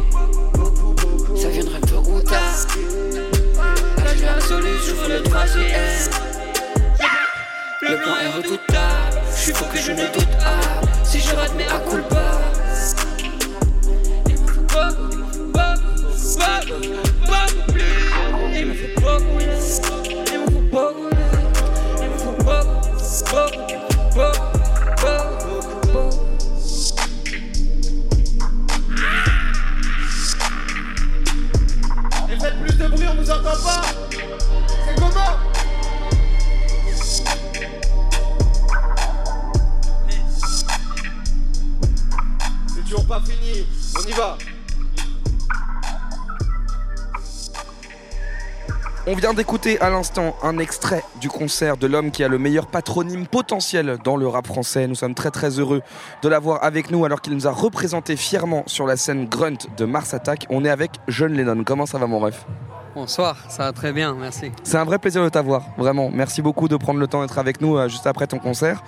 [1.39, 2.67] Ça viendra tôt ou tard.
[4.21, 6.09] La soluce, j'ouvre le troisième.
[7.81, 10.81] Le plan est redoutable, je suis faux que je ne doute pas.
[11.03, 12.41] Si je rate mes culpa.
[14.25, 15.13] Il me faut beaucoup.
[18.55, 19.47] Il me faut beaucoup, il
[20.39, 21.09] me faut beaucoup,
[22.01, 23.82] il me faut beaucoup,
[33.23, 33.81] vous entend pas.
[34.11, 35.37] C'est comment
[42.67, 43.65] C'est toujours pas fini,
[43.97, 44.37] on y va
[49.05, 52.67] On vient d'écouter à l'instant un extrait du concert de l'homme qui a le meilleur
[52.67, 54.87] patronyme potentiel dans le rap français.
[54.87, 55.81] Nous sommes très très heureux
[56.21, 59.83] de l'avoir avec nous alors qu'il nous a représenté fièrement sur la scène Grunt de
[59.83, 60.45] Mars Attack.
[60.49, 61.65] On est avec John Lennon.
[61.65, 62.45] Comment ça va mon ref?
[62.95, 64.53] Bonsoir, ça va très bien, merci.
[64.63, 66.09] C'est un vrai plaisir de t'avoir, vraiment.
[66.13, 68.83] Merci beaucoup de prendre le temps d'être avec nous euh, juste après ton concert.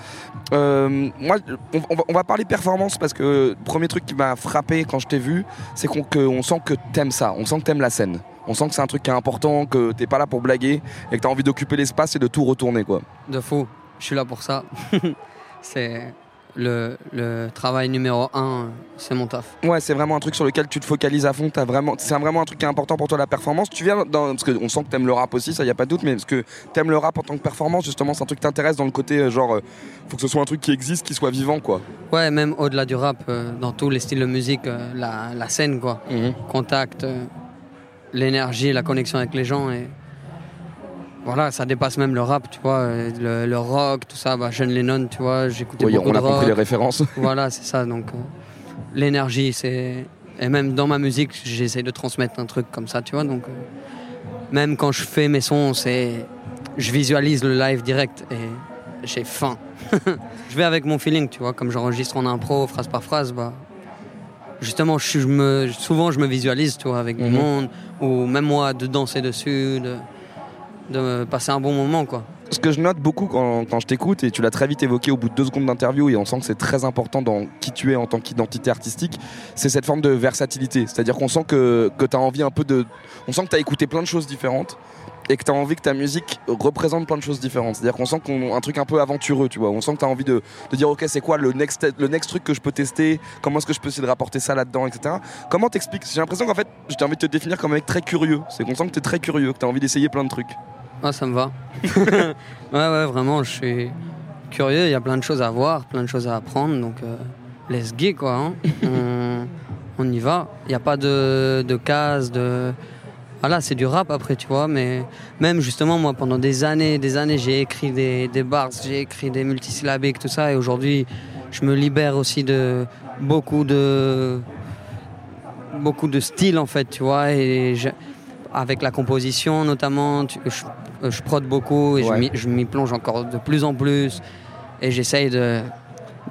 [0.53, 1.37] Euh, moi,
[1.73, 4.85] on, on va, on va parler performance parce que le premier truc qui m'a frappé
[4.85, 5.43] quand je t'ai vu,
[5.73, 8.19] c'est qu'on sent que t'aimes ça, on sent que t'aimes la scène.
[8.47, 10.81] On sent que c'est un truc qui est important, que t'es pas là pour blaguer
[11.11, 13.01] et que t'as envie d'occuper l'espace et de tout retourner quoi.
[13.29, 13.67] De fou,
[13.99, 14.63] je suis là pour ça.
[15.61, 16.13] c'est
[16.57, 19.57] le, le travail numéro un, c'est mon taf.
[19.63, 21.49] Ouais, c'est vraiment un truc sur lequel tu te focalises à fond.
[21.49, 23.69] T'as vraiment, c'est vraiment un truc qui est important pour toi la performance.
[23.69, 25.83] Tu viens dans, parce qu'on sent que t'aimes le rap aussi, ça y a pas
[25.83, 28.25] de doute, mais parce que t'aimes le rap en tant que performance, justement, c'est un
[28.25, 29.61] truc qui t'intéresse dans le côté euh, genre, euh,
[30.07, 31.81] faut que ce soit un truc qui existe, qui soit vivant quoi.
[32.13, 35.49] Ouais, même au-delà du rap, euh, dans tous les styles de musique, euh, la, la
[35.49, 36.01] scène, quoi.
[36.47, 37.25] Contact, euh,
[38.15, 39.69] l'énergie, la connexion avec les gens.
[39.71, 39.87] Et
[41.25, 42.87] voilà, ça dépasse même le rap, tu vois.
[43.19, 44.37] Le, le rock, tout ça.
[44.37, 47.03] Bah, John Lennon, tu vois, j'écoutais Oui, beaucoup on de a compris les références.
[47.17, 47.85] Voilà, c'est ça.
[47.85, 48.17] Donc, euh,
[48.93, 50.05] l'énergie, c'est.
[50.39, 53.23] Et même dans ma musique, j'essaie de transmettre un truc comme ça, tu vois.
[53.23, 53.51] Donc, euh,
[54.51, 56.25] même quand je fais mes sons, c'est.
[56.77, 58.35] Je visualise le live direct et
[59.07, 59.57] j'ai faim.
[60.49, 61.53] je vais avec mon feeling, tu vois.
[61.53, 63.53] Comme j'enregistre en impro, phrase par phrase, bah.
[64.61, 67.31] Justement, je, je me, souvent je me visualise, tu vois, avec du Mhm.
[67.31, 67.69] monde,
[68.01, 69.81] ou même moi, de danser dessus,
[70.89, 72.23] de, passer un bon moment, quoi.
[72.51, 75.09] Ce que je note beaucoup quand, quand je t'écoute, et tu l'as très vite évoqué
[75.09, 77.71] au bout de deux secondes d'interview, et on sent que c'est très important dans qui
[77.71, 79.19] tu es en tant qu'identité artistique,
[79.55, 80.85] c'est cette forme de versatilité.
[80.87, 82.85] C'est-à-dire qu'on sent que, que tu as envie un peu de.
[83.27, 84.77] On sent que tu as écouté plein de choses différentes.
[85.29, 87.75] Et que tu as envie que ta musique représente plein de choses différentes.
[87.75, 89.71] C'est-à-dire qu'on sent qu'on un truc un peu aventureux, tu vois.
[89.71, 90.41] On sent que tu as envie de,
[90.71, 93.19] de dire, ok, c'est quoi le next, le next truc que je peux tester?
[93.41, 95.15] Comment est-ce que je peux essayer de rapporter ça là-dedans, etc.
[95.49, 96.03] Comment t'expliques?
[96.11, 98.41] J'ai l'impression qu'en fait, j'ai envie de te définir comme un mec très curieux.
[98.49, 100.29] C'est qu'on sent que tu es très curieux, que tu as envie d'essayer plein de
[100.29, 100.51] trucs.
[101.01, 101.51] Ah, ça me va.
[101.83, 102.33] ouais,
[102.73, 103.91] ouais, vraiment, je suis
[104.51, 104.85] curieux.
[104.85, 106.79] Il y a plein de choses à voir, plein de choses à apprendre.
[106.79, 107.17] Donc, euh,
[107.69, 108.33] let's go, quoi.
[108.35, 108.53] hein.
[108.83, 109.47] on,
[109.97, 110.47] on y va.
[110.65, 112.73] Il n'y a pas de, de case, de.
[113.41, 114.67] Voilà, c'est du rap après, tu vois.
[114.67, 115.03] Mais
[115.39, 119.29] même justement, moi, pendant des années, des années, j'ai écrit des, des bars, j'ai écrit
[119.29, 120.51] des multisyllabiques, tout ça.
[120.51, 121.05] Et aujourd'hui,
[121.51, 122.85] je me libère aussi de
[123.21, 124.39] beaucoup de
[125.79, 127.31] beaucoup de styles en fait, tu vois.
[127.33, 127.89] Et je-
[128.53, 132.19] avec la composition notamment, tu- je, je prod beaucoup et je Ouais.
[132.19, 134.21] m'y- je m'y plonge encore de plus en plus.
[134.81, 135.61] Et j'essaye de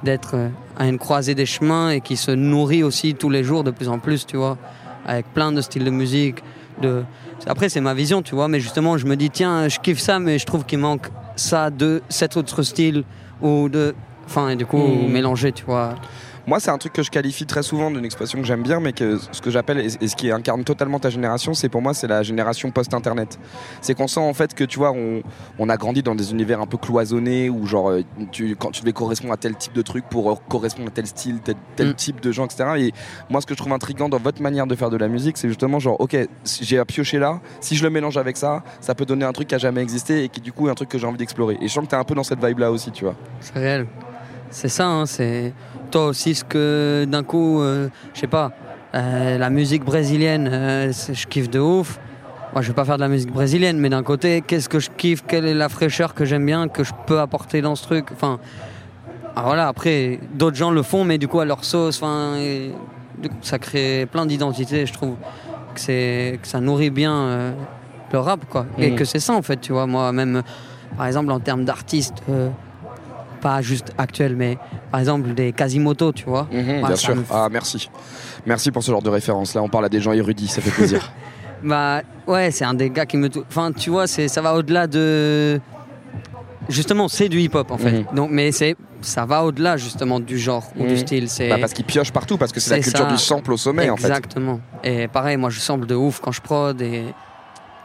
[0.03, 0.35] d'être
[0.77, 3.87] à une croisée des chemins et qui se nourrit aussi tous les jours de plus
[3.87, 4.57] en plus, tu vois,
[5.05, 6.43] avec plein de styles de musique.
[6.81, 7.03] De...
[7.47, 10.19] Après, c'est ma vision, tu vois, mais justement, je me dis, tiens, je kiffe ça,
[10.19, 13.03] mais je trouve qu'il manque ça de cet autre style
[13.41, 13.95] ou de.
[14.25, 15.11] Enfin, et du coup, Mm.
[15.11, 15.95] mélanger, tu vois.
[16.47, 18.93] Moi, c'est un truc que je qualifie très souvent d'une expression que j'aime bien, mais
[18.93, 22.07] que ce que j'appelle et ce qui incarne totalement ta génération, c'est pour moi, c'est
[22.07, 23.39] la génération post-internet.
[23.81, 25.23] C'est qu'on sent en fait que tu vois, on,
[25.57, 28.81] on a grandi dans des univers un peu cloisonnés où genre, euh, tu, quand tu
[28.81, 31.95] devais correspondre à tel type de truc pour euh, correspondre à tel style, tel, tel
[31.95, 32.65] type de gens, etc.
[32.77, 32.91] Et
[33.29, 35.47] moi, ce que je trouve intriguant dans votre manière de faire de la musique, c'est
[35.47, 36.15] justement genre, ok,
[36.61, 39.47] j'ai à piocher là, si je le mélange avec ça, ça peut donner un truc
[39.47, 41.57] qui a jamais existé et qui du coup est un truc que j'ai envie d'explorer.
[41.59, 43.15] Et je sens que t'es un peu dans cette vibe là aussi, tu vois.
[43.39, 43.87] C'est réel.
[44.49, 45.53] C'est ça, hein, c'est
[45.91, 48.51] toi aussi ce que d'un coup, euh, je sais pas,
[48.93, 51.99] euh, la musique brésilienne, euh, je kiffe de ouf.
[52.53, 54.89] Moi, je vais pas faire de la musique brésilienne, mais d'un côté, qu'est-ce que je
[54.89, 58.07] kiffe Quelle est la fraîcheur que j'aime bien, que je peux apporter dans ce truc?
[58.13, 58.39] Enfin,
[59.35, 59.67] ah, voilà.
[59.67, 62.01] Après, d'autres gens le font, mais du coup à leur sauce.
[62.01, 62.35] Enfin,
[63.41, 64.85] ça crée plein d'identités.
[64.85, 65.15] Je trouve
[65.73, 67.53] que c'est que ça nourrit bien
[68.13, 68.65] le rap, quoi.
[68.77, 68.95] Et Mhm.
[68.95, 69.85] que c'est ça en fait, tu vois.
[69.85, 70.41] Moi, même,
[70.95, 72.23] par exemple, en termes d'artistes.
[73.45, 74.57] Pas juste actuels, mais
[74.89, 76.47] par exemple des Quasimoto, tu vois.
[76.51, 77.15] Mhm, bien sûr.
[77.15, 77.91] me Ah, merci.
[78.43, 79.53] Merci pour ce genre de référence.
[79.53, 81.11] Là, on parle à des gens érudits, ça fait plaisir.
[81.63, 84.53] Bah ouais, c'est un des gars qui me tou- Enfin, tu vois, c'est ça va
[84.55, 85.59] au-delà de.
[86.69, 87.91] Justement, c'est du hip-hop en fait.
[87.91, 88.05] Mhm.
[88.15, 90.97] Donc, mais c'est ça va au-delà justement du genre ou du Mhm.
[90.97, 91.29] style.
[91.29, 93.11] C'est Bah, parce qu'ils piochent partout, parce que c'est la culture ça.
[93.11, 94.07] du sample au sommet, en fait.
[94.07, 94.59] Exactement.
[94.83, 97.05] Et pareil, moi je sample de ouf quand je prod et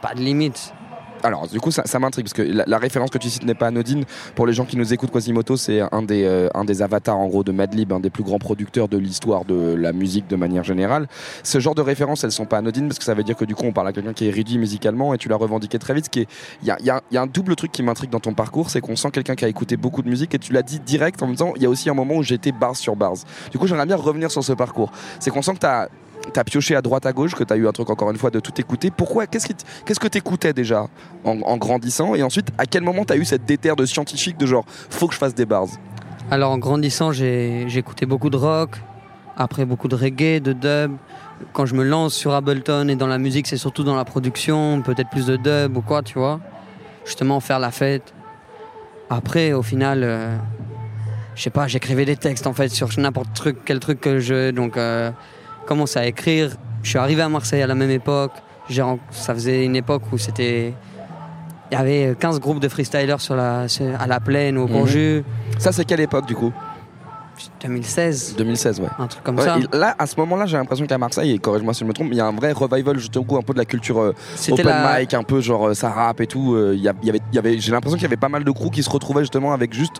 [0.01, 0.73] pas de limite.
[1.23, 4.05] Alors, du coup, ça, m'intrigue parce que la, référence que tu cites n'est pas anodine.
[4.35, 7.27] Pour les gens qui nous écoutent, Quasimoto, c'est un des, euh, un des avatars en
[7.27, 10.63] gros de Madlib, un des plus grands producteurs de l'histoire de la musique de manière
[10.63, 11.07] générale.
[11.43, 13.53] Ce genre de références, elles sont pas anodines parce que ça veut dire que du
[13.55, 16.05] coup, on parle à quelqu'un qui est érudit musicalement et tu l'as revendiqué très vite.
[16.05, 16.27] ce qui est-
[16.63, 18.95] Il y a, y a- un double truc qui m'intrigue dans ton parcours, c'est qu'on
[18.95, 21.33] sent quelqu'un qui a écouté beaucoup de musique et tu l'as dit direct en me
[21.33, 23.13] disant il y a aussi un moment où j'étais bars sur bars.
[23.51, 24.91] Du coup, j'aimerais bien revenir sur ce parcours.
[25.19, 25.89] C'est qu'on sent que tu as
[26.33, 28.39] T'as pioché à droite à gauche, que t'as eu un truc encore une fois de
[28.39, 28.91] tout écouter.
[28.91, 30.87] Pourquoi Qu'est-ce qui t- qu'est-ce que t'écoutais déjà
[31.23, 34.63] en, grandissant Et ensuite, à quel moment t'as eu cette déterre de scientifique de genre
[34.89, 35.67] faut que je fasse des bars?
[36.29, 38.77] Alors en grandissant, écouté beaucoup de rock,
[39.35, 40.95] après beaucoup de reggae, de dub.
[41.53, 44.81] Quand je me lance sur Ableton et dans la musique, c'est surtout dans la production,
[44.83, 46.39] peut-être plus de dub ou quoi, tu vois.
[47.03, 48.13] Justement, faire la fête.
[49.09, 50.37] Après, au final, euh,
[51.35, 54.51] je sais pas, j'écrivais des textes en fait sur n'importe quel truc que je.
[54.51, 55.11] Donc, euh,
[55.65, 56.49] commence à écrire.
[56.83, 58.31] Je suis arrivé à Marseille à la même époque.
[59.11, 60.73] Ça faisait une époque où c'était.
[61.71, 63.65] Il y avait 15 groupes de freestylers sur la,
[63.99, 64.71] à la plaine, au Mhm.
[64.73, 65.23] Bourges.
[65.57, 66.51] Ça, c'est quelle époque du coup?
[67.61, 68.35] 2016.
[68.37, 68.87] 2016, ouais.
[68.99, 69.57] Un truc comme Ouais, ça.
[69.73, 72.17] là, à ce moment-là, j'ai l'impression qu'à Marseille, et corrige-moi si je me trompe, il
[72.17, 74.13] y a un vrai revival justement un peu de la culture euh,
[74.51, 76.55] open la- mic, un peu genre euh, ça rappe et tout.
[76.55, 78.69] euh, y, avait, il y avait, j'ai l'impression qu'il y avait pas mal de crews
[78.71, 79.93] qui se retrouvaient justement avec juste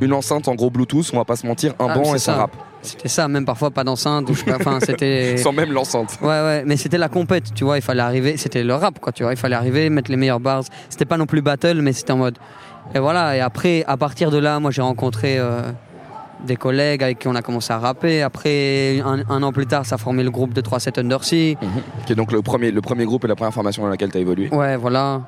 [0.00, 2.34] une enceinte en gros Bluetooth, on va pas se mentir, un Ah, banc et ça,
[2.34, 2.56] rappe.
[2.82, 4.28] C'était ça, même parfois pas d'enceinte.
[4.30, 5.36] ou je sais pas, Enfin, c'était.
[5.42, 6.18] Sans même l'enceinte.
[6.22, 7.78] Ouais, ouais, mais c'était la compète, tu vois.
[7.78, 8.36] Il fallait arriver.
[8.36, 9.32] C'était le rap, quoi, tu vois.
[9.32, 10.62] Il fallait arriver, mettre les meilleurs bars.
[10.88, 12.38] C'était pas non plus battle, mais c'était en mode.
[12.94, 13.36] Et voilà.
[13.36, 15.62] Et après, à partir de là, moi, j'ai rencontré euh,
[16.44, 18.22] des collègues avec qui on a commencé à rapper.
[18.22, 21.56] Après, un, un an plus tard, ça a formé le groupe de 3-7 Undersea.
[22.06, 24.18] Qui est donc le premier, le premier groupe et la première formation dans laquelle tu
[24.18, 24.48] as évolué.
[24.52, 25.22] Ouais, voilà.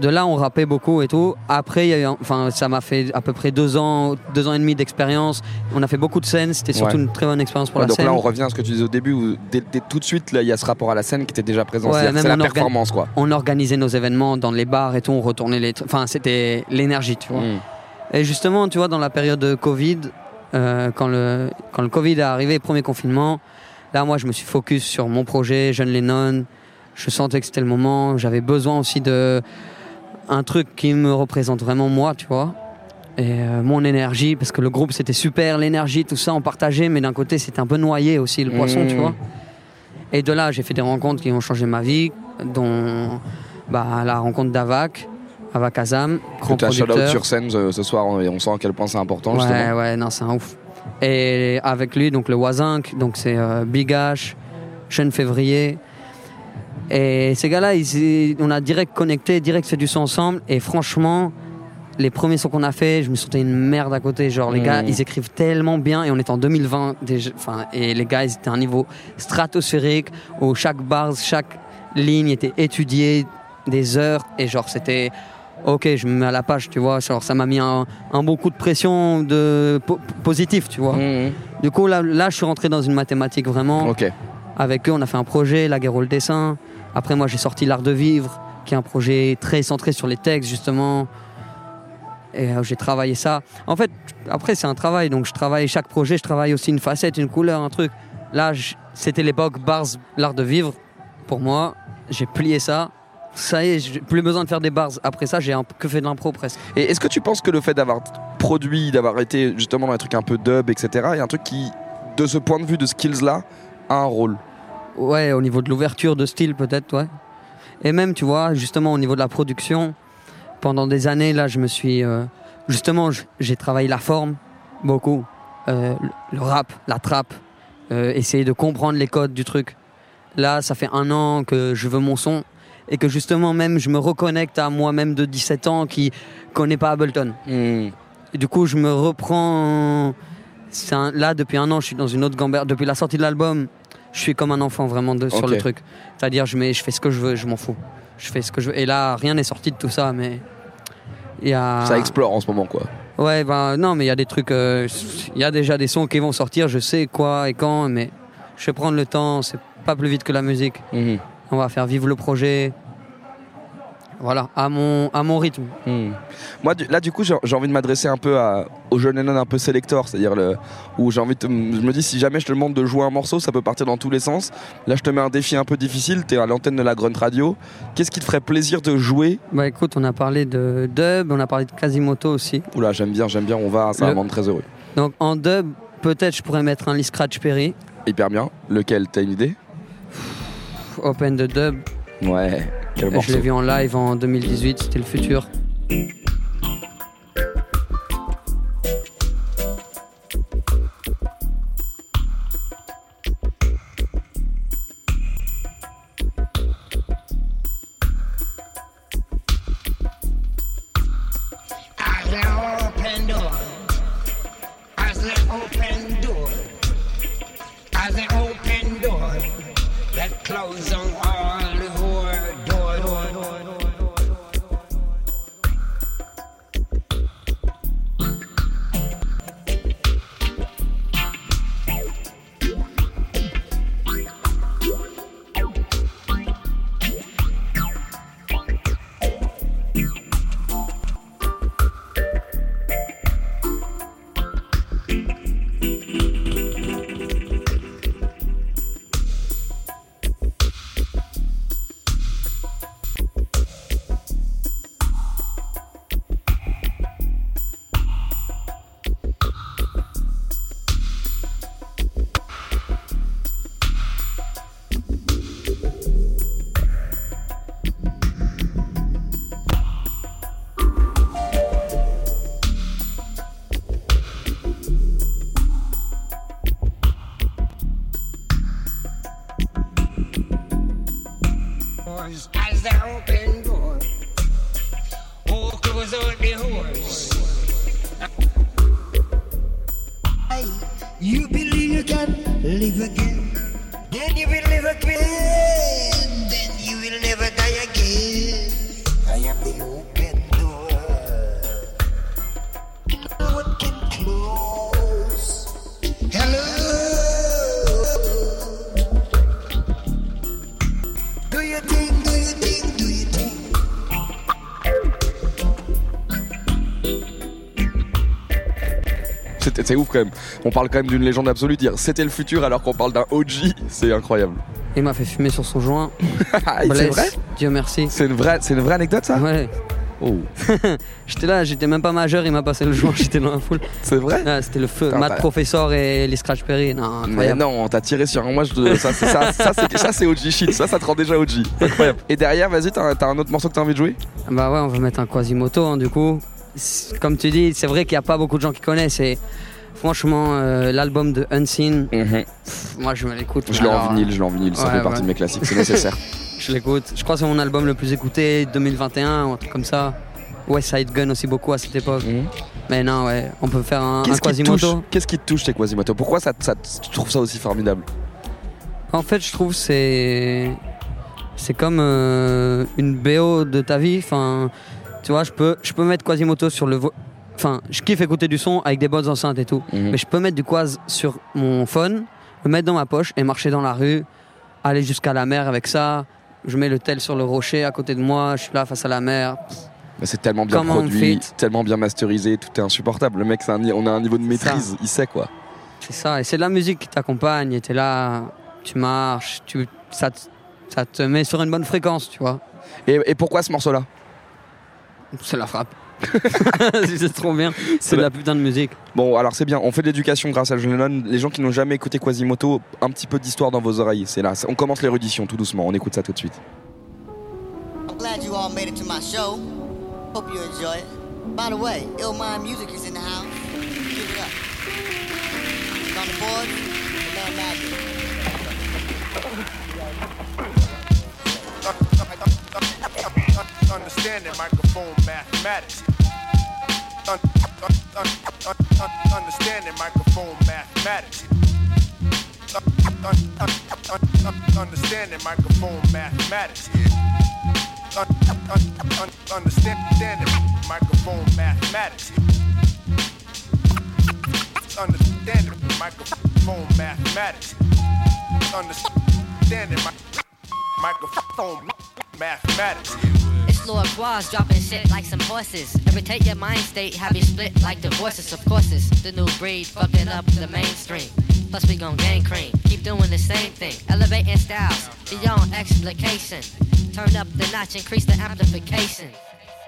[0.00, 1.34] De là, on rappait beaucoup et tout.
[1.50, 4.54] Après, y a eu, enfin, ça m'a fait à peu près deux ans, deux ans
[4.54, 5.42] et demi d'expérience.
[5.74, 6.54] On a fait beaucoup de scènes.
[6.54, 7.02] C'était surtout Ouais.
[7.02, 8.06] une très bonne expérience pour Ouais, la donc scène.
[8.06, 10.04] là, on revient à ce que tu disais au début, où dès, dès tout de
[10.04, 11.90] suite, il y a ce rapport à la scène qui était déjà présent.
[11.92, 13.08] Ouais, c'est la performance, quoi.
[13.16, 15.74] On organisait nos événements dans les bars et tout, on retournait les.
[15.84, 17.42] Enfin, c'était l'énergie, tu vois.
[17.42, 17.60] Mm.
[18.14, 19.98] Et justement, tu vois, dans la période de Covid,
[20.54, 23.40] euh, quand, le, quand le Covid est arrivé, premier confinement,
[23.94, 26.44] là, moi, je me suis focus sur mon projet, Jeune Lennon.
[26.94, 28.18] Je sentais que c'était le moment.
[28.18, 29.40] J'avais besoin aussi de.
[30.28, 32.54] Un truc qui me représente vraiment moi, tu vois.
[33.18, 36.88] Et euh, mon énergie, parce que le groupe c'était super, l'énergie, tout ça, on partageait,
[36.88, 39.14] mais d'un côté c'était un peu noyé aussi, le poisson, tu vois.
[40.12, 42.12] Et de là, j'ai fait des rencontres qui ont changé ma vie,
[42.54, 43.20] dont
[43.68, 45.08] bah, la rencontre d'Avac,
[45.54, 47.08] Avac Azam, grand tu as producteur.
[47.08, 49.76] sur scène ce soir, et on sent à quel point c'est important, Ouais, justement.
[49.76, 50.56] ouais, non, c'est un ouf.
[51.02, 54.34] Et avec lui, donc le Wazinck, donc c'est euh, Big H,
[54.88, 55.78] Jeune Février.
[56.90, 57.72] Et ces gars-là,
[58.40, 60.40] on a direct connecté, direct fait du son ensemble.
[60.48, 61.32] Et franchement,
[61.98, 64.28] les premiers sons qu'on a fait, je me sentais une merde à côté.
[64.30, 66.04] Genre, les gars, ils écrivent tellement bien.
[66.04, 66.96] Et on est en 2020.
[67.02, 70.08] déjà- Enfin, et les gars, ils étaient à un niveau stratosphérique
[70.40, 71.58] où chaque bar, chaque
[71.94, 73.26] ligne était étudiée
[73.66, 74.26] des heures.
[74.38, 75.10] Et genre, c'était.
[75.64, 76.98] Ok, je me mets à la page, tu vois.
[77.00, 80.96] Genre, ça m'a mis un, un bon coup de pression de po- positif, tu vois.
[81.62, 83.88] Du coup, là, là, je suis rentré dans une mathématique vraiment.
[83.88, 84.04] Ok.
[84.58, 86.58] Avec eux, on a fait un projet, La guerre au le dessin.
[86.94, 90.16] Après, moi, j'ai sorti L'art de vivre, qui est un projet très centré sur les
[90.16, 91.06] textes, justement.
[92.34, 93.42] Et euh, j'ai travaillé ça.
[93.66, 93.90] En fait,
[94.30, 95.10] après, c'est un travail.
[95.10, 97.92] Donc, je travaille chaque projet, je travaille aussi une facette, une couleur, un truc.
[98.32, 98.52] Là,
[98.94, 99.84] c'était l'époque Bars,
[100.16, 100.72] L'art de vivre.
[101.26, 101.74] Pour moi,
[102.10, 102.90] j'ai plié ça.
[103.34, 104.90] Ça y est, j'ai plus besoin de faire des bars.
[105.02, 106.58] Après ça, j'ai que fait de l'impro presque.
[106.76, 108.00] Et est-ce que tu penses que le fait d'avoir
[108.38, 111.26] produit, d'avoir été justement dans un truc un peu dub, etc., il y a un
[111.28, 111.70] truc qui
[112.16, 113.42] de ce point de vue de skills-là,
[113.88, 114.36] a un rôle?
[114.96, 117.06] Ouais, au niveau de l'ouverture de style, peut-être, ouais.
[117.82, 119.94] Et même, tu vois, justement, au niveau de la production,
[120.60, 122.04] pendant des années, là, je me suis.
[122.04, 122.24] euh,
[122.68, 123.08] justement,
[123.40, 124.34] j'ai travaillé la forme,
[124.84, 125.24] beaucoup.
[125.68, 127.32] Euh, le- le rap, la trappe,
[127.92, 129.76] euh, essayer de comprendre les codes du truc.
[130.36, 132.44] Là, ça fait un an que je veux mon son
[132.92, 136.12] et que justement, même, je me reconnecte à moi-même de 17 ans qui
[136.52, 137.32] connaît pas Ableton.
[137.48, 140.14] Et du coup, je me reprends.
[140.92, 142.66] un- là, depuis un an, je suis dans une autre gamberge.
[142.66, 143.66] Depuis la sortie de l'album,
[144.12, 145.78] je suis comme un enfant vraiment de- sur le truc.
[146.16, 147.76] C'est-à-dire, je, mets, je fais ce que je veux, je m'en fous.
[148.18, 148.78] Je fais ce que je veux.
[148.78, 150.40] Et là, rien n'est sorti de tout ça, mais.
[151.42, 151.84] Y a...
[151.86, 152.82] Ça explore en ce moment, quoi.
[153.18, 154.50] Ouais, ben non, mais il y a des trucs.
[154.50, 154.86] euh,
[155.34, 158.10] Il y a déjà des sons qui vont sortir, je sais quoi et quand, mais
[158.56, 160.76] je vais prendre le temps, c'est pas plus vite que la musique.
[160.92, 161.18] Mhm.
[161.50, 162.72] On va faire vivre le projet.
[164.22, 165.64] Voilà, à mon, à mon rythme.
[165.84, 166.12] Hmm.
[166.62, 169.36] Moi, du- là, du coup, j'ai envie de m'adresser un peu à, au jeune Lennon
[169.36, 170.56] un peu sélector, c'est-à-dire le,
[170.96, 173.10] où j'ai envie de, je me dis si jamais je te demande de jouer un
[173.10, 174.52] morceau, ça peut partir dans tous les sens.
[174.86, 176.24] Là, je te mets un défi un peu difficile.
[176.24, 177.56] T'es à l'antenne de la Grunt Radio.
[177.96, 179.40] Qu'est-ce qui te ferait plaisir de jouer?
[179.52, 182.62] Bah écoute, on a parlé de dub, on a parlé de Quasimoto aussi.
[182.76, 183.56] Oula, j'aime bien, j'aime bien.
[183.56, 184.62] On va, ça va me rendre très heureux.
[184.94, 187.74] Donc en dub, peut-être je pourrais mettre un Lee Scratch Perry.
[188.06, 188.50] Hyper bien.
[188.68, 189.08] Lequel?
[189.10, 189.54] T'as une idée?
[191.02, 191.76] Open de dub.
[192.22, 192.70] Ouais.
[192.94, 195.48] Quel je l'ai vu en live en 2018, c'était le futur.
[319.92, 320.30] C'est ouf quand même.
[320.64, 321.76] On parle quand même d'une légende absolue.
[321.76, 324.54] Dire c'était le futur alors qu'on parle d'un OG, c'est incroyable.
[324.96, 326.10] Il m'a fait fumer sur son joint.
[326.94, 327.28] c'est vrai
[327.58, 328.06] Dieu merci.
[328.08, 329.68] C'est une vraie, c'est une vraie anecdote ça Ouais.
[330.24, 330.36] Oh.
[331.26, 333.80] j'étais là, j'étais même pas majeur, il m'a passé le joint, j'étais dans la foule.
[334.02, 335.10] C'est vrai C'était le feu.
[335.10, 336.94] Matt t'as- Professor et les Scratch Perry.
[336.94, 337.60] Non, Mais incroyable.
[337.60, 338.52] non, t'as tiré sur un.
[338.52, 340.72] Moi, je, ça, c'est- ça, ça, c'est- ça, c'est OG shit.
[340.72, 341.64] Ça, ça te rend déjà OG.
[341.80, 342.18] Incroyable.
[342.28, 344.16] Et derrière, vas-y, t'as un autre morceau que t'as envie de jouer?
[344.50, 346.40] Bah ouais, on va mettre un Quasimoto hein, du coup.
[347.20, 349.18] Comme tu dis, c'est vrai qu'il n'y a pas beaucoup de gens qui connaissent.
[349.20, 349.38] Et
[349.94, 353.68] franchement, euh, l'album de Unseen, pff, moi je me l'écoute.
[353.68, 353.74] Mhm.
[353.74, 354.76] Je l'ai en vinyle, je l'ai en vinyle.
[354.76, 355.64] Ça ouais, fait partie de mes classiques.
[355.64, 356.16] C'est nécessaire.
[356.58, 357.12] je l'écoute.
[357.14, 360.14] Je crois que c'est mon album le plus écouté 2021 ou un truc comme ça.
[360.68, 362.22] West Side Gun aussi beaucoup à cette époque.
[362.88, 364.24] Mais non, ouais, on peut faire un, un Mhm.
[364.26, 364.92] Qu'est-ce Quasimoto.
[364.94, 365.02] touche?
[365.10, 368.02] Qu'est-ce qui te touche chez Quasimoto Pourquoi ça, ça, tu trouves ça aussi formidable?
[369.12, 370.70] En fait, je trouve c'est
[371.56, 374.18] c'est comme euh, une BO de ta vie.
[374.18, 374.70] Enfin,
[375.22, 377.12] tu vois, je peux je peux mettre Quasimoto sur le vo-
[377.64, 379.84] Enfin, je kiffe écouter du son avec des bonnes enceintes et tout.
[379.92, 380.10] Mhm.
[380.10, 382.24] Mais je peux mettre du Quas sur mon phone,
[382.64, 384.24] le mettre dans ma poche et marcher dans la rue,
[384.82, 386.24] aller jusqu'à la mer avec ça.
[386.64, 389.04] Je mets le tel sur le rocher à côté de moi, je suis là face
[389.04, 389.56] à la mer.
[390.24, 393.38] C'est tellement bien Comment produit, tellement bien masterisé, tout est insupportable.
[393.38, 395.48] Le mec, un on a un niveau de maîtrise, il sait quoi.
[396.00, 398.42] C'est ça, et c'est de la musique qui t'accompagne, et t'es là,
[398.82, 400.40] tu marches, tu, ça, te-
[400.88, 402.58] ça te met sur une bonne fréquence, tu vois.
[403.06, 404.02] Et, et pourquoi ce morceau-là?
[405.40, 405.94] C'est la frappe.
[407.18, 407.72] c'est trop bien.
[408.00, 408.90] C'est de la putain de musique.
[409.14, 411.22] Bon, alors c'est bien, on fait de l'éducation grâce à John Lennon.
[411.26, 414.24] Les gens qui n'ont jamais écouté Quasimoto, un petit peu d'histoire dans vos oreilles.
[414.26, 416.54] C'est là, on commence l'érudition tout doucement, on écoute ça tout de suite.
[418.08, 419.58] I'm glad you all made it to my show.
[420.34, 421.04] Hope you enjoy it.
[421.56, 423.46] By the way, Ill Mind Music is in the house.
[423.74, 424.48] Give it up.
[426.08, 427.52] And on the board, the man
[433.34, 433.41] Magic.
[433.52, 436.02] Understanding microphone mathematics.
[437.28, 437.38] Un-
[437.82, 438.26] un- un-
[438.66, 441.44] un- un- Understanding microphone mathematics.
[442.74, 442.82] Un-
[443.26, 443.68] un- un-
[444.12, 446.88] un- un- Understanding microphone mathematics.
[448.16, 450.48] Un- un- un- Understanding
[450.88, 452.32] microphone mathematics.
[454.98, 457.74] Understanding microphone mathematics.
[458.74, 460.42] Understanding mi-
[461.02, 461.88] microphone
[462.42, 463.14] mathematics.
[463.68, 465.94] It's Lord Quaz dropping shit like some horses.
[466.08, 468.52] Irritate your mind state, have you split like divorces.
[468.52, 471.30] Of course, it's the new breed fucking up the mainstream.
[471.70, 472.72] Plus, we gon' gain cream.
[472.88, 473.94] Keep doing the same thing.
[474.08, 476.62] Elevating styles beyond explication.
[477.12, 479.30] Turn up the notch, increase the amplification.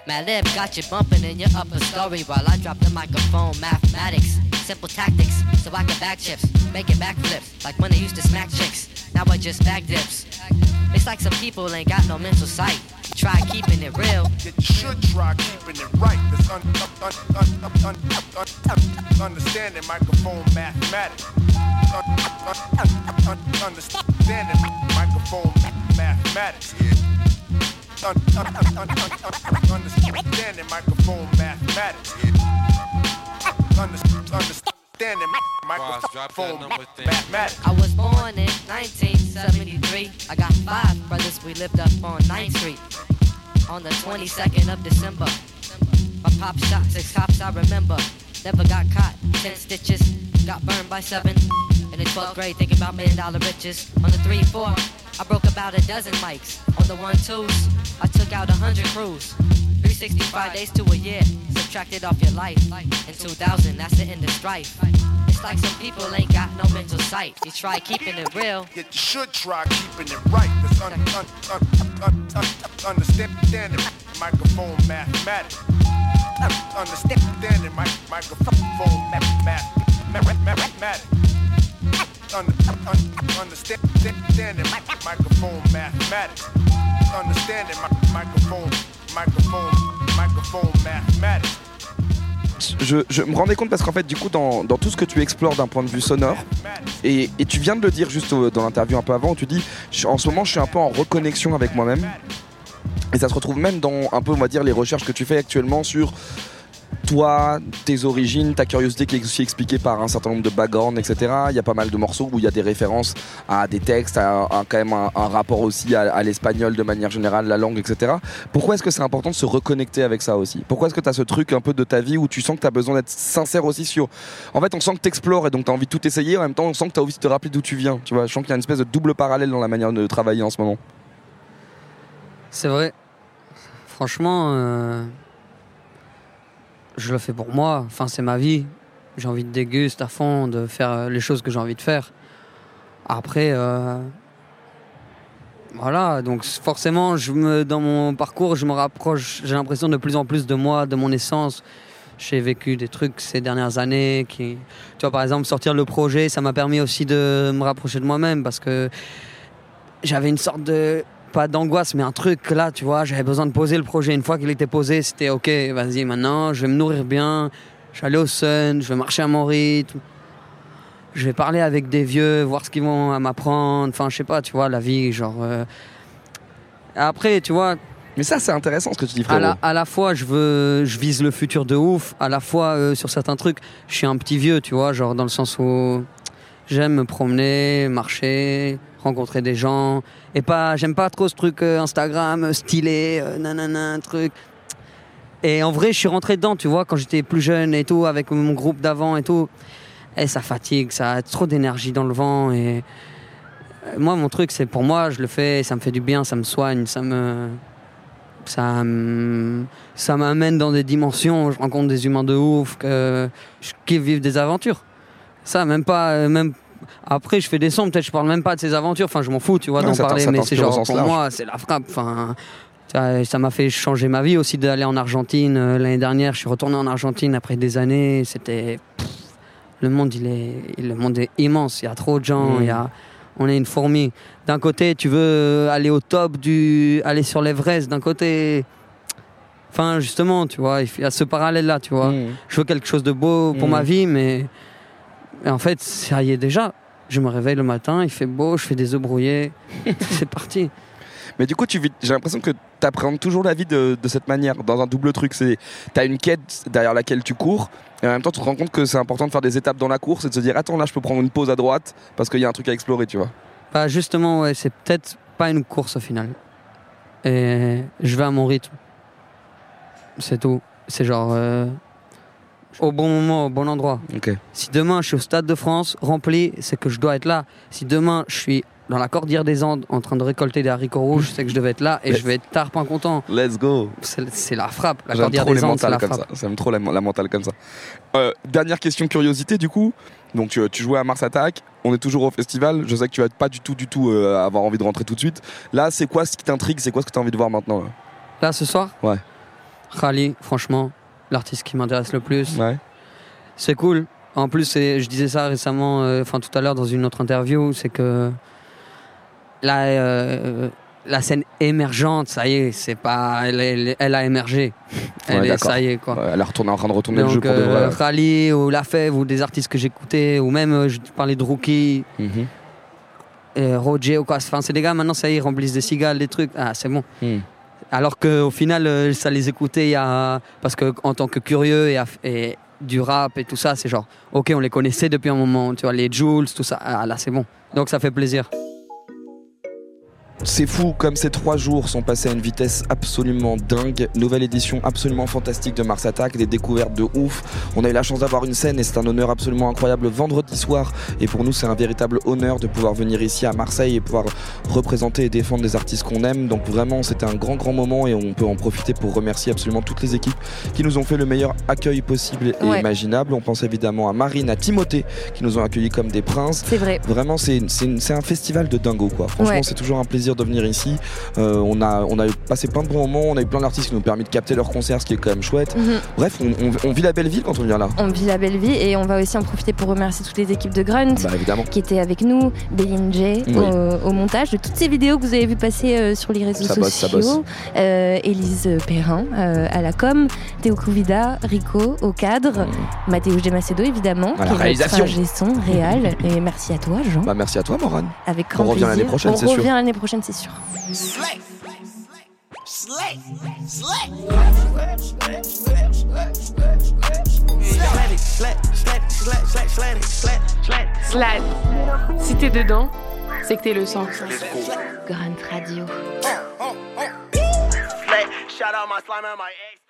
[0.07, 3.59] Malib got you bumping in your upper story while I drop the microphone.
[3.59, 8.23] Mathematics, simple tactics, so I can back chips, making backflips like when they used to
[8.23, 9.11] smack chicks.
[9.13, 10.25] Now I just back dips.
[10.95, 12.81] It's like some people ain't got no mental sight.
[13.17, 14.31] Try keeping it real.
[14.45, 16.19] You should try keeping it right.
[16.31, 16.63] That's un-
[17.03, 17.97] un- un- un- un-
[18.37, 21.25] un- un- understanding microphone mathematics.
[21.95, 22.05] Un-
[22.49, 24.61] un- un- un- Understanding
[24.95, 25.53] microphone
[25.97, 26.75] mathematics.
[28.05, 28.23] Un-
[29.73, 32.15] Understanding microphone mathematics.
[33.79, 34.74] Under- Understanding
[35.67, 37.67] microphone mathematics.
[37.67, 40.11] I was born in 1973.
[40.31, 41.43] I got five brothers.
[41.45, 42.81] We lived up on 9th Street
[43.69, 45.27] on the 22nd of December.
[46.23, 47.41] My pop shot six cops.
[47.41, 47.97] I remember.
[48.45, 49.15] Never got caught.
[49.35, 50.01] Ten stitches.
[50.47, 51.35] Got burned by seven.
[51.93, 53.91] In the 12th grade, thinking about million dollar riches.
[53.97, 56.61] On the 3 4, I broke about a dozen mics.
[56.81, 59.35] On the 1 2s, I took out a hundred crews.
[59.95, 61.23] 365 days to a year,
[61.57, 62.59] subtracted off your life.
[63.07, 64.77] In 2000, that's the end of strife.
[65.29, 67.39] It's like some people ain't got no mental sight.
[67.45, 68.67] You try keeping it real.
[68.75, 70.51] Yeah, you should try keeping it right.
[70.63, 73.81] That's un- un- un- un- un- understanding
[74.19, 75.59] microphone mathematics.
[76.43, 81.24] Un- Understanding mi- microphone math- math- math- mathematics.
[92.81, 95.55] Je, me rendais compte parce qu'en fait, du coup, dans, tout ce que tu explores
[95.57, 96.37] d'un point de vue sonore,
[97.03, 99.63] et, tu viens de le dire juste dans l'interview un peu avant, tu dis
[100.05, 102.05] en ce moment, je suis un peu en reconnexion avec moi-même.
[103.13, 105.25] Et ça se retrouve même dans un peu, on va dire, les recherches que tu
[105.25, 106.13] fais actuellement sur
[107.07, 110.99] toi, tes origines, ta curiosité qui est aussi expliquée par un certain nombre de backgrounds,
[110.99, 111.33] etc.
[111.51, 113.15] Il y a pas mal de morceaux où il y a des références
[113.49, 117.47] à des textes, à, quand même un, rapport aussi à, à l'espagnol de manière générale,
[117.47, 118.15] la langue, etc.
[118.53, 120.65] Pourquoi est-ce que c'est important de se reconnecter avec ça aussi?
[120.69, 122.57] Pourquoi est-ce que tu as ce truc un peu de ta vie où tu sens
[122.57, 124.09] que tu as besoin d'être sincère aussi sur...
[124.53, 126.37] En fait, on sent que tu explores et donc tu as envie de tout essayer,
[126.37, 128.01] en même temps on sent que tu as envie de te rappeler d'où tu viens.
[128.05, 129.93] Tu vois, je sens qu'il y a une espèce de double parallèle dans la manière
[129.93, 130.77] de travailler en ce moment.
[132.51, 132.93] C'est vrai.
[133.87, 135.05] Franchement, euh,
[136.97, 137.85] je le fais pour moi.
[137.87, 138.67] Enfin, c'est ma vie.
[139.17, 141.81] J'ai envie de déguster à fond, de faire euh, les choses que j'ai envie de
[141.81, 142.13] faire.
[143.09, 143.99] Après, euh,
[145.75, 146.23] voilà.
[146.23, 149.43] Donc forcément, je me, dans mon parcours, je me rapproche.
[149.45, 151.63] J'ai l'impression de plus en plus de moi, de mon essence.
[152.19, 154.57] J'ai vécu des trucs ces dernières années qui,
[154.99, 158.05] tu vois, par exemple, sortir le projet, ça m'a permis aussi de me rapprocher de
[158.05, 158.89] moi-même parce que
[160.05, 161.03] j'avais une sorte de
[161.35, 164.15] pas d'angoisse mais un truc là tu vois j'avais besoin de poser le projet.
[164.15, 167.51] Une fois qu'il était posé c'était ok vas-y maintenant je vais me nourrir bien
[167.93, 169.99] je vais aller au sun je vais marcher à mon rythme.
[171.15, 173.89] Je vais parler avec des vieux voir ce qu'ils vont à m'apprendre.
[173.89, 175.65] Enfin je sais pas tu vois la vie genre euh,
[176.95, 177.75] après tu vois.
[178.17, 180.85] Mais ça c'est intéressant ce que tu dis à la, à la fois je veux
[180.85, 182.15] je vise le futur de ouf.
[182.21, 183.59] À la fois euh, sur certains trucs
[183.89, 186.05] je suis un petit vieux tu vois genre dans le sens où
[186.69, 190.03] j'aime me promener marcher rencontrer des gens.
[190.35, 194.33] Et pas j'aime pas trop ce truc euh, Instagram euh, stylé euh, nanana truc.
[195.43, 198.07] Et en vrai je suis rentré dedans tu vois quand j'étais plus jeune et tout
[198.07, 199.49] avec mon groupe d'avant et tout.
[200.17, 202.83] Et ça fatigue ça a trop d'énergie dans le vent et
[203.87, 206.25] euh, moi mon truc c'est pour moi je le fais ça me fait du bien
[206.25, 207.51] ça me soigne ça me
[208.47, 208.83] ça
[209.95, 213.29] ça m'amène dans des dimensions je rencontre des humains de ouf que
[213.61, 214.83] je kiffe vivre des aventures.
[215.45, 216.55] Ça même pas même
[217.07, 219.31] après je fais des sons peut-être je parle même pas de ces aventures enfin je
[219.31, 221.09] m'en fous tu vois Ouais, d'en parler mais c'est genre pour large.
[221.09, 222.35] moi c'est la frappe enfin
[222.93, 225.57] Ça m'a fait changer ma vie aussi d'aller en Argentine.
[225.57, 228.23] Euh, L'année dernière, je suis retourné en Argentine après des années.
[228.25, 228.79] C'était.
[229.81, 231.83] Le monde, il est, le monde est immense.
[231.83, 232.51] Il y a trop de gens.
[232.53, 232.57] Mm.
[232.61, 232.91] il Y a,
[233.41, 234.13] on est une fourmi.
[234.47, 237.89] D'un côté, tu veux aller au top, du, aller sur l'Everest.
[237.91, 238.65] D'un côté.
[239.73, 242.13] Enfin, justement, tu vois, il y a ce parallèle-là, tu vois.
[242.49, 243.71] Je veux quelque chose de beau pour Mm.
[243.73, 244.47] ma vie, mais.
[245.45, 246.73] Mais en fait, ça y est déjà.
[247.09, 249.53] Je me réveille le matin, il fait beau, je fais des œufs brouillés.
[250.01, 250.71] C'est parti.
[251.39, 254.29] Mais du coup, tu j'ai l'impression que tu appréhendes toujours la vie de, de cette
[254.29, 255.35] manière, dans un double truc.
[255.35, 255.59] C'est,
[255.93, 257.71] t'as une quête derrière laquelle tu cours,
[258.03, 259.77] et en même temps, tu te rends compte que c'est important de faire des étapes
[259.77, 261.57] dans la course et de se dire, attends, là, je peux prendre une pause à
[261.57, 263.31] droite parce qu'il y a un truc à explorer, tu vois.
[263.73, 266.29] Bah justement, ouais, c'est peut-être pas une course au final.
[267.25, 268.75] Et je vais à mon rythme.
[270.19, 270.61] C'est tout.
[270.87, 271.67] C'est genre euh,
[272.81, 274.01] au bon moment, au bon endroit.
[274.53, 277.45] Si demain je suis au Stade de France rempli, c'est que je dois être là.
[277.71, 281.01] Si demain je suis dans la cordillère des Andes en train de récolter des haricots
[281.01, 283.23] rouges, c'est que je devais être là et Let's- je vais être tard point content.
[283.31, 283.91] Let's go.
[284.03, 285.03] C'est la frappe.
[285.09, 286.29] La cordillère des Andes, c'est la comme frappe.
[286.29, 286.35] ça.
[286.47, 287.53] J'aime trop la, la mentale comme ça.
[288.17, 289.93] Euh, dernière question curiosité du coup.
[290.35, 292.83] Donc tu, tu jouais à Mars Attack, on est toujours au festival.
[292.87, 295.05] Je sais que tu vas pas du tout, du tout euh, avoir envie de rentrer
[295.05, 295.41] tout de suite.
[295.73, 296.81] Là, c'est quoi ce qui t'intrigue?
[296.81, 297.87] C'est quoi ce que tu as envie de voir maintenant là?
[298.43, 298.91] Là ce soir?
[299.03, 299.17] Ouais.
[299.99, 300.91] Khali, franchement,
[301.31, 302.57] l'artiste qui m'intéresse le plus.
[302.59, 302.77] Ouais.
[303.57, 304.07] C'est cool.
[304.37, 307.73] En plus, je disais ça récemment, euh, enfin tout à l'heure dans une autre interview,
[307.73, 308.31] c'est que
[309.63, 310.69] la, euh,
[311.07, 314.73] la scène émergente, ça y est, c'est pas, elle, elle- elle a émergé.
[315.29, 316.15] Elle Ouais, est, ça y est quoi.
[316.17, 317.97] Ouais, elle est retournée en train de retourner le jeu Donc, pour de euh, vrai.
[317.97, 321.43] Khali ou La Fève ou des artistes que j'écoutais, ou même euh, je parlais de
[321.43, 322.47] Rookie, Mhm.
[323.59, 324.37] euh, Roger ou quoi.
[324.37, 326.51] Enfin, c'est des gars maintenant, ça y est, ils remplissent des cigales, des trucs.
[326.57, 327.05] Ah, c'est bon.
[327.23, 327.39] Hmm.
[327.95, 329.95] Alors qu'au final, euh, ça les écoutait y.
[330.61, 331.95] Parce que en tant que curieux
[332.25, 335.73] et du rap et tout ça, c'est genre, ok, on les connaissait depuis un moment,
[335.77, 336.77] tu vois, les Jules, tout ça.
[336.81, 337.45] Ah, là, c'est bon.
[337.73, 338.51] Donc ça fait plaisir.
[340.47, 344.09] C'est fou comme ces trois jours sont passés à une vitesse absolument dingue.
[344.15, 347.43] Nouvelle édition absolument fantastique de Mars Attack, des découvertes de ouf.
[347.77, 350.55] On a eu la chance d'avoir une scène et c'est un honneur absolument incroyable vendredi
[350.57, 350.93] soir.
[351.19, 354.27] Et pour nous, c'est un véritable honneur de pouvoir venir ici à Marseille et pouvoir
[354.69, 356.47] représenter et défendre des artistes qu'on aime.
[356.47, 359.81] Donc vraiment, c'était un grand, grand moment et on peut en profiter pour remercier absolument
[359.81, 360.37] toutes les équipes
[360.75, 362.81] qui nous ont fait le meilleur accueil possible et Ouais.
[362.81, 363.33] imaginable.
[363.33, 366.63] On pense évidemment à Marine, à Timothée qui nous ont accueillis comme des princes.
[366.67, 367.01] C'est vrai.
[367.09, 367.63] Vraiment, c'est
[368.11, 369.27] un festival de dingo, quoi.
[369.29, 369.63] Franchement, Ouais.
[369.63, 370.97] c'est toujours un plaisir de venir ici.
[371.39, 373.89] Euh, on, a, on a passé plein de bons moments, on a eu plein d'artistes
[373.89, 375.77] qui nous ont permis de capter leurs concerts, ce qui est quand même chouette.
[375.77, 376.01] Mhm.
[376.17, 377.89] Bref, on, on- on vit la belle ville quand on vient là.
[377.99, 380.53] On vit la belle vie et on va aussi en profiter pour remercier toutes les
[380.53, 381.65] équipes de Grunt Bah, évidemment.
[381.71, 383.55] qui étaient avec nous, BNJ Oui.
[383.57, 386.45] au, au montage de toutes ces vidéos que vous avez vu passer euh, sur les
[386.45, 387.39] réseaux Ça bosse, ça sociaux.
[387.39, 387.45] bosse.
[387.77, 390.27] Euh, Élise Perrin euh, à la com,
[390.63, 392.67] Théo Kouvida, Rico au cadre,
[393.09, 393.51] Mathéo G.
[393.51, 395.05] Macedo évidemment, À la qui est notre réalisation.
[395.05, 396.15] ingé son réal.
[396.25, 397.23] et merci à toi Jean.
[397.23, 398.07] Bah, merci à toi, Morane.
[398.27, 399.07] Avec grand on revient l'année plaisir.
[399.09, 399.57] prochaine, On c'est sûr.
[399.59, 400.53] revient l'année prochaine, c'est sûr.
[411.11, 411.43] Slade.
[412.19, 412.91] Si t'es dedans,
[413.43, 414.07] c'est que t'es le sang.
[415.07, 415.87] Grunt Radio.
[418.49, 419.84] Shout out my slime and my ex.